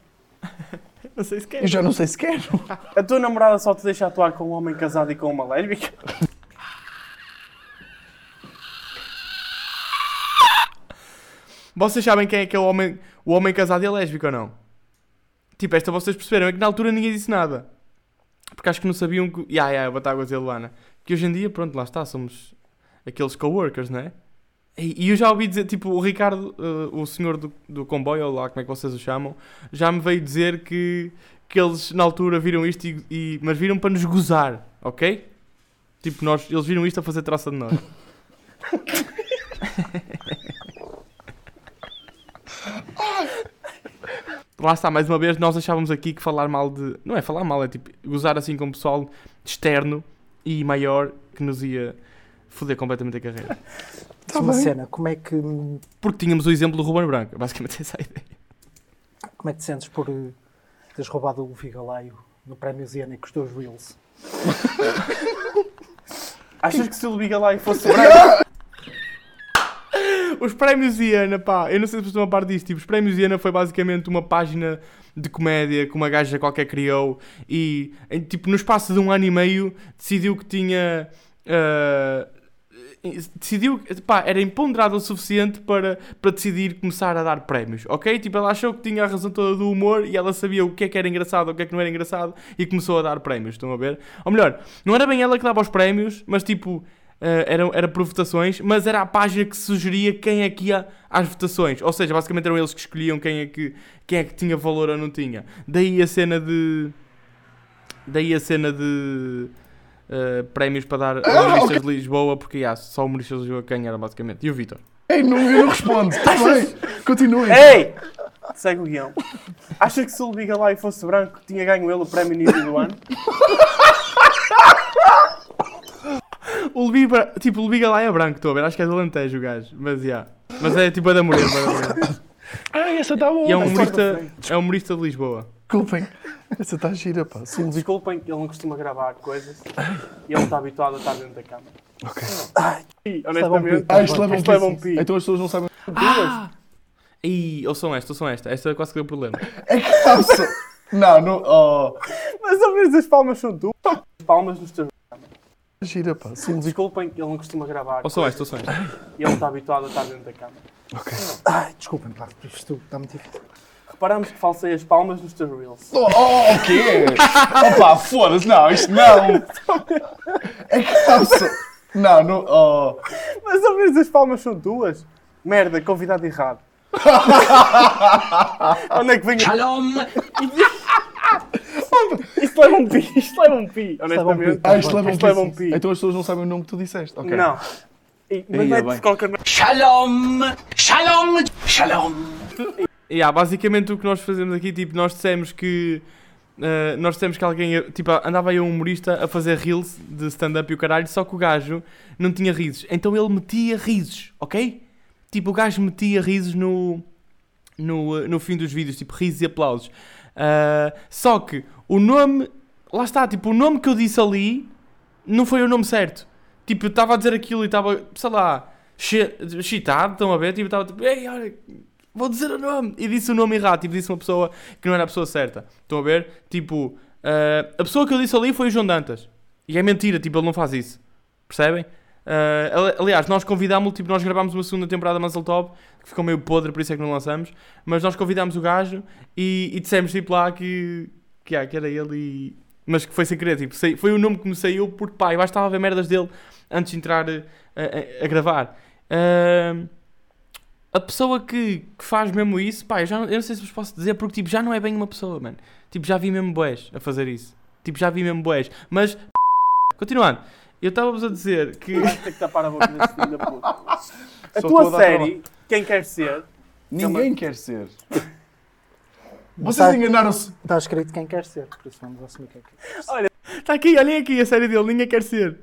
Não 1.15 1.23
sei 1.23 1.39
se 1.39 1.47
quer. 1.47 1.63
Eu 1.63 1.67
já 1.67 1.81
não 1.81 1.91
sei 1.91 2.07
se 2.07 2.17
quero. 2.17 2.43
A 2.95 3.03
tua 3.03 3.19
namorada 3.19 3.57
só 3.57 3.73
te 3.73 3.83
deixa 3.83 4.07
atuar 4.07 4.33
com 4.33 4.45
um 4.45 4.51
homem 4.51 4.75
casado 4.75 5.11
e 5.11 5.15
com 5.15 5.31
uma 5.31 5.45
lésbica? 5.45 5.93
Vocês 11.75 12.03
sabem 12.03 12.27
quem 12.27 12.39
é 12.39 12.45
que 12.45 12.55
é 12.55 12.59
o 12.59 12.63
homem, 12.63 12.99
o 13.23 13.31
homem 13.31 13.53
casado 13.53 13.83
e 13.83 13.85
é 13.85 13.89
lésbico 13.89 14.25
ou 14.25 14.31
não? 14.31 14.51
Tipo, 15.57 15.75
esta 15.75 15.91
vocês 15.91 16.15
perceberam, 16.15 16.47
é 16.47 16.51
que 16.51 16.57
na 16.57 16.65
altura 16.65 16.91
ninguém 16.91 17.11
disse 17.11 17.29
nada. 17.29 17.69
Porque 18.55 18.67
acho 18.69 18.81
que 18.81 18.87
não 18.87 18.93
sabiam 18.93 19.29
que. 19.29 19.45
Ya, 19.53 19.69
ya, 19.69 19.89
Batáguas 19.91 20.31
e 20.31 20.35
a 20.35 20.39
Luana. 20.39 20.73
Que 21.05 21.13
hoje 21.13 21.25
em 21.25 21.31
dia, 21.31 21.49
pronto, 21.49 21.75
lá 21.75 21.83
está, 21.83 22.03
somos 22.05 22.53
aqueles 23.05 23.35
coworkers, 23.35 23.89
não 23.89 23.99
é? 23.99 24.11
E 24.77 25.09
eu 25.09 25.15
já 25.17 25.29
ouvi 25.29 25.45
dizer, 25.45 25.65
tipo, 25.65 25.89
o 25.89 25.99
Ricardo, 25.99 26.55
eh, 26.57 26.89
o 26.95 27.05
senhor 27.05 27.35
do, 27.35 27.51
do 27.67 27.85
comboio, 27.85 28.25
ou 28.27 28.33
lá 28.33 28.49
como 28.49 28.61
é 28.61 28.63
que 28.63 28.69
vocês 28.69 28.93
o 28.93 28.99
chamam, 28.99 29.35
já 29.73 29.91
me 29.91 29.99
veio 29.99 30.21
dizer 30.21 30.63
que, 30.63 31.11
que 31.49 31.59
eles 31.59 31.91
na 31.91 32.01
altura 32.03 32.39
viram 32.39 32.65
isto, 32.65 32.85
e, 32.87 33.03
e- 33.11 33.39
mas 33.43 33.57
viram 33.57 33.77
para 33.77 33.89
nos 33.89 34.05
gozar, 34.05 34.65
ok? 34.81 35.27
Tipo, 36.01 36.23
nós, 36.23 36.49
eles 36.49 36.65
viram 36.65 36.87
isto 36.87 36.97
a 36.97 37.03
fazer 37.03 37.23
traça 37.23 37.51
de 37.51 37.57
nós. 37.57 37.73
Lá 44.59 44.73
está, 44.73 44.91
mais 44.91 45.07
uma 45.09 45.17
vez, 45.17 45.37
nós 45.37 45.55
achávamos 45.55 45.89
aqui 45.89 46.11
que 46.13 46.21
falar 46.21 46.47
mal 46.49 46.69
de. 46.69 46.95
Não 47.05 47.15
é 47.15 47.21
falar 47.21 47.43
mal, 47.45 47.63
é 47.63 47.67
tipo 47.67 47.89
gozar 48.05 48.37
assim 48.37 48.57
com 48.57 48.67
o 48.67 48.71
pessoal 48.71 49.09
externo 49.45 50.03
e 50.45 50.63
maior 50.65 51.11
que 51.33 51.41
nos 51.43 51.63
ia 51.63 51.95
foder 52.49 52.75
completamente 52.75 53.17
a 53.17 53.21
carreira. 53.21 53.57
Tá 54.33 54.39
uma 54.39 54.53
bem. 54.53 54.61
cena, 54.61 54.87
como 54.87 55.07
é 55.07 55.15
que 55.15 55.35
Porque 56.01 56.17
tínhamos 56.17 56.45
o 56.45 56.51
exemplo 56.51 56.77
do 56.77 56.83
Ruben 56.83 57.07
Branco, 57.07 57.37
basicamente 57.37 57.81
essa 57.81 57.97
é 57.97 58.01
a 58.01 58.05
ideia. 58.05 58.25
como 59.37 59.49
é 59.49 59.53
que 59.53 59.59
te 59.59 59.65
sentes 59.65 59.87
por 59.87 60.09
eh, 60.09 60.31
teres 60.95 61.09
roubado 61.09 61.43
o 61.43 61.53
Vigalaio 61.53 62.17
no 62.45 62.55
Prémio 62.55 62.85
Ziana 62.85 63.17
com 63.17 63.25
os 63.41 63.51
Reels? 63.55 63.97
Achas 66.61 66.87
que 66.89 66.95
se 66.95 67.07
o 67.07 67.21
e 67.21 67.59
fosse 67.59 67.87
branco, 67.87 68.45
Os 70.41 70.53
prémios 70.53 70.99
Iana, 70.99 71.37
pá, 71.39 71.71
eu 71.71 71.79
não 71.79 71.87
sei 71.87 71.99
se 71.99 72.03
vocês 72.03 72.07
estão 72.07 72.23
a 72.23 72.27
par 72.27 72.45
disto, 72.45 72.67
tipo, 72.67 72.77
os 72.77 72.85
prémios 72.85 73.17
Iana 73.17 73.37
foi 73.37 73.51
basicamente 73.51 74.07
uma 74.07 74.21
página 74.21 74.79
de 75.15 75.29
comédia 75.29 75.85
que 75.85 75.95
uma 75.95 76.07
gaja 76.09 76.39
qualquer 76.39 76.65
criou 76.65 77.19
e, 77.47 77.93
em, 78.09 78.21
tipo, 78.21 78.49
no 78.49 78.55
espaço 78.55 78.93
de 78.93 78.99
um 78.99 79.11
ano 79.11 79.25
e 79.25 79.31
meio 79.31 79.73
decidiu 79.97 80.37
que 80.37 80.45
tinha. 80.45 81.09
ah, 81.47 82.27
decidiu, 83.35 83.79
pá, 84.05 84.23
era 84.25 84.41
imponderado 84.41 84.95
o 84.95 84.99
suficiente 84.99 85.59
para, 85.59 85.97
para 86.21 86.31
decidir 86.31 86.75
começar 86.75 87.15
a 87.15 87.23
dar 87.23 87.41
prémios, 87.41 87.85
ok? 87.87 88.19
Tipo, 88.19 88.37
ela 88.37 88.51
achou 88.51 88.73
que 88.73 88.81
tinha 88.81 89.03
a 89.03 89.07
razão 89.07 89.31
toda 89.31 89.55
do 89.55 89.69
humor 89.69 90.05
e 90.05 90.17
ela 90.17 90.33
sabia 90.33 90.65
o 90.65 90.71
que 90.71 90.83
é 90.83 90.89
que 90.89 90.97
era 90.97 91.07
engraçado, 91.07 91.49
o 91.49 91.55
que 91.55 91.61
é 91.61 91.65
que 91.65 91.71
não 91.71 91.79
era 91.79 91.89
engraçado 91.89 92.33
e 92.57 92.65
começou 92.65 92.99
a 92.99 93.01
dar 93.01 93.19
prémios, 93.21 93.55
estão 93.55 93.71
a 93.71 93.77
ver? 93.77 93.99
Ou 94.25 94.31
melhor, 94.31 94.59
não 94.83 94.95
era 94.95 95.07
bem 95.07 95.21
ela 95.21 95.37
que 95.37 95.43
dava 95.43 95.61
os 95.61 95.69
prémios, 95.69 96.23
mas 96.27 96.43
tipo, 96.43 96.83
eh, 97.21 97.45
era, 97.47 97.69
era 97.73 97.87
por 97.87 98.03
votações, 98.03 98.61
mas 98.61 98.87
era 98.87 99.01
a 99.01 99.05
página 99.05 99.43
que 99.43 99.57
sugeria 99.57 100.13
quem 100.13 100.43
é 100.43 100.49
que 100.49 100.65
ia 100.65 100.87
às 101.09 101.27
votações. 101.27 101.81
Ou 101.81 101.91
seja, 101.91 102.13
basicamente 102.13 102.45
eram 102.45 102.57
eles 102.57 102.73
que 102.73 102.79
escolhiam 102.79 103.19
quem 103.19 103.39
é 103.39 103.45
que, 103.45 103.73
quem 104.07 104.19
é 104.19 104.23
que 104.23 104.33
tinha 104.33 104.55
valor 104.55 104.89
ou 104.89 104.97
não 104.97 105.09
tinha. 105.09 105.45
Daí 105.67 106.01
a 106.01 106.07
cena 106.07 106.39
de. 106.39 106.89
Daí 108.07 108.33
a 108.33 108.39
cena 108.39 108.71
de. 108.71 109.47
Eh, 110.09 110.43
prémios 110.53 110.85
para 110.85 110.97
dar 110.97 111.17
a 111.27 111.41
humoristas 111.41 111.81
de 111.81 111.87
Lisboa, 111.87 112.37
porque 112.37 112.63
ah, 112.63 112.75
só 112.75 113.05
humoristas 113.05 113.37
de 113.39 113.43
Lisboa 113.45 113.61
ganharam 113.61 113.99
basicamente. 113.99 114.45
E 114.45 114.49
o 114.49 114.53
Vitor? 114.53 114.79
Ei, 115.07 115.23
não, 115.23 115.37
eu 115.37 115.63
não 115.63 115.69
respondo. 115.69 116.09
Está 116.15 116.35
bem. 116.35 116.67
Continuem. 117.05 117.51
Ei! 117.51 117.95
Segue 118.55 118.81
o 118.81 118.83
guião. 118.83 119.13
Achas 119.79 120.05
que 120.05 120.11
se 120.11 120.21
o 120.23 120.31
Liga 120.31 120.57
lá 120.57 120.71
e 120.71 120.75
fosse 120.75 121.05
branco, 121.05 121.39
tinha 121.45 121.63
ganho 121.63 121.89
ele 121.89 122.01
o 122.01 122.05
prémio 122.05 122.33
início 122.33 122.63
do 122.65 122.77
ano? 122.77 122.95
O 126.73 126.91
Bra- 127.07 127.31
tipo, 127.39 127.61
o 127.61 127.67
Levi 127.67 127.85
lá 127.85 128.01
é 128.01 128.11
branco, 128.11 128.37
estou 128.37 128.51
a 128.51 128.53
ver, 128.53 128.63
acho 128.63 128.75
que 128.75 128.81
é 128.81 128.85
do 128.85 128.93
Alentejo 128.93 129.37
o 129.37 129.41
gajo, 129.41 129.75
mas 129.77 130.01
já. 130.01 130.27
Mas 130.61 130.75
é 130.75 130.89
tipo 130.89 131.09
a 131.09 131.11
é 131.11 131.15
da 131.15 131.23
Morena. 131.23 131.47
Ah, 132.73 132.89
essa 132.91 133.13
está 133.13 133.29
boa. 133.29 133.47
E 133.47 133.51
é 133.51 133.57
um 133.57 133.65
humorista, 133.65 134.21
é 134.49 134.55
um 134.55 134.59
humorista 134.59 134.95
de 134.95 135.01
Lisboa. 135.01 135.47
Desculpem. 135.69 136.07
Essa 136.59 136.75
está 136.75 136.91
gira, 136.93 137.23
pá. 137.23 137.45
Se 137.45 137.61
um 137.61 137.69
Desculpem, 137.69 138.17
ele 138.25 138.31
não 138.31 138.47
costuma 138.47 138.75
gravar 138.75 139.13
coisas 139.13 139.61
e 140.27 140.33
ele 140.33 140.43
está 140.43 140.57
habituado 140.57 140.95
a 140.95 140.97
estar 140.97 141.13
dentro 141.13 141.35
da 141.35 141.43
cama. 141.43 141.63
Ok. 142.03 142.23
Um 143.05 143.29
honestamente, 143.29 143.81
pi. 143.81 143.85
Ah, 143.87 144.01
isto 144.03 144.19
leva 144.19 144.35
um 144.35 144.41
leva 144.51 144.65
um 144.65 144.75
pi. 144.75 144.81
pi. 144.81 144.99
Então 144.99 145.15
as 145.15 145.21
pessoas 145.21 145.39
não 145.39 145.47
sabem. 145.47 145.69
Ah! 145.95 146.49
Ih, 147.23 147.67
ouçam 147.67 147.93
esta, 147.95 148.11
ouçam 148.13 148.27
esta. 148.27 148.49
Esta 148.49 148.73
quase 148.73 148.91
que 148.91 148.95
deu 148.95 149.05
problema. 149.05 149.37
É 149.67 149.79
que 149.79 150.03
calça. 150.03 150.47
Não, 150.91 151.21
não. 151.21 151.43
Oh. 151.45 151.95
mas 152.41 152.59
ao 152.63 152.73
menos 152.73 152.95
as 152.95 153.05
palmas 153.05 153.37
são 153.37 153.55
tuas. 153.55 153.73
As 153.85 154.25
palmas 154.25 154.59
nos 154.59 154.71
teus. 154.71 154.87
Gira, 155.83 156.15
pá. 156.15 156.35
Se 156.35 156.51
um 156.51 156.59
Desculpem, 156.59 157.11
ele 157.15 157.27
não 157.27 157.37
costuma 157.37 157.67
gravar 157.67 158.01
Ouçam 158.03 158.25
esta, 158.25 158.41
ouçam 158.41 158.57
esta. 158.57 158.71
e 159.19 159.23
ele 159.23 159.33
está 159.33 159.47
habituado 159.47 159.85
a 159.85 159.87
estar 159.87 160.03
dentro 160.05 160.23
da 160.23 160.33
cama. 160.33 160.53
Ai, 161.45 161.75
desculpem, 161.77 162.11
pá, 162.11 162.27
isto 162.43 162.81
está 162.83 162.97
muito 162.97 163.11
difícil. 163.11 163.41
Reparamos 163.99 164.31
que 164.31 164.37
falsei 164.37 164.73
as 164.73 164.81
palmas 164.81 165.21
nos 165.21 165.33
teus 165.33 165.51
reels. 165.59 165.89
Oh, 165.91 166.07
oh, 166.15 166.53
o 166.53 166.59
quê? 166.61 167.03
Opa, 167.75 167.97
foda-se, 167.97 168.47
não, 168.47 168.71
isto 168.71 168.89
não. 168.93 169.43
É 170.69 170.81
que 170.81 171.05
calça. 171.05 171.51
Não, 171.93 172.23
não. 172.23 172.45
Oh. 172.47 172.97
Mas 173.43 173.61
ao 173.61 173.75
menos 173.75 173.97
as 173.97 174.07
palmas 174.07 174.39
são 174.39 174.57
tuas. 174.57 175.05
Merda, 175.43 175.81
convidado 175.81 176.25
errado. 176.25 176.59
Onde 179.01 179.15
é 179.15 179.19
que 179.19 179.25
vem? 179.25 179.37
Shalom! 179.37 179.91
Isto 182.41 182.61
leva 182.61 182.75
um 182.77 182.87
pi, 182.87 183.11
isto 183.15 183.41
leva 183.41 183.55
um 183.55 183.67
pi, 183.67 183.97
honestamente. 184.01 184.55
pi. 184.55 184.61
Ah, 184.63 184.77
isto 184.77 184.95
leva 184.95 185.09
um 185.09 185.11
Isto 185.11 185.25
leva 185.25 185.41
um 185.41 185.51
pi. 185.51 185.57
pi. 185.69 185.75
Então 185.75 185.91
as 185.91 185.97
pessoas 185.97 186.15
não 186.15 186.23
sabem 186.23 186.43
o 186.43 186.47
nome 186.47 186.63
que 186.63 186.69
tu 186.69 186.77
disseste. 186.77 187.19
Ok. 187.19 187.35
Não. 187.35 187.57
E, 188.31 188.45
mas 188.49 188.61
Ia 188.61 188.67
mete 188.67 188.85
bem. 188.85 188.97
qualquer 188.99 189.29
Shalom! 189.45 190.39
Shalom! 190.75 191.43
Shalom! 191.67 192.13
Yeah, 193.11 193.31
basicamente 193.31 193.91
o 193.91 193.97
que 193.97 194.03
nós 194.05 194.19
fazemos 194.21 194.55
aqui, 194.55 194.71
tipo, 194.71 194.95
nós 194.95 195.13
dissemos 195.13 195.51
que. 195.51 196.01
eh, 196.61 196.95
nós 196.97 197.15
dissemos 197.15 197.37
que 197.37 197.43
alguém, 197.43 197.81
tipo, 197.91 198.11
andava 198.23 198.51
aí 198.51 198.59
um 198.59 198.69
humorista 198.69 199.23
a 199.23 199.27
fazer 199.27 199.57
reels 199.57 199.97
de 200.09 200.27
stand-up 200.27 200.71
e 200.71 200.75
o 200.75 200.77
caralho, 200.77 201.07
só 201.07 201.23
que 201.23 201.33
o 201.35 201.37
gajo 201.37 201.81
não 202.17 202.31
tinha 202.31 202.53
risos. 202.53 202.85
Então 202.89 203.15
ele 203.15 203.29
metia 203.29 203.77
risos, 203.77 204.33
ok? 204.39 204.83
tipo, 205.31 205.49
o 205.51 205.53
gajo 205.53 205.81
metia 205.81 206.21
risos 206.21 206.53
no, 206.53 207.01
no, 207.77 208.27
no 208.27 208.39
fim 208.39 208.57
dos 208.57 208.71
vídeos, 208.71 208.97
tipo, 208.97 209.13
risos 209.13 209.41
e 209.41 209.45
aplausos. 209.45 209.91
Ah, 210.35 210.93
só 211.09 211.39
que 211.39 211.63
o 211.87 211.99
nome, 211.99 212.49
lá 212.91 213.03
está, 213.03 213.27
tipo, 213.27 213.49
o 213.49 213.53
nome 213.53 213.79
que 213.79 213.89
eu 213.89 213.95
disse 213.95 214.19
ali 214.19 214.67
não 215.25 215.45
foi 215.45 215.61
o 215.61 215.67
nome 215.67 215.85
certo. 215.85 216.27
Tipo, 216.65 216.85
eu 216.85 216.89
estava 216.89 217.13
a 217.15 217.17
dizer 217.17 217.33
aquilo 217.33 217.63
e 217.63 217.65
estava, 217.65 218.03
sei 218.15 218.29
lá, 218.29 218.71
excitado, 218.97 220.13
estão 220.13 220.31
a 220.31 220.37
ver? 220.37 220.53
Tipo, 220.53 220.67
estava 220.67 220.85
tipo, 220.85 221.03
ei, 221.03 221.27
olha, 221.27 221.53
vou 222.19 222.29
dizer 222.29 222.51
o 222.51 222.57
nome. 222.59 222.93
E 222.97 223.07
disse 223.07 223.31
o 223.31 223.35
nome 223.35 223.55
errado, 223.55 223.81
tipo, 223.81 223.93
disse 223.93 224.11
uma 224.11 224.17
pessoa 224.17 224.51
que 224.79 224.87
não 224.87 224.93
era 224.95 225.03
a 225.03 225.07
pessoa 225.07 225.25
certa. 225.25 225.65
Estão 225.81 225.97
a 225.99 226.01
ver? 226.03 226.27
Tipo, 226.49 226.97
ah, 227.23 227.67
a 227.79 227.83
pessoa 227.83 228.05
que 228.07 228.13
eu 228.13 228.19
disse 228.19 228.35
ali 228.35 228.53
foi 228.53 228.67
o 228.67 228.69
João 228.71 228.85
Dantas. 228.85 229.27
E 229.67 229.77
é 229.77 229.81
mentira, 229.83 230.19
tipo, 230.19 230.37
ele 230.37 230.45
não 230.45 230.53
faz 230.53 230.73
isso. 230.73 230.99
Percebem? 231.47 231.85
Ali- 232.71 232.95
aliás, 232.99 233.27
nós 233.27 233.43
convidámos-lo, 233.43 233.91
tipo, 233.95 234.07
nós 234.09 234.23
gravámos 234.23 234.53
uma 234.53 234.61
segunda 234.63 234.85
temporada 234.85 235.17
de 235.17 235.23
Muscle 235.23 235.43
Top, 235.43 235.71
que 236.03 236.09
ficou 236.09 236.23
meio 236.23 236.37
podre, 236.39 236.71
por 236.71 236.79
isso 236.81 236.93
é 236.93 236.95
que 236.95 237.01
não 237.01 237.11
lançamos. 237.11 237.51
Mas 237.85 238.03
nós 238.03 238.15
convidámos 238.15 238.55
o 238.55 238.61
gajo 238.61 239.01
e, 239.35 239.71
e 239.73 239.79
dissemos, 239.79 240.11
tipo, 240.11 240.33
lá 240.33 240.51
que, 240.51 241.09
que, 241.43 241.55
ah, 241.55 241.65
que 241.65 241.75
era 241.75 241.89
ele 241.89 242.15
e... 242.17 242.55
Mas 242.85 243.05
que 243.05 243.13
foi 243.13 243.23
sem 243.25 243.37
querer, 243.37 243.55
tipo, 243.55 243.75
sei- 243.75 243.95
foi 243.95 244.11
o 244.11 244.17
nome 244.17 244.37
que 244.39 244.47
me 244.47 244.55
saiu 244.55 244.87
porque, 244.89 245.15
pá, 245.15 245.33
eu 245.33 245.41
estava 245.41 245.67
a 245.67 245.69
ver 245.69 245.79
merdas 245.79 246.07
dele 246.07 246.27
antes 246.71 246.91
de 246.91 246.97
entrar 246.97 247.27
eh, 247.29 247.43
a, 247.75 248.21
a- 248.21 248.25
a 248.25 248.27
gravar. 248.27 248.79
Ah, 249.09 249.75
a 250.91 250.99
pessoa 250.99 251.39
que, 251.39 251.85
que 251.97 252.03
faz 252.03 252.31
mesmo 252.31 252.59
isso, 252.59 252.85
pá, 252.85 253.01
eu, 253.01 253.05
já, 253.05 253.19
não- 253.19 253.25
eu 253.25 253.33
não 253.35 253.41
sei 253.41 253.55
se 253.55 253.61
vos 253.61 253.71
posso 253.71 253.95
dizer, 253.95 254.15
porque, 254.15 254.35
tipo, 254.35 254.49
já 254.49 254.61
não 254.63 254.73
é 254.73 254.79
bem 254.79 254.95
uma 254.95 255.07
pessoa, 255.07 255.39
mano. 255.39 255.57
Tipo, 255.91 256.05
já 256.07 256.17
vi 256.17 256.31
mesmo 256.31 256.51
boés 256.53 256.89
a 256.93 256.99
fazer 256.99 257.27
isso. 257.27 257.55
Tipo, 257.83 257.97
já 257.99 258.09
vi 258.09 258.23
mesmo 258.23 258.41
boés. 258.41 258.69
Mas, 258.89 259.17
continuando, 259.97 260.39
eu 260.81 260.89
estava-vos 260.89 261.23
a 261.23 261.29
dizer 261.29 261.75
que... 261.77 261.99
Vais 261.99 262.17
ter 262.19 262.33
que 262.33 262.39
tapar 262.39 262.65
a 262.65 262.69
boca 262.69 262.87
desse 262.87 263.13
filho 263.15 263.37
da 263.37 263.45
puta. 263.45 263.67
A 264.55 264.61
tua 264.61 264.87
a 264.87 264.97
série, 264.99 265.43
Quem 265.67 265.85
Quer 265.85 266.03
Ser, 266.03 266.43
Ninguém 266.89 267.35
quer 267.35 267.53
ser. 267.53 267.87
Vocês 269.55 269.89
sei. 269.89 269.97
enganaram-se. 269.99 270.51
Está 270.63 270.77
escrito 270.77 271.13
quem 271.13 271.27
quer 271.27 271.45
ser, 271.45 271.65
por 271.67 271.87
isso 271.87 271.99
vamos 272.01 272.23
assumir 272.23 272.47
quem 272.47 272.61
quer 272.63 273.03
ser. 273.03 273.31
Está 273.59 273.73
aqui, 273.75 273.95
olhem 273.97 274.17
aqui 274.17 274.41
a 274.41 274.45
série 274.45 274.67
dele, 274.67 274.83
ninguém 274.83 275.07
quer 275.07 275.21
ser. 275.21 275.55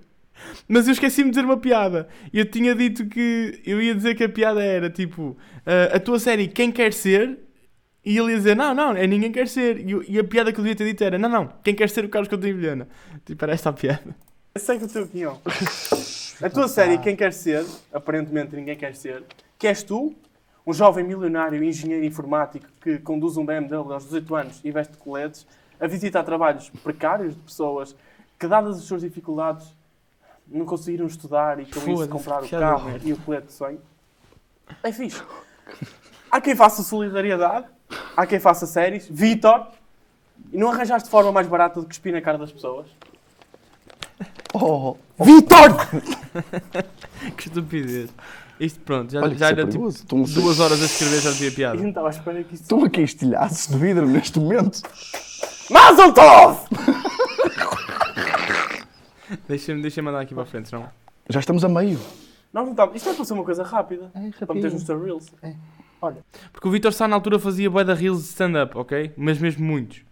Mas 0.69 0.87
eu 0.87 0.93
esqueci-me 0.93 1.31
de 1.31 1.37
dizer 1.37 1.45
uma 1.47 1.57
piada. 1.57 2.09
Eu 2.33 2.45
tinha 2.51 2.75
dito 2.75 3.07
que 3.07 3.61
eu 3.65 3.81
ia 3.81 3.95
dizer 3.95 4.15
que 4.15 4.25
a 4.25 4.29
piada 4.29 4.63
era 4.63 4.91
tipo 4.91 5.37
ah, 5.65 5.97
a 5.97 6.01
tua 6.01 6.19
série 6.19 6.49
Quem 6.49 6.71
Quer 6.73 6.93
Ser 6.93 7.39
e 8.05 8.17
ele 8.17 8.31
ia 8.33 8.37
dizer 8.37 8.55
não, 8.55 8.73
não, 8.75 8.93
é 8.97 9.07
ninguém 9.07 9.33
quer 9.33 9.49
ser. 9.49 9.81
E, 9.81 9.91
eu- 9.91 10.05
e 10.07 10.19
a 10.19 10.25
piada 10.25 10.53
que 10.53 10.61
eu 10.61 10.63
devia 10.63 10.77
ter 10.77 10.85
dito 10.85 11.03
era 11.03 11.19
não, 11.19 11.29
não, 11.29 11.49
quem 11.65 11.75
quer 11.75 11.91
ser 11.91 12.05
o 12.05 12.09
Carlos 12.09 12.29
Coutinho 12.29 12.57
Vilhena. 12.57 12.89
Tipo, 13.25 13.45
era 13.45 13.53
esta 13.53 13.71
a 13.71 13.73
piada. 13.73 14.15
segue 14.57 14.85
o 14.85 14.89
teu 14.89 15.03
opinião. 15.03 15.41
A 16.43 16.51
tua 16.51 16.69
série 16.69 16.99
Quem 16.99 17.17
Quer 17.17 17.33
Ser, 17.33 17.65
aparentemente 17.93 18.55
ninguém 18.55 18.77
quer 18.77 18.95
ser, 18.95 19.25
que 19.59 19.67
és 19.67 19.83
tu, 19.83 20.15
um 20.67 20.73
jovem 20.73 21.05
milionário 21.05 21.63
engenheiro 21.65 22.05
informático 22.05 22.67
que 22.81 22.99
conduz 22.99 23.37
um 23.37 23.45
BMW 23.45 23.93
aos 23.93 24.05
18 24.05 24.35
anos 24.35 24.61
e 24.63 24.71
veste 24.71 24.97
coletes, 24.99 25.47
a 25.81 25.87
visitar 25.87 26.23
trabalhos 26.25 26.71
precários 26.83 27.35
de 27.35 27.41
pessoas 27.41 27.97
que, 28.39 28.47
dadas 28.47 28.79
as 28.79 28.85
suas 28.85 29.01
dificuldades, 29.03 29.75
não 30.49 30.65
conseguiram 30.65 31.07
estudar 31.07 31.59
e 31.61 31.67
com 31.67 31.91
isso 31.91 32.09
comprar 32.09 32.43
o 32.43 32.49
carro 32.49 32.91
e 33.05 33.13
o 33.13 33.17
colete 33.19 33.47
de 33.47 33.53
sonho. 33.53 33.81
É 34.83 34.93
fixe. 34.93 35.23
Há 36.31 36.41
quem 36.41 36.55
faça 36.57 36.83
solidariedade, 36.83 37.67
há 38.17 38.27
quem 38.27 38.41
faça 38.41 38.67
séries. 38.67 39.07
Vitor, 39.09 39.69
e 40.53 40.59
não 40.59 40.71
arranjaste 40.71 41.09
forma 41.09 41.33
mais 41.33 41.47
barata 41.47 41.81
de 41.81 41.87
cuspir 41.87 42.13
na 42.13 42.21
cara 42.21 42.39
das 42.39 42.53
pessoas? 42.53 42.87
Oh, 44.55 44.97
Vitor! 45.23 45.77
Que 47.37 47.49
estupidez. 47.49 48.09
Isto 48.59 48.81
pronto, 48.81 49.13
já, 49.13 49.21
olha, 49.21 49.37
já 49.37 49.49
é 49.49 49.51
era 49.51 49.67
tipo 49.67 49.91
duas 50.07 50.61
horas 50.61 50.81
a 50.81 50.85
escrever 50.87 51.21
já 51.21 51.31
devia 51.31 51.53
piada. 51.53 51.79
não 51.79 51.91
estava 51.91 52.07
à 52.07 52.11
espera 52.11 52.43
que 52.43 52.55
isso... 52.55 52.63
Estou 52.63 52.85
aqui 52.85 53.03
estilhaços 53.03 53.67
de 53.67 53.77
vidro 53.77 54.07
neste 54.07 54.39
momento. 54.39 54.81
Mazel 55.71 56.13
Tov! 56.15 56.61
Deixa-me 59.49 59.83
deixa 59.83 60.03
mandar 60.03 60.21
aqui 60.21 60.35
para 60.35 60.43
a 60.45 60.47
frente, 60.47 60.69
senão. 60.69 60.89
Já 61.29 61.41
estamos 61.41 61.65
a 61.65 61.69
meio. 61.69 61.99
Nós 62.53 62.65
não 62.65 62.71
estamos... 62.71 62.97
Isto 62.97 63.09
é 63.11 63.15
para 63.15 63.25
ser 63.25 63.33
uma 63.35 63.45
coisa 63.45 63.63
rápida. 63.63 64.11
É, 64.15 64.45
Para 64.47 64.55
meter 64.55 64.73
nos 64.73 64.85
teus 64.85 65.03
reels. 65.03 65.33
Olha, 66.01 66.25
Porque 66.53 66.69
o 66.69 66.71
Vitor 66.71 66.93
Sá 66.93 67.09
na 67.09 67.17
altura 67.17 67.39
fazia 67.39 67.69
bué 67.71 67.83
da 67.85 67.95
reels 67.95 68.23
de 68.23 68.29
stand-up, 68.29 68.77
ok? 68.79 69.13
Mas 69.17 69.39
mesmo 69.39 69.65
muitos. 69.65 70.03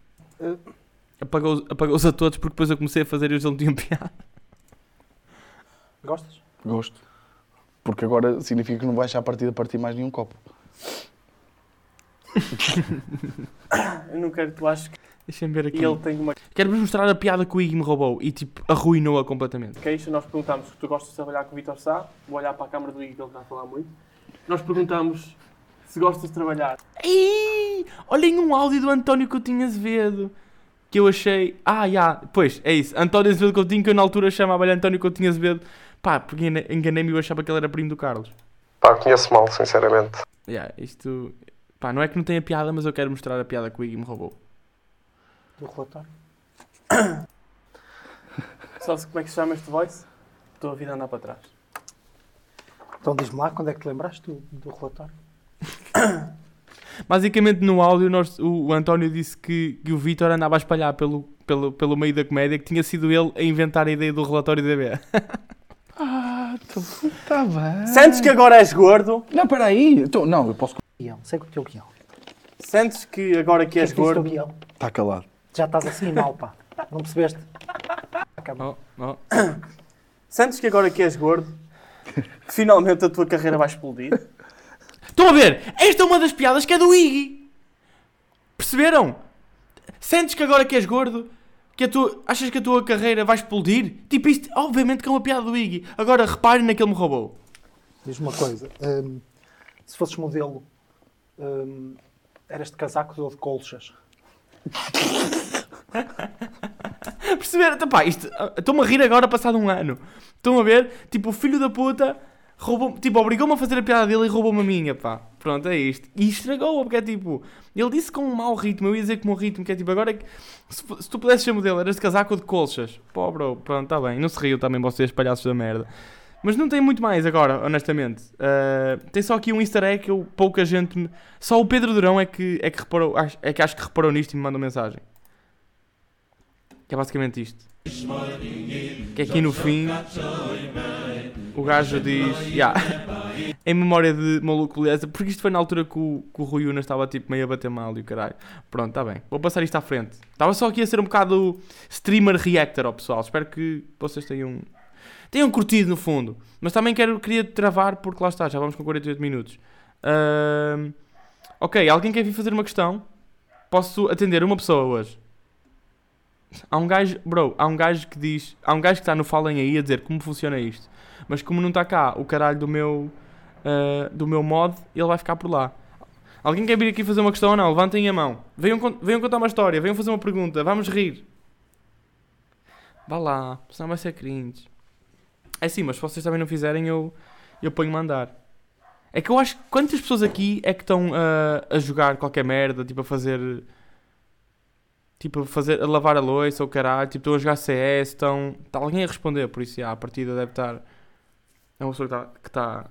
Eh. 0.41 0.57
Apagou- 1.21 1.65
Apagou-os 1.71 2.05
a 2.05 2.12
todos 2.12 2.39
porque 2.39 2.53
depois 2.55 2.71
eu 2.71 2.77
comecei 2.77 3.03
a 3.03 3.07
fazer 3.07 3.31
e 3.31 3.35
eles 3.35 3.45
não 3.45 3.57
tinham 3.57 3.73
piada. 3.77 4.11
gostas? 6.03 6.43
Gosto. 6.65 7.01
Porque 7.83 8.05
agora 8.05 8.41
significa 8.41 8.79
que 8.81 8.87
não 8.87 8.95
vais 8.95 9.15
à 9.15 9.23
partida 9.23 9.53
partir 9.53 9.79
mais 9.79 9.95
nenhum 9.95 10.11
copo. 10.11 10.35
Eu 14.12 14.21
não 14.21 14.31
quero 14.31 14.51
que 14.53 14.57
tu 14.57 14.67
aches 14.67 14.89
que 14.89 14.99
Deixa-me 15.27 15.55
ver 15.55 15.66
aqui. 15.68 15.83
ele 15.85 15.97
tem 15.97 16.18
uma 16.18 16.35
Quero-vos 16.55 16.79
mostrar 16.79 17.09
a 17.09 17.14
piada 17.14 17.45
que 17.47 17.57
o 17.57 17.61
Iggy 17.61 17.75
me 17.77 17.83
roubou 17.83 18.18
e 18.20 18.31
tipo 18.31 18.62
arruinou-a 18.68 19.25
completamente. 19.25 19.79
queixa. 19.81 20.11
Nós 20.11 20.25
perguntamos 20.25 20.66
se 20.68 20.77
tu 20.77 20.87
gostas 20.87 21.11
de 21.11 21.16
trabalhar 21.16 21.45
com 21.45 21.53
o 21.53 21.57
Vitor 21.57 21.79
Sá. 21.79 22.07
Vou 22.29 22.39
olhar 22.39 22.53
para 22.55 22.66
a 22.66 22.68
câmara 22.68 22.93
do 22.93 23.03
Igor 23.03 23.14
que 23.16 23.22
ele 23.22 23.29
está 23.29 23.41
a 23.41 23.45
falar 23.45 23.64
muito. 23.64 23.89
Nós 24.47 24.61
perguntamos 24.61 25.35
se 25.87 25.99
gostas 25.99 26.29
de 26.29 26.35
trabalhar. 26.35 26.77
Ih, 27.03 27.87
olhem 28.09 28.39
um 28.39 28.55
áudio 28.55 28.81
do 28.83 28.91
António 28.91 29.27
Coutinho 29.29 29.64
Azevedo 29.64 30.31
que 30.91 31.01
eu 31.01 31.07
achei. 31.09 31.59
Ah, 31.64 31.89
já, 31.89 32.14
pois 32.33 32.61
é 32.62 32.72
isso. 32.75 32.95
António 32.97 33.31
Azevedo 33.33 33.55
Coutinho, 33.55 33.83
que 33.83 33.91
eu 33.91 33.95
na 33.95 34.03
altura 34.03 34.31
chamava-lhe 34.31 34.72
António 34.72 34.99
Coutinho 35.01 35.29
Azevedo. 35.31 35.61
Pá, 36.03 36.20
porque 36.20 36.45
engane- 36.47 36.66
enganei-me 36.68 37.11
e 37.11 37.12
eu 37.14 37.18
achava 37.18 37.43
que 37.43 37.51
ele 37.51 37.59
era 37.59 37.68
primo 37.68 37.89
do 37.89 37.97
Carlos. 37.97 38.31
Pá, 38.79 38.95
conheço 38.97 39.33
mal, 39.33 39.51
sinceramente. 39.51 40.18
Yeah, 40.47 40.70
isto. 40.77 41.33
Pá, 41.81 41.93
não 41.95 42.03
é 42.03 42.09
que 42.09 42.16
não 42.16 42.22
tenha 42.25 42.43
piada, 42.43 42.70
mas 42.72 42.85
eu 42.85 42.93
quero 42.93 43.11
mostrar 43.11 43.41
a 43.41 43.45
piada 43.45 43.70
que 43.70 43.81
o 43.81 43.85
Iggy 43.85 43.97
me 43.97 44.05
roubou. 44.05 44.39
Do 45.59 45.66
relatório? 45.66 46.09
Sabes 48.80 49.05
como 49.05 49.20
é 49.20 49.22
que 49.22 49.30
se 49.30 49.36
chama 49.36 49.55
este 49.55 49.70
voice? 49.70 50.05
Estou 50.55 50.72
a 50.72 50.74
vida 50.74 50.92
a 50.92 50.94
andar 50.94 51.09
para 51.09 51.18
trás. 51.18 51.38
Então 53.00 53.14
diz-me 53.14 53.38
lá 53.38 53.50
quando 53.50 53.68
é 53.68 53.74
que 53.74 53.80
te 53.80 53.88
lembraste 53.88 54.22
do, 54.30 54.42
do 54.50 54.70
relatório? 54.70 55.14
Basicamente, 57.09 57.61
no 57.61 57.82
áudio, 57.82 58.09
nós, 58.09 58.38
o, 58.38 58.66
o 58.66 58.72
António 58.72 59.11
disse 59.11 59.36
que, 59.36 59.80
que 59.84 59.92
o 59.92 59.98
Vitor 59.98 60.30
andava 60.30 60.57
a 60.57 60.59
espalhar 60.59 60.94
pelo, 60.94 61.22
pelo, 61.46 61.72
pelo 61.72 61.96
meio 61.96 62.14
da 62.14 62.24
comédia 62.24 62.59
que 62.59 62.64
tinha 62.64 62.82
sido 62.82 63.11
ele 63.11 63.32
a 63.36 63.42
inventar 63.42 63.86
a 63.86 63.90
ideia 63.90 64.12
do 64.12 64.22
relatório 64.22 64.62
DB. 64.62 64.98
Ah, 65.96 66.57
está 66.61 67.44
bem. 67.44 67.86
Sentes 67.86 68.20
que 68.20 68.28
agora 68.28 68.57
és 68.57 68.72
gordo? 68.72 69.24
Não, 69.32 69.44
espera 69.44 69.66
aí. 69.66 70.00
Então, 70.00 70.26
não, 70.26 70.48
eu 70.48 70.55
posso... 70.55 70.74
Guião, 71.00 71.20
segue 71.22 71.44
o 71.44 71.46
teu 71.46 71.62
guião. 71.62 71.86
Sentes 72.59 73.05
que 73.05 73.36
agora 73.38 73.64
que 73.64 73.78
és 73.78 73.92
que 73.92 74.00
é 74.00 74.02
que 74.05 74.11
o 74.11 74.12
teu 74.12 74.14
gordo? 74.14 74.28
guião? 74.28 74.55
Está 74.72 74.90
calado. 74.90 75.24
Já 75.55 75.66
estás 75.66 75.86
assim 75.86 76.12
mal, 76.12 76.34
pá. 76.34 76.52
Não 76.90 76.98
percebeste? 76.98 77.38
Acaba. 78.36 78.70
Oh, 78.70 78.76
oh. 78.98 79.16
Sentes 80.28 80.59
que 80.59 80.66
agora 80.66 80.90
que 80.90 81.02
és 81.02 81.14
gordo? 81.14 81.46
Finalmente 82.48 83.05
a 83.05 83.11
tua 83.11 83.24
carreira 83.24 83.57
vai 83.57 83.68
explodir? 83.68 84.28
Estão 85.07 85.28
a 85.28 85.32
ver? 85.32 85.74
Esta 85.78 86.02
é 86.02 86.07
uma 86.07 86.18
das 86.18 86.32
piadas 86.32 86.66
que 86.66 86.74
é 86.74 86.78
do 86.78 86.92
Iggy. 86.92 87.48
Perceberam? 88.57 89.14
Sentes 90.00 90.34
que 90.34 90.42
agora 90.42 90.64
que 90.64 90.74
és 90.74 90.84
gordo, 90.84 91.30
que 91.76 91.84
a 91.84 91.88
tua, 91.88 92.22
achas 92.26 92.50
que 92.50 92.59
a 92.59 92.62
tua 92.62 92.84
carreira 92.84 93.24
vai 93.24 93.36
explodir? 93.36 93.94
Tipo, 94.09 94.28
isto, 94.28 94.48
obviamente 94.57 95.02
que 95.02 95.09
é 95.09 95.12
uma 95.12 95.20
piada 95.20 95.42
do 95.42 95.57
Iggy. 95.57 95.86
Agora 95.96 96.26
reparem 96.26 96.66
naquele 96.66 96.90
me 96.90 96.96
roubou. 96.96 97.38
Diz-me 98.05 98.26
uma 98.26 98.36
coisa. 98.36 98.68
hum, 98.82 99.20
se 99.86 99.96
fosses 99.96 100.16
modelo, 100.16 100.64
hum, 101.38 101.94
eras 102.48 102.70
de 102.72 102.76
casaco 102.76 103.20
ou 103.22 103.30
de 103.30 103.36
colchas? 103.36 103.94
Perceberam? 107.39 107.77
Então, 107.77 107.89
pá, 107.89 108.05
isto, 108.05 108.29
estou-me 108.57 108.81
a 108.81 108.85
rir 108.85 109.03
agora 109.03 109.29
passado 109.29 109.59
um 109.59 109.69
ano. 109.69 109.99
Estão 110.37 110.59
a 110.59 110.62
ver? 110.62 110.91
Tipo, 111.11 111.31
o 111.31 111.33
filho 111.33 111.59
da 111.59 111.71
puta 111.71 112.17
roubou 112.57 112.99
tipo, 112.99 113.19
obrigou-me 113.19 113.53
a 113.53 113.57
fazer 113.57 113.79
a 113.79 113.83
piada 113.83 114.07
dele 114.07 114.27
e 114.27 114.29
roubou-me 114.29 114.61
a 114.61 114.65
minha, 114.65 114.95
pá. 114.95 115.21
Pronto, 115.39 115.69
é 115.69 115.77
isto. 115.77 116.09
E 116.17 116.29
estragou-a, 116.29 116.83
porque 116.83 116.97
é 116.97 117.03
tipo, 117.03 117.43
ele 117.75 117.91
disse 117.91 118.11
com 118.11 118.23
um 118.23 118.35
mau 118.35 118.55
ritmo, 118.55 118.89
eu 118.89 118.97
ia 118.97 119.03
dizer 119.03 119.19
com 119.19 119.31
um 119.31 119.35
ritmo, 119.35 119.65
que 119.65 119.73
é 119.73 119.77
tipo, 119.77 119.91
agora 119.91 120.11
é 120.11 120.15
que, 120.15 120.25
se, 120.69 120.83
se 121.01 121.11
tu 121.11 121.19
pudesses 121.19 121.43
ser 121.43 121.53
modelo, 121.53 121.81
eras 121.81 121.97
de 121.97 122.03
casaco 122.03 122.37
de 122.37 122.43
colchas. 122.43 123.01
Pô, 123.12 123.31
bro, 123.31 123.57
pronto, 123.57 123.85
está 123.85 124.01
bem. 124.01 124.19
Não 124.19 124.29
se 124.29 124.39
riu 124.39 124.59
também 124.59 124.81
vocês, 124.81 125.11
palhaços 125.11 125.45
da 125.45 125.55
merda. 125.55 125.87
Mas 126.45 126.59
não 126.59 126.68
tem 126.68 126.78
muito 126.78 127.01
mais 127.01 127.24
agora, 127.24 127.64
honestamente. 127.64 128.22
Ah, 128.38 128.99
tem 129.11 129.22
só 129.22 129.34
aqui 129.34 129.51
um 129.51 129.62
easter 129.62 129.82
egg 129.82 130.05
que 130.05 130.11
eu, 130.11 130.26
pouca 130.36 130.62
gente... 130.62 130.99
Me... 130.99 131.09
Só 131.40 131.59
o 131.59 131.64
Pedro 131.64 131.95
Durão 131.95 132.20
é 132.20 132.26
que, 132.26 132.61
é, 132.62 132.68
que 132.68 132.78
reparou, 132.80 133.14
é 133.40 133.53
que 133.53 133.62
acho 133.62 133.74
que 133.74 133.82
reparou 133.82 134.12
nisto 134.12 134.34
e 134.34 134.36
me 134.36 134.42
mandou 134.42 134.61
mensagem. 134.61 135.01
Que 136.86 136.95
é 136.95 136.99
basicamente 136.99 137.40
isto. 137.40 137.64
Que 139.14 139.22
aqui 139.22 139.40
no 139.40 139.53
fim 139.53 139.88
o 141.55 141.62
gajo 141.62 142.01
diz. 142.01 142.55
"Ya, 142.55 142.74
em 143.64 143.74
memória 143.74 144.12
de 144.12 144.40
maluco 144.42 144.82
beleza, 144.82 145.07
porque 145.07 145.30
isto 145.30 145.40
foi 145.40 145.51
na 145.51 145.59
altura 145.59 145.84
que 145.84 145.99
o, 145.99 146.24
que 146.34 146.42
o 146.42 146.45
Rui 146.45 146.66
Unas 146.66 146.84
estava 146.84 147.07
tipo 147.07 147.30
meio 147.30 147.45
a 147.45 147.47
bater 147.47 147.70
mal 147.70 147.97
e 147.97 148.01
o 148.01 148.05
caralho. 148.05 148.34
Pronto, 148.70 148.88
está 148.88 149.05
bem. 149.05 149.22
Vou 149.30 149.40
passar 149.40 149.62
isto 149.62 149.76
à 149.76 149.80
frente. 149.80 150.18
Estava 150.32 150.53
só 150.53 150.68
aqui 150.68 150.82
a 150.82 150.86
ser 150.86 151.01
um 151.01 151.05
bocado 151.05 151.59
streamer 151.88 152.36
reactor 152.36 152.86
ao 152.86 152.92
pessoal. 152.92 153.20
Espero 153.20 153.47
que 153.47 153.84
vocês 153.99 154.24
tenham. 154.26 154.61
Tenham 155.35 155.51
curtido 155.51 155.91
no 155.91 155.97
fundo. 155.97 156.37
Mas 156.61 156.72
também 156.72 156.95
quero, 156.95 157.18
queria 157.18 157.43
travar 157.43 157.97
porque 157.97 158.22
lá 158.22 158.28
está, 158.28 158.49
já 158.49 158.61
vamos 158.61 158.76
com 158.76 158.85
48 158.85 159.20
minutos. 159.20 159.59
Ahm, 160.01 160.93
ok, 161.59 161.89
alguém 161.89 162.12
quer 162.12 162.22
vir 162.22 162.32
fazer 162.32 162.53
uma 162.53 162.62
questão? 162.62 163.03
Posso 163.68 164.09
atender 164.09 164.45
uma 164.45 164.57
pessoa 164.57 164.85
hoje? 164.85 165.18
Há 166.70 166.76
um 166.76 166.87
gajo, 166.87 167.18
bro, 167.24 167.53
há 167.59 167.66
um 167.66 167.76
gajo 167.76 168.07
que 168.07 168.16
diz, 168.16 168.57
há 168.64 168.72
um 168.72 168.80
gajo 168.80 169.01
que 169.01 169.03
está 169.03 169.16
no 169.16 169.24
Falem 169.24 169.59
aí 169.59 169.76
a 169.76 169.82
dizer 169.82 170.03
como 170.03 170.20
funciona 170.20 170.57
isto. 170.57 170.89
Mas 171.26 171.43
como 171.43 171.61
não 171.61 171.70
está 171.70 171.85
cá 171.85 172.14
o 172.16 172.24
caralho 172.24 172.61
do 172.61 172.68
meu, 172.68 173.11
ah, 173.64 174.09
do 174.12 174.24
meu 174.24 174.43
mod, 174.43 174.76
ele 174.95 175.09
vai 175.09 175.18
ficar 175.18 175.35
por 175.35 175.51
lá. 175.51 175.72
Alguém 176.45 176.64
quer 176.64 176.78
vir 176.78 176.91
aqui 176.91 177.03
fazer 177.03 177.20
uma 177.20 177.32
questão 177.32 177.51
ou 177.51 177.57
não? 177.57 177.70
Levantem 177.70 178.09
a 178.09 178.12
mão. 178.12 178.45
Venham, 178.57 178.78
venham 179.03 179.20
contar 179.20 179.39
uma 179.39 179.49
história, 179.49 179.80
venham 179.80 179.97
fazer 179.97 180.11
uma 180.11 180.18
pergunta, 180.18 180.62
vamos 180.62 180.89
rir. 180.89 181.26
Vá 183.09 183.18
lá, 183.18 183.59
senão 183.68 183.89
vai 183.89 183.99
ser 183.99 184.12
cringe. 184.12 184.72
É 185.61 185.68
sim, 185.68 185.82
mas 185.82 185.96
se 185.96 186.02
vocês 186.02 186.22
também 186.22 186.38
não 186.38 186.46
fizerem, 186.46 186.86
eu, 186.86 187.12
eu 187.62 187.70
ponho-me 187.70 187.96
a 187.96 188.00
andar. 188.00 188.44
É 189.12 189.20
que 189.20 189.30
eu 189.30 189.38
acho 189.38 189.57
que 189.57 189.62
quantas 189.70 190.00
pessoas 190.00 190.24
aqui 190.24 190.61
é 190.64 190.74
que 190.74 190.82
estão 190.82 191.14
ah, 191.14 191.64
a 191.70 191.78
jogar 191.78 192.16
qualquer 192.16 192.44
merda, 192.44 192.84
tipo 192.84 193.00
a 193.02 193.05
fazer. 193.05 193.64
Tipo 195.18 195.42
a, 195.42 195.46
fazer, 195.46 195.80
a 195.80 195.86
lavar 195.86 196.16
a 196.16 196.20
louça 196.20 196.62
ou 196.64 196.68
caralho, 196.68 197.09
tipo 197.09 197.20
estão 197.20 197.34
a 197.34 197.38
jogar 197.38 197.57
CS, 197.57 198.09
estão. 198.09 198.57
Está 198.66 198.80
alguém 198.80 199.05
a 199.05 199.07
responder, 199.07 199.48
por 199.48 199.62
isso 199.62 199.80
já, 199.80 199.92
a 199.92 199.96
partida 199.96 200.34
deve 200.34 200.50
estar. 200.50 200.82
É 201.78 201.84
uma 201.84 201.92
pessoa 201.92 202.09
que 202.09 202.14
está. 202.14 202.26
que 202.40 202.48
está. 202.48 202.90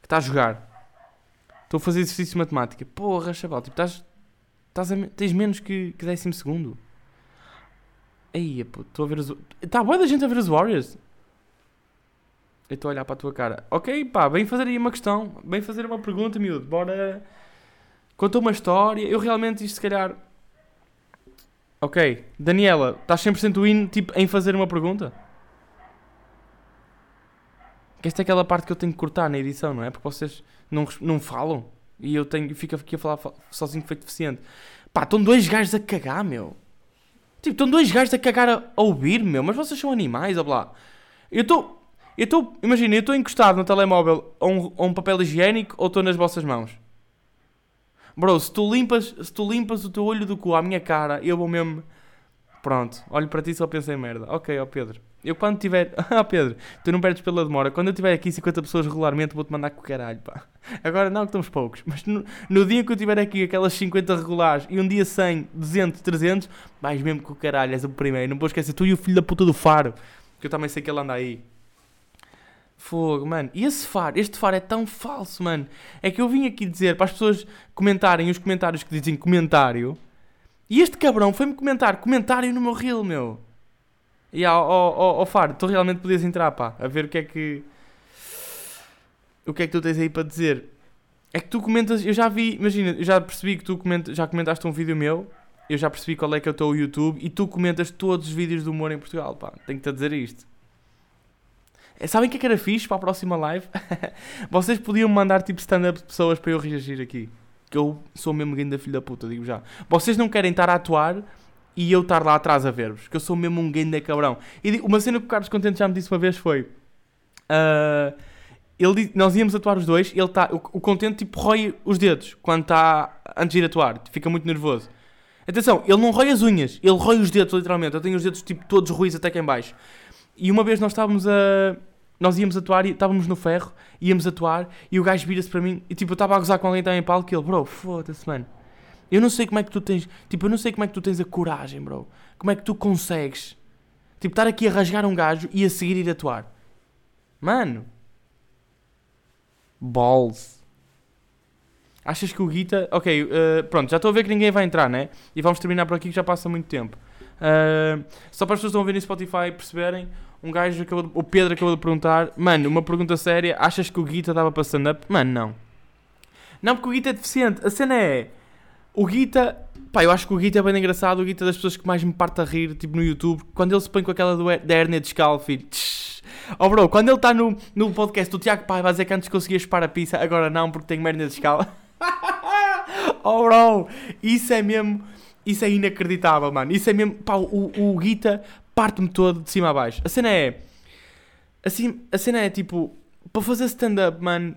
que 0.00 0.06
está 0.06 0.16
a 0.18 0.20
jogar. 0.20 0.76
Estou 1.64 1.78
a 1.78 1.80
fazer 1.80 2.00
exercício 2.00 2.34
de 2.34 2.38
matemática. 2.38 2.84
Porra, 2.84 3.32
chaval, 3.32 3.62
tipo, 3.62 3.72
estás. 3.72 4.04
estás 4.68 4.92
a 4.92 4.96
tens 5.16 5.32
menos 5.32 5.60
que, 5.60 5.92
que 5.92 6.04
décimo 6.04 6.34
segundo. 6.34 6.76
Aí, 8.36 8.62
pô, 8.64 8.82
estou 8.82 9.04
a 9.06 9.08
ver 9.08 9.18
os. 9.18 9.32
Está 9.62 9.82
boa 9.82 9.96
da 9.98 10.06
gente 10.06 10.24
a 10.24 10.28
ver 10.28 10.36
os 10.36 10.46
Warriors. 10.46 10.98
Eu 12.68 12.74
estou 12.74 12.88
a 12.90 12.92
olhar 12.92 13.04
para 13.04 13.14
a 13.14 13.16
tua 13.16 13.32
cara. 13.32 13.64
Ok, 13.70 14.04
pá, 14.06 14.28
vem 14.28 14.44
fazer 14.44 14.66
aí 14.66 14.76
uma 14.76 14.90
questão. 14.90 15.32
Vem 15.44 15.62
fazer 15.62 15.86
uma 15.86 15.98
pergunta, 15.98 16.38
miúdo. 16.38 16.66
Bora. 16.66 17.22
Conta 18.16 18.38
uma 18.38 18.50
história. 18.50 19.02
Eu 19.08 19.18
realmente, 19.18 19.64
isto 19.64 19.76
se 19.76 19.80
calhar. 19.80 20.14
Ok, 21.80 22.24
Daniela, 22.38 22.98
estás 23.00 23.20
100% 23.22 23.66
in 23.66 23.86
tipo, 23.86 24.12
em 24.18 24.26
fazer 24.26 24.54
uma 24.54 24.66
pergunta? 24.66 25.12
Que 28.02 28.08
esta 28.08 28.22
é 28.22 28.24
aquela 28.24 28.44
parte 28.44 28.66
que 28.66 28.72
eu 28.72 28.76
tenho 28.76 28.92
que 28.92 28.98
cortar 28.98 29.28
na 29.30 29.38
edição, 29.38 29.72
não 29.74 29.82
é? 29.84 29.90
Porque 29.90 30.02
vocês 30.02 30.42
não, 30.70 30.86
não 31.00 31.20
falam 31.20 31.66
e 31.98 32.14
eu 32.14 32.24
tenho, 32.24 32.54
fico 32.54 32.74
aqui 32.76 32.94
a 32.96 32.98
falar 32.98 33.16
fa- 33.16 33.32
sozinho 33.50 33.84
feito 33.86 34.00
deficiente. 34.00 34.40
Pá, 34.92 35.02
estão 35.02 35.22
dois 35.22 35.46
gajos 35.48 35.74
a 35.74 35.80
cagar, 35.80 36.22
meu. 36.24 36.56
Tipo, 37.42 37.52
estão 37.52 37.70
dois 37.70 37.90
gajos 37.90 38.12
a 38.14 38.18
cagar 38.18 38.48
a, 38.48 38.62
a 38.76 38.82
ouvir, 38.82 39.22
meu. 39.22 39.42
Mas 39.42 39.56
vocês 39.56 39.78
são 39.78 39.92
animais, 39.92 40.36
ou 40.36 40.44
blá. 40.44 40.72
Eu 41.30 41.42
estou. 41.42 41.90
Eu 42.16 42.24
estou. 42.24 42.56
Imagina, 42.62 42.94
eu 42.94 43.00
estou 43.00 43.14
encostado 43.14 43.56
no 43.56 43.64
telemóvel 43.64 44.34
a 44.40 44.46
um, 44.46 44.72
a 44.76 44.84
um 44.84 44.94
papel 44.94 45.20
higiênico 45.22 45.74
ou 45.78 45.86
estou 45.88 46.02
nas 46.02 46.16
vossas 46.16 46.44
mãos? 46.44 46.70
Bro, 48.16 48.40
se 48.40 48.50
tu 48.50 48.72
limpas, 48.72 49.14
se 49.22 49.32
tu 49.32 49.50
limpas 49.50 49.84
o 49.84 49.90
teu 49.90 50.04
olho 50.04 50.24
do 50.24 50.36
cu 50.36 50.54
à 50.54 50.62
minha 50.62 50.80
cara, 50.80 51.20
eu 51.22 51.36
vou 51.36 51.46
mesmo. 51.46 51.82
Pronto, 52.62 53.02
olho 53.10 53.28
para 53.28 53.42
ti 53.42 53.50
e 53.50 53.54
só 53.54 53.66
penso 53.66 53.92
em 53.92 53.96
merda. 53.96 54.26
Ok, 54.28 54.58
ó 54.58 54.66
Pedro. 54.66 55.00
Eu 55.26 55.34
quando 55.34 55.58
tiver. 55.58 55.92
Ah, 56.08 56.22
Pedro, 56.22 56.56
tu 56.84 56.92
não 56.92 57.00
perdes 57.00 57.20
pela 57.20 57.44
demora. 57.44 57.70
Quando 57.70 57.88
eu 57.88 57.92
tiver 57.92 58.12
aqui 58.12 58.30
50 58.30 58.62
pessoas 58.62 58.86
regularmente, 58.86 59.34
vou-te 59.34 59.50
mandar 59.50 59.70
com 59.70 59.80
o 59.80 59.82
caralho, 59.82 60.20
pá. 60.20 60.44
Agora 60.82 61.10
não, 61.10 61.22
que 61.22 61.28
estamos 61.28 61.48
poucos. 61.48 61.82
Mas 61.84 62.04
no, 62.04 62.24
no 62.48 62.64
dia 62.64 62.84
que 62.84 62.92
eu 62.92 62.96
tiver 62.96 63.18
aqui 63.18 63.42
aquelas 63.42 63.72
50 63.72 64.16
regulares 64.16 64.66
e 64.70 64.78
um 64.80 64.86
dia 64.86 65.04
100, 65.04 65.48
200, 65.52 66.00
300, 66.00 66.48
vais 66.80 67.02
mesmo 67.02 67.22
com 67.22 67.32
o 67.32 67.36
caralho, 67.36 67.72
és 67.72 67.84
o 67.84 67.88
primeiro. 67.88 68.30
Não 68.30 68.38
vou 68.38 68.46
esquecer, 68.46 68.72
tu 68.72 68.86
e 68.86 68.92
o 68.92 68.96
filho 68.96 69.16
da 69.16 69.22
puta 69.22 69.44
do 69.44 69.52
Faro. 69.52 69.94
Que 70.40 70.46
eu 70.46 70.50
também 70.50 70.68
sei 70.68 70.82
que 70.82 70.90
ele 70.90 71.00
anda 71.00 71.12
aí. 71.12 71.42
Fogo, 72.76 73.26
mano. 73.26 73.50
E 73.52 73.64
esse 73.64 73.86
Faro, 73.86 74.18
este 74.18 74.38
Faro 74.38 74.56
é 74.56 74.60
tão 74.60 74.86
falso, 74.86 75.42
mano. 75.42 75.66
É 76.02 76.10
que 76.10 76.20
eu 76.20 76.28
vim 76.28 76.46
aqui 76.46 76.64
dizer 76.64 76.96
para 76.96 77.06
as 77.06 77.12
pessoas 77.12 77.46
comentarem 77.74 78.30
os 78.30 78.38
comentários 78.38 78.82
que 78.82 78.98
dizem 78.98 79.16
comentário. 79.16 79.98
E 80.68 80.80
este 80.80 80.96
cabrão 80.96 81.32
foi-me 81.32 81.54
comentar 81.54 81.96
comentário 81.98 82.52
no 82.52 82.60
meu 82.60 82.72
reel, 82.72 83.02
meu. 83.02 83.45
E 84.36 84.44
ó, 84.44 84.60
ó, 84.60 84.94
ó, 84.94 85.22
ó, 85.22 85.24
Faro, 85.24 85.54
tu 85.54 85.64
realmente 85.64 86.00
podias 86.00 86.22
entrar, 86.22 86.50
pá, 86.50 86.74
a 86.78 86.86
ver 86.86 87.06
o 87.06 87.08
que 87.08 87.16
é 87.16 87.22
que. 87.22 87.64
O 89.46 89.54
que 89.54 89.62
é 89.62 89.66
que 89.66 89.72
tu 89.72 89.80
tens 89.80 89.98
aí 89.98 90.10
para 90.10 90.24
dizer? 90.24 90.66
É 91.32 91.40
que 91.40 91.48
tu 91.48 91.58
comentas, 91.58 92.04
eu 92.04 92.12
já 92.12 92.28
vi, 92.28 92.56
imagina, 92.56 92.90
eu 92.90 93.02
já 93.02 93.18
percebi 93.18 93.56
que 93.56 93.64
tu 93.64 93.78
comenta, 93.78 94.14
já 94.14 94.26
comentaste 94.26 94.66
um 94.66 94.70
vídeo 94.70 94.94
meu, 94.94 95.26
eu 95.70 95.78
já 95.78 95.88
percebi 95.88 96.16
qual 96.16 96.34
é 96.34 96.40
que 96.40 96.46
é 96.46 96.50
o 96.50 96.54
teu 96.54 96.76
YouTube 96.76 97.18
e 97.22 97.30
tu 97.30 97.48
comentas 97.48 97.90
todos 97.90 98.28
os 98.28 98.32
vídeos 98.34 98.64
de 98.64 98.68
humor 98.68 98.92
em 98.92 98.98
Portugal, 98.98 99.34
pá, 99.36 99.54
tenho-te 99.66 99.88
a 99.88 99.92
dizer 99.92 100.12
isto. 100.12 100.46
É, 101.98 102.06
Sabem 102.06 102.28
o 102.28 102.30
que 102.30 102.36
é 102.36 102.40
que 102.40 102.44
era 102.44 102.58
fixe 102.58 102.86
para 102.86 102.98
a 102.98 103.00
próxima 103.00 103.36
live? 103.36 103.66
Vocês 104.50 104.78
podiam 104.78 105.08
mandar 105.08 105.40
tipo 105.40 105.60
stand-up 105.60 105.98
de 105.98 106.04
pessoas 106.04 106.38
para 106.38 106.50
eu 106.50 106.58
reagir 106.58 107.00
aqui. 107.00 107.30
Que 107.70 107.78
eu 107.78 107.98
sou 108.14 108.34
mesmo 108.34 108.54
grande 108.54 108.76
filho 108.76 108.92
da 108.92 109.00
puta, 109.00 109.26
digo 109.26 109.46
já. 109.46 109.62
Vocês 109.88 110.18
não 110.18 110.28
querem 110.28 110.50
estar 110.50 110.68
a 110.68 110.74
atuar 110.74 111.24
e 111.76 111.92
eu 111.92 112.00
estar 112.00 112.24
lá 112.24 112.34
atrás 112.36 112.64
a 112.64 112.70
ver-vos. 112.70 113.06
Que 113.08 113.16
eu 113.16 113.20
sou 113.20 113.36
mesmo 113.36 113.60
um 113.60 113.70
grande 113.70 114.00
cabrão. 114.00 114.38
E 114.64 114.80
uma 114.80 114.98
cena 115.00 115.18
que 115.20 115.26
o 115.26 115.28
Carlos 115.28 115.48
Contente 115.48 115.78
já 115.78 115.86
me 115.86 115.94
disse 115.94 116.10
uma 116.10 116.18
vez 116.18 116.36
foi... 116.36 116.68
ah, 117.48 118.14
ele, 118.78 119.10
nós 119.14 119.34
íamos 119.34 119.54
atuar 119.54 119.78
os 119.78 119.86
dois, 119.86 120.12
ele 120.14 120.28
tá, 120.28 120.50
o, 120.52 120.56
o 120.56 120.80
Contente 120.80 121.18
tipo 121.18 121.40
rói 121.40 121.74
os 121.84 121.96
dedos 121.96 122.36
quando 122.42 122.62
está 122.62 123.20
antes 123.36 123.52
de 123.52 123.58
ir 123.58 123.64
atuar. 123.64 124.00
Fica 124.10 124.28
muito 124.28 124.46
nervoso. 124.46 124.88
Atenção, 125.46 125.82
ele 125.86 125.96
não 125.96 126.10
rói 126.10 126.30
as 126.30 126.42
unhas, 126.42 126.80
ele 126.82 126.96
rói 126.96 127.18
os 127.18 127.30
dedos 127.30 127.54
literalmente. 127.54 127.94
Eu 127.94 128.00
tenho 128.00 128.16
os 128.16 128.22
dedos 128.22 128.42
tipo 128.42 128.66
todos 128.66 128.90
ruins 128.90 129.14
até 129.14 129.30
cá 129.30 129.38
em 129.38 129.44
baixo. 129.44 129.74
E 130.36 130.50
uma 130.50 130.62
vez 130.64 130.80
nós 130.80 130.92
estávamos 130.92 131.26
a. 131.26 131.76
Nós 132.18 132.38
íamos 132.38 132.56
atuar 132.56 132.86
e 132.86 132.92
estávamos 132.92 133.26
no 133.26 133.36
ferro, 133.36 133.72
íamos 134.00 134.26
atuar 134.26 134.70
e 134.90 134.98
o 134.98 135.02
gajo 135.02 135.26
vira-se 135.26 135.50
para 135.50 135.60
mim 135.60 135.82
e 135.90 135.94
tipo 135.94 136.12
eu 136.12 136.14
estava 136.14 136.34
a 136.34 136.38
gozar 136.38 136.58
com 136.58 136.66
alguém 136.66 136.80
estava 136.80 136.96
em 136.96 137.02
palco 137.02 137.28
e 137.30 137.36
ele, 137.36 137.44
bro, 137.44 137.62
foda-se, 137.66 138.26
mano. 138.26 138.46
Eu 139.10 139.20
não 139.20 139.30
sei 139.30 139.46
como 139.46 139.58
é 139.58 139.62
que 139.62 139.70
tu 139.70 139.80
tens. 139.80 140.08
Tipo, 140.28 140.46
eu 140.46 140.50
não 140.50 140.58
sei 140.58 140.72
como 140.72 140.84
é 140.84 140.86
que 140.88 140.94
tu 140.94 141.00
tens 141.00 141.20
a 141.20 141.24
coragem, 141.24 141.80
bro. 141.80 142.06
Como 142.38 142.50
é 142.50 142.56
que 142.56 142.62
tu 142.62 142.74
consegues. 142.74 143.56
Tipo, 144.20 144.32
estar 144.32 144.46
aqui 144.46 144.66
a 144.66 144.70
rasgar 144.72 145.04
um 145.06 145.14
gajo 145.14 145.48
e 145.52 145.64
a 145.64 145.70
seguir 145.70 145.96
ir 145.96 146.10
atuar. 146.10 146.50
Mano. 147.40 147.84
Balls. 149.80 150.56
Achas 152.04 152.32
que 152.32 152.40
o 152.40 152.46
Guita. 152.46 152.88
Ok, 152.92 153.28
eh, 153.30 153.62
pronto, 153.64 153.90
já 153.90 153.96
estou 153.96 154.08
a 154.10 154.12
ver 154.12 154.22
que 154.22 154.28
ninguém 154.28 154.50
vai 154.50 154.64
entrar, 154.64 154.88
né? 154.88 155.08
E 155.34 155.42
vamos 155.42 155.58
terminar 155.58 155.86
por 155.86 155.94
aqui 155.94 156.08
que 156.08 156.14
já 156.14 156.24
passa 156.24 156.48
muito 156.48 156.66
tempo. 156.66 156.96
Uh, 157.36 158.02
só 158.30 158.46
para 158.46 158.54
as 158.54 158.60
pessoas 158.60 158.60
que 158.60 158.66
estão 158.68 158.80
a 158.80 158.84
ver 158.84 158.94
no 158.94 159.00
Spotify 159.00 159.52
perceberem, 159.54 160.08
um 160.42 160.50
gajo 160.50 160.82
acabou 160.82 161.02
de- 161.04 161.10
o 161.12 161.22
Pedro 161.22 161.52
acabou 161.52 161.74
de 161.76 161.82
perguntar, 161.82 162.30
mano, 162.34 162.66
uma 162.66 162.80
pergunta 162.80 163.14
séria, 163.14 163.56
achas 163.58 163.90
que 163.90 164.00
o 164.00 164.04
Guita 164.04 164.32
dava 164.32 164.50
para 164.50 164.62
stand-up? 164.62 165.04
Mano, 165.06 165.30
não. 165.32 165.54
Não, 166.62 166.76
porque 166.76 166.88
o 166.88 166.92
Guita 166.92 167.10
é 167.10 167.12
deficiente. 167.12 167.60
A 167.66 167.68
cena 167.68 167.94
é, 167.94 168.30
o 168.96 169.06
Guita, 169.06 169.56
pá, 169.92 170.02
eu 170.02 170.10
acho 170.10 170.26
que 170.26 170.34
o 170.34 170.38
Guita 170.38 170.58
é 170.58 170.62
bem 170.62 170.76
engraçado, 170.76 171.20
o 171.20 171.24
Guita 171.24 171.44
é 171.44 171.46
das 171.46 171.56
pessoas 171.56 171.76
que 171.76 171.86
mais 171.86 172.02
me 172.02 172.12
parte 172.12 172.40
a 172.40 172.44
rir, 172.44 172.74
tipo 172.74 172.96
no 172.96 173.02
YouTube, 173.02 173.42
quando 173.54 173.72
ele 173.72 173.80
se 173.80 173.90
põe 173.90 174.02
com 174.02 174.10
aquela 174.10 174.34
do, 174.36 174.44
da 174.44 174.74
hérnia 174.74 175.00
de 175.00 175.06
escalo, 175.06 175.38
filho. 175.38 175.66
Tsh. 175.70 176.22
Oh 176.58 176.68
bro, 176.68 176.88
quando 176.88 177.08
ele 177.08 177.16
está 177.16 177.34
no, 177.34 177.56
no 177.74 177.92
podcast 177.92 178.30
do 178.30 178.38
Tiago 178.38 178.64
Paiva 178.64 178.88
a 178.88 178.92
dizer 178.92 179.04
que 179.04 179.12
antes 179.12 179.28
conseguia 179.28 179.58
chupar 179.58 179.82
a 179.82 179.88
pizza, 179.88 180.16
agora 180.18 180.48
não, 180.48 180.70
porque 180.70 180.86
tenho 180.86 181.06
hérnia 181.06 181.26
de 181.26 181.32
escalo. 181.34 181.66
oh 183.22 183.44
bro, 183.44 183.88
isso 184.22 184.52
é 184.52 184.62
mesmo... 184.62 185.02
Isso 185.44 185.64
é 185.64 185.70
inacreditável, 185.70 186.50
mano. 186.50 186.72
Isso 186.72 186.90
é 186.90 186.92
mesmo. 186.92 187.14
Pá, 187.14 187.36
o, 187.36 187.70
o 187.78 187.96
Guita 187.98 188.42
parte-me 188.74 189.08
todo 189.08 189.42
de 189.42 189.50
cima 189.50 189.70
a 189.70 189.72
baixo. 189.72 190.02
A 190.04 190.08
cena 190.08 190.28
é. 190.28 190.58
Assim, 191.64 192.00
a 192.10 192.18
cena 192.18 192.40
é 192.40 192.50
tipo. 192.50 192.96
Para 193.32 193.42
fazer 193.42 193.66
stand-up, 193.66 194.20
mano. 194.20 194.56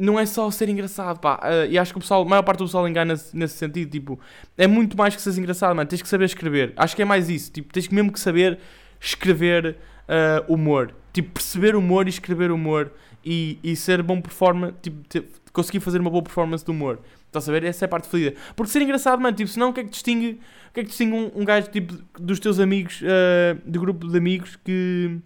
Não 0.00 0.18
é 0.18 0.24
só 0.24 0.50
ser 0.50 0.70
engraçado, 0.70 1.20
pá. 1.20 1.38
Ah, 1.42 1.66
e 1.66 1.78
acho 1.78 1.92
que 1.92 1.98
o 1.98 2.00
pessoal, 2.00 2.22
a 2.22 2.24
maior 2.24 2.42
parte 2.42 2.58
do 2.58 2.64
pessoal 2.64 2.88
engana-se 2.88 3.36
nesse 3.36 3.58
sentido. 3.58 3.90
Tipo, 3.90 4.18
é 4.56 4.66
muito 4.66 4.96
mais 4.96 5.14
que 5.14 5.20
seres 5.20 5.38
engraçado, 5.38 5.76
mano. 5.76 5.86
Tens 5.86 6.00
que 6.00 6.08
saber 6.08 6.24
escrever. 6.24 6.72
Acho 6.74 6.96
que 6.96 7.02
é 7.02 7.04
mais 7.04 7.28
isso. 7.28 7.52
Tipo, 7.52 7.70
tens 7.70 7.86
mesmo 7.88 8.10
que 8.10 8.18
saber 8.18 8.58
escrever 8.98 9.76
ah, 10.08 10.42
humor. 10.48 10.94
Tipo, 11.12 11.32
perceber 11.32 11.76
humor 11.76 12.06
e 12.06 12.10
escrever 12.10 12.50
humor. 12.50 12.90
E, 13.22 13.58
e 13.62 13.76
ser 13.76 14.02
bom 14.02 14.20
performance. 14.22 14.74
Tipo, 14.80 15.26
conseguir 15.52 15.80
fazer 15.80 16.00
uma 16.00 16.10
boa 16.10 16.22
performance 16.22 16.64
de 16.64 16.70
humor. 16.70 17.00
Estás 17.26 17.48
a 17.48 17.52
ver? 17.52 17.64
Essa 17.64 17.84
é 17.84 17.86
a 17.86 17.88
parte 17.88 18.08
fodida. 18.08 18.34
Porque 18.56 18.72
ser 18.72 18.82
engraçado, 18.82 19.20
mano, 19.20 19.36
tipo, 19.36 19.50
senão 19.50 19.68
o 19.68 19.72
que 19.72 19.80
é 19.80 19.84
que 19.84 19.90
distingue, 19.90 20.40
o 20.70 20.74
que 20.74 20.80
é 20.80 20.82
que 20.82 20.88
distingue 20.88 21.14
um, 21.14 21.42
um 21.42 21.44
gajo, 21.44 21.68
tipo, 21.68 21.94
dos 22.18 22.40
teus 22.40 22.58
amigos, 22.58 23.02
ah, 23.04 23.56
do 23.64 23.78
grupo 23.78 24.08
de 24.08 24.16
amigos 24.16 24.56
que... 24.64 25.20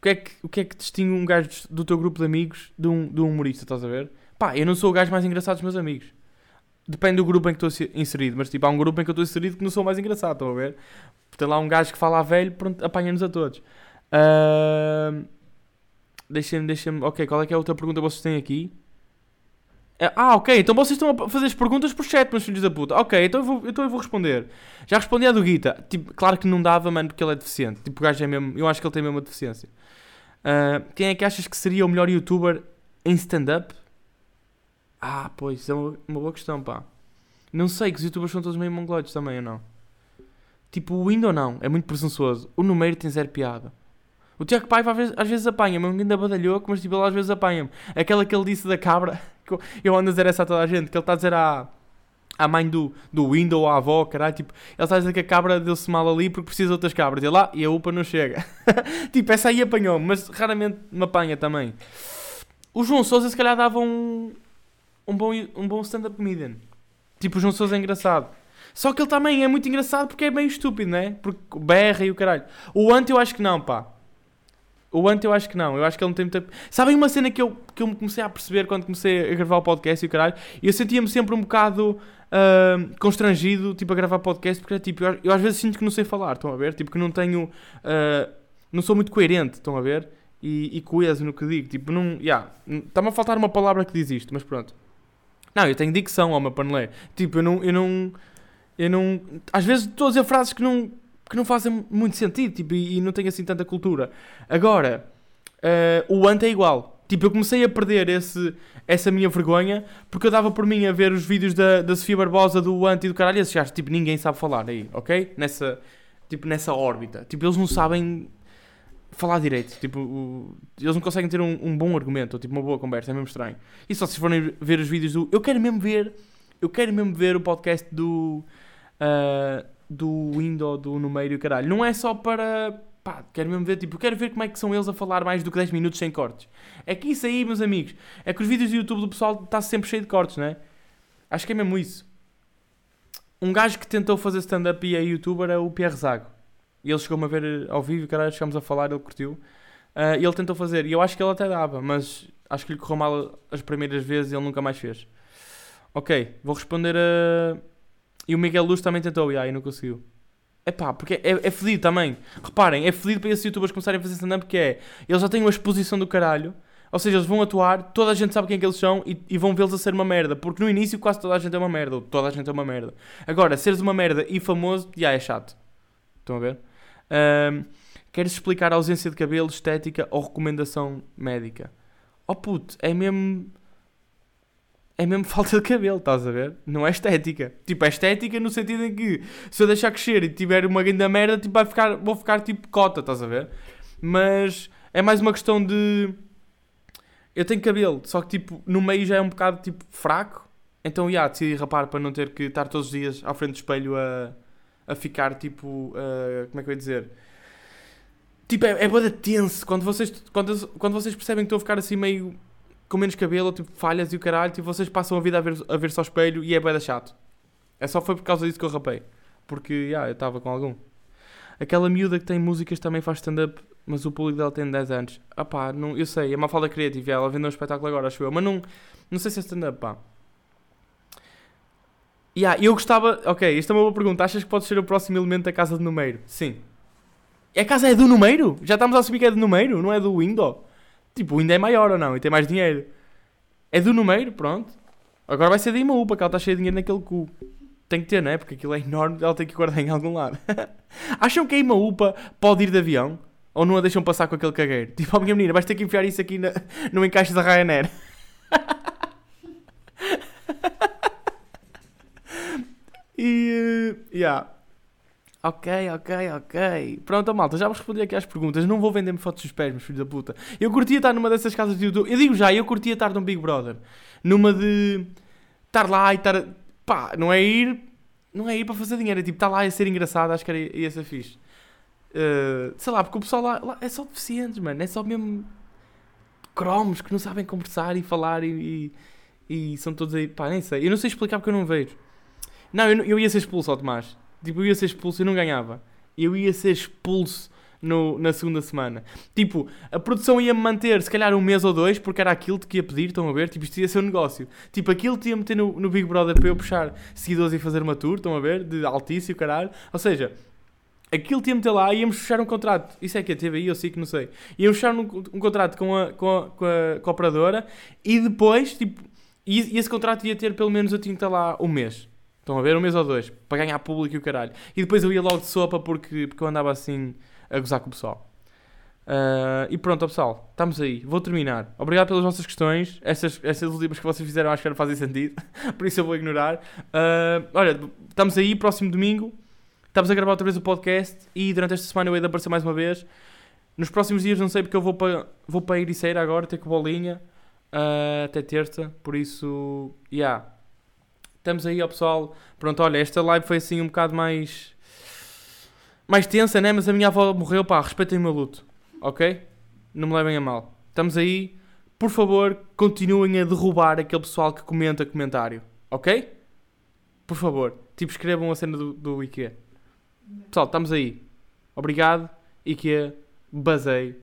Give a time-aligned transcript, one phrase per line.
[0.00, 2.24] O que, é que, o que é que distingue um gajo do teu grupo de
[2.24, 4.10] amigos de um, de um humorista, estás a ver?
[4.38, 6.08] Pá, eu não sou o gajo mais engraçado dos meus amigos.
[6.88, 9.12] Depende do grupo em que estou inserido, mas tipo, há um grupo em que eu
[9.12, 10.76] estou inserido que não sou o mais engraçado, estão a ver?
[11.36, 13.62] Tem lá um gajo que fala a velho, pronto, apanha-nos a todos.
[14.10, 15.12] Ah,
[16.28, 17.02] Deixa-me, deixa-me.
[17.02, 18.72] Ok, qual é que é a outra pergunta que vocês têm aqui?
[20.00, 22.70] É, ah, ok, então vocês estão a fazer as perguntas por chat, meus filhos da
[22.70, 22.94] puta.
[22.96, 24.46] Ok, então eu vou, então eu vou responder.
[24.86, 25.84] Já respondi a do Guita.
[25.90, 27.82] Tipo, claro que não dava, mano, porque ele é deficiente.
[27.82, 28.58] Tipo, o gajo é mesmo.
[28.58, 29.68] Eu acho que ele tem mesmo uma deficiência.
[30.42, 32.62] Ah, quem é que achas que seria o melhor youtuber
[33.04, 33.74] em stand-up?
[34.98, 36.82] Ah, pois, é uma, uma boa questão, pá.
[37.52, 39.60] Não sei, que os youtubers são todos meio mongoloides também, ou não?
[40.70, 42.50] Tipo, o Window não, é muito presunçoso.
[42.56, 43.72] O Numeiro tem zero piada.
[44.40, 47.12] O Tiago Paiva às vezes, vezes apanha-me, é um ainda badalhoco, mas tipo, ele às
[47.12, 47.68] vezes apanha-me.
[47.94, 49.52] Aquela que ele disse da cabra, que
[49.84, 51.68] eu- ando a dizer essa a toda a gente, que ele está a dizer à,
[52.38, 55.24] à mãe do, do Window, à avó, caralho, tipo, ele está a dizer que a
[55.24, 57.22] cabra deu-se mal ali porque precisa de outras cabras.
[57.22, 58.42] Ele lá, e a UPA não chega.
[59.12, 61.74] tipo, essa aí apanhou-me, mas raramente me apanha também.
[62.72, 64.32] O João Souza se calhar dava um,
[65.06, 66.52] um bom, um bom stand-up comedian.
[67.18, 68.28] Tipo, o João Souza é engraçado.
[68.72, 71.16] Só que ele também é muito engraçado porque é meio estúpido, né?
[71.20, 72.44] Porque berra e o caralho.
[72.72, 73.86] O Ant eu acho que não, pá.
[74.92, 75.76] O Ant eu acho que não.
[75.76, 76.44] Eu acho que ele não tem muita...
[76.68, 79.58] Sabem uma cena que eu, que eu me comecei a perceber quando comecei a gravar
[79.58, 80.34] o podcast e o caralho?
[80.62, 81.98] Eu sentia-me sempre um bocado
[82.30, 85.92] ah, constrangido, tipo, a gravar podcast, porque tipo, eu, eu às vezes sinto que não
[85.92, 86.74] sei falar, estão a ver?
[86.74, 87.50] Tipo, que não tenho...
[87.84, 88.28] ah,
[88.72, 90.08] não sou muito coerente, estão a ver?
[90.42, 91.68] E, e coeso no que digo.
[91.68, 92.18] Tipo, não...
[92.20, 94.74] Yeah, Está-me a faltar uma palavra que diz isto, mas pronto.
[95.54, 96.90] Não, eu tenho dicção, ó, meu paneleiro.
[97.14, 97.62] Tipo, eu não...
[97.62, 98.12] Eu não
[98.80, 99.20] eu não.
[99.52, 100.90] Às vezes estou a dizer frases que não,
[101.30, 104.10] que não fazem muito sentido tipo, e, e não tenho assim tanta cultura.
[104.48, 105.06] Agora,
[105.62, 106.96] eh, o Ant é igual.
[107.08, 108.54] Tipo, eu comecei a perder esse,
[108.86, 112.16] essa minha vergonha porque eu dava por mim a ver os vídeos da, da Sofia
[112.16, 113.38] Barbosa, do Ant e do caralho.
[113.38, 115.32] E esses tipo, ninguém sabe falar aí, ok?
[115.36, 115.80] Nessa,
[116.28, 117.24] tipo, nessa órbita.
[117.28, 118.28] Tipo, eles não sabem
[119.12, 119.78] falar direito.
[119.80, 123.10] Tipo, o- eles não conseguem ter um, um bom argumento ou tipo, uma boa conversa.
[123.10, 123.56] É mesmo estranho.
[123.88, 125.28] E só se forem ver os vídeos do.
[125.32, 126.12] Eu quero mesmo ver.
[126.62, 128.44] Eu quero mesmo ver o podcast do.
[129.00, 131.68] ah, do Window, do Numeiro e caralho.
[131.68, 132.80] Não é só para.
[133.02, 135.42] Pá, quero mesmo ver, tipo, quero ver como é que são eles a falar mais
[135.42, 136.48] do que 10 minutos sem cortes.
[136.86, 139.60] É que isso aí, meus amigos, é que os vídeos do YouTube do pessoal está
[139.60, 140.56] sempre cheio de cortes, não é?
[141.30, 142.08] Acho que é mesmo isso.
[143.42, 146.26] Um gajo que tentou fazer stand-up e é youtuber é o Pierre Zago.
[146.84, 149.38] E ele chegou-me a ver eh, ao vivo, caralho, chegámos a falar, ele curtiu.
[149.96, 152.78] E ele tentou fazer, e eu acho que ele até dava, mas acho que lhe
[152.78, 155.06] correu mal as primeiras vezes e ele nunca mais fez.
[155.92, 157.56] Ok, vou responder a.
[158.28, 160.02] E o Miguel Luz também tentou, e aí não conseguiu.
[160.64, 162.16] É pá, porque é, é fedido também.
[162.42, 164.78] Reparem, é fedido para esses youtubers começarem a fazer stand-up porque é.
[165.08, 166.54] Eles já têm uma exposição do caralho.
[166.92, 169.16] Ou seja, eles vão atuar, toda a gente sabe quem é que eles são e,
[169.28, 170.34] e vão vê-los a ser uma merda.
[170.34, 171.96] Porque no início quase toda a gente é uma merda.
[171.96, 172.92] Ou toda a gente é uma merda.
[173.26, 175.56] Agora, seres uma merda e famoso, já é chato.
[176.18, 176.58] Estão a ver?
[177.10, 177.64] Ahm,
[178.12, 181.72] queres explicar a ausência de cabelo, estética ou recomendação médica?
[182.26, 183.50] Oh puto, é mesmo.
[185.00, 186.56] É mesmo falta de cabelo, estás a ver?
[186.66, 187.54] Não é estética.
[187.64, 191.08] Tipo, é estética no sentido em que se eu deixar crescer e tiver uma grande
[191.08, 193.48] merda, tipo, vai ficar, vou ficar tipo cota, estás a ver?
[193.98, 196.12] Mas é mais uma questão de.
[197.34, 200.46] Eu tenho cabelo, só que tipo, no meio já é um bocado tipo fraco.
[200.84, 203.56] Então, já, decidi rapar para não ter que estar todos os dias à frente do
[203.56, 204.32] espelho a,
[204.86, 205.94] a ficar tipo.
[205.96, 207.10] a- como é que eu ia dizer?
[208.46, 209.64] Tipo, é, é de tenso.
[209.64, 212.34] Quando vocês, quando, quando vocês percebem que estou a ficar assim meio
[212.90, 215.54] com menos cabelo, tipo, falhas e o caralho, tipo, vocês passam a vida a ver,
[215.68, 217.14] a ver só espelho e é de chato.
[217.78, 219.00] É só foi por causa disso que eu rapei.
[219.46, 220.74] Porque, já, eu estava com algum.
[221.60, 225.20] Aquela miúda que tem músicas também faz stand-up, mas o público dela tem 10 anos.
[225.36, 227.12] Ah pá, não, eu sei, é uma falda criativa.
[227.12, 228.32] Ela vendeu um espetáculo agora, acho eu.
[228.32, 228.60] Mas não,
[229.08, 229.96] não sei se é stand-up, pá.
[232.36, 233.20] Yeah, eu gostava.
[233.24, 234.24] Ok, isto é uma boa pergunta.
[234.24, 236.18] Achas que pode ser o próximo elemento da casa de Numeiro?
[236.26, 236.56] Sim.
[237.56, 238.56] A casa é do Numeiro?
[238.62, 240.66] Já estamos a assumir que é do Numeiro, não é do Window?
[241.20, 242.16] Tipo, Window é maior ou não?
[242.16, 242.86] E tem mais dinheiro.
[243.70, 244.72] É do Numeiro, pronto.
[245.28, 247.28] Agora vai ser da Imaúpa, que ela está cheia de dinheiro naquele cu.
[247.90, 248.38] Tem que ter, não é?
[248.38, 250.38] Porque aquilo é enorme, ela tem que guardar em algum lado.
[251.20, 253.18] Acham que a Imaúpa pode ir de avião?
[253.52, 254.92] Ou não a deixam passar com aquele cagueiro?
[254.96, 256.54] Tipo, ó minha menina, vais ter que enfiar isso aqui na,
[256.90, 257.90] no encaixe da Ryanair.
[263.18, 263.92] e.
[263.92, 264.48] Uh, yeah.
[265.42, 267.00] Ok, ok, ok.
[267.06, 268.66] Pronto, malta, já vos respondi aqui às perguntas.
[268.66, 270.36] Não vou vender-me fotos dos pés, meus filhos da puta.
[270.60, 272.10] Eu curtia estar numa dessas casas de YouTube.
[272.10, 273.76] Eu digo já, eu curtia estar num Big Brother.
[274.22, 275.06] Numa de.
[275.66, 276.44] Estar lá e estar.
[276.84, 277.80] Pá, não é ir.
[278.34, 280.30] Não é ir para fazer dinheiro, é tipo estar lá e ser engraçado.
[280.32, 281.38] Acho que era, ia ser fixe.
[282.10, 284.82] Uh, sei lá, porque o pessoal lá, lá é só deficientes, mano.
[284.82, 285.44] É só mesmo.
[286.54, 288.92] cromos que não sabem conversar e falar e,
[289.48, 290.28] e, e são todos aí.
[290.28, 290.86] Pá, nem sei.
[290.86, 291.96] Eu não sei explicar porque eu não vejo.
[292.72, 294.19] Não, eu, eu ia ser expulso ao Tomás.
[294.44, 295.82] Tipo, eu ia ser expulso e não ganhava.
[296.16, 299.02] Eu ia ser expulso no, na segunda semana.
[299.34, 302.78] Tipo, a produção ia-me manter se calhar um mês ou dois, porque era aquilo que
[302.78, 303.48] ia pedir, estão a ver?
[303.48, 304.46] Tipo, isto ia ser um negócio.
[304.72, 307.82] Tipo, aquilo te ia meter no, no Big Brother para eu puxar seguidores e fazer
[307.82, 308.64] uma tour, estão a ver?
[308.64, 309.70] De altíssimo, caralho.
[309.92, 310.32] Ou seja,
[311.10, 312.96] aquilo ia meter lá íamos fechar um contrato.
[313.00, 314.28] Isso é que é TVI, eu sei que não sei.
[314.58, 315.00] Íamos fechar um,
[315.32, 317.66] um contrato com a, com, a, com, a, com a operadora
[318.04, 319.02] e depois, tipo,
[319.46, 322.09] E, e esse contrato ia ter pelo menos tinha que estar lá um mês.
[322.40, 322.76] Estão a ver?
[322.76, 323.30] Um mês ou dois.
[323.48, 324.52] Para ganhar público e o caralho.
[324.76, 327.14] E depois eu ia logo de sopa porque, porque eu andava assim
[327.48, 328.30] a gozar com o pessoal.
[329.12, 331.00] Ah, e pronto, pessoal, estamos aí.
[331.00, 331.74] Vou terminar.
[331.76, 333.00] Obrigado pelas vossas questões.
[333.02, 335.42] Essas, essas últimas que vocês fizeram acho que não fazem sentido.
[335.76, 336.60] Por isso eu vou ignorar.
[336.92, 339.34] Ah, olha, estamos aí, próximo domingo.
[339.88, 341.18] Estamos a gravar outra vez o podcast.
[341.34, 343.04] E durante esta semana eu de aparecer mais uma vez.
[343.76, 346.70] Nos próximos dias não sei porque eu vou para vou para Ericeira agora, ter com
[346.70, 347.20] bolinha.
[347.72, 348.94] ah, até terça.
[349.02, 349.92] Por isso.
[350.12, 350.59] Yeah.
[351.40, 352.36] Estamos aí, ó pessoal.
[352.58, 354.74] Pronto, olha, esta live foi assim um bocado mais.
[356.06, 356.70] mais tensa, né?
[356.70, 358.64] Mas a minha avó morreu, pá, respeitem o meu luto,
[359.00, 359.40] ok?
[359.94, 360.78] Não me levem a mal.
[360.90, 361.58] Estamos aí.
[361.98, 366.30] Por favor, continuem a derrubar aquele pessoal que comenta comentário, ok?
[367.26, 369.56] Por favor, tipo, escrevam a cena do, do IKEA.
[370.50, 371.22] Pessoal, estamos aí.
[371.74, 372.28] Obrigado,
[372.66, 373.16] IKEA.
[373.50, 374.16] Basei.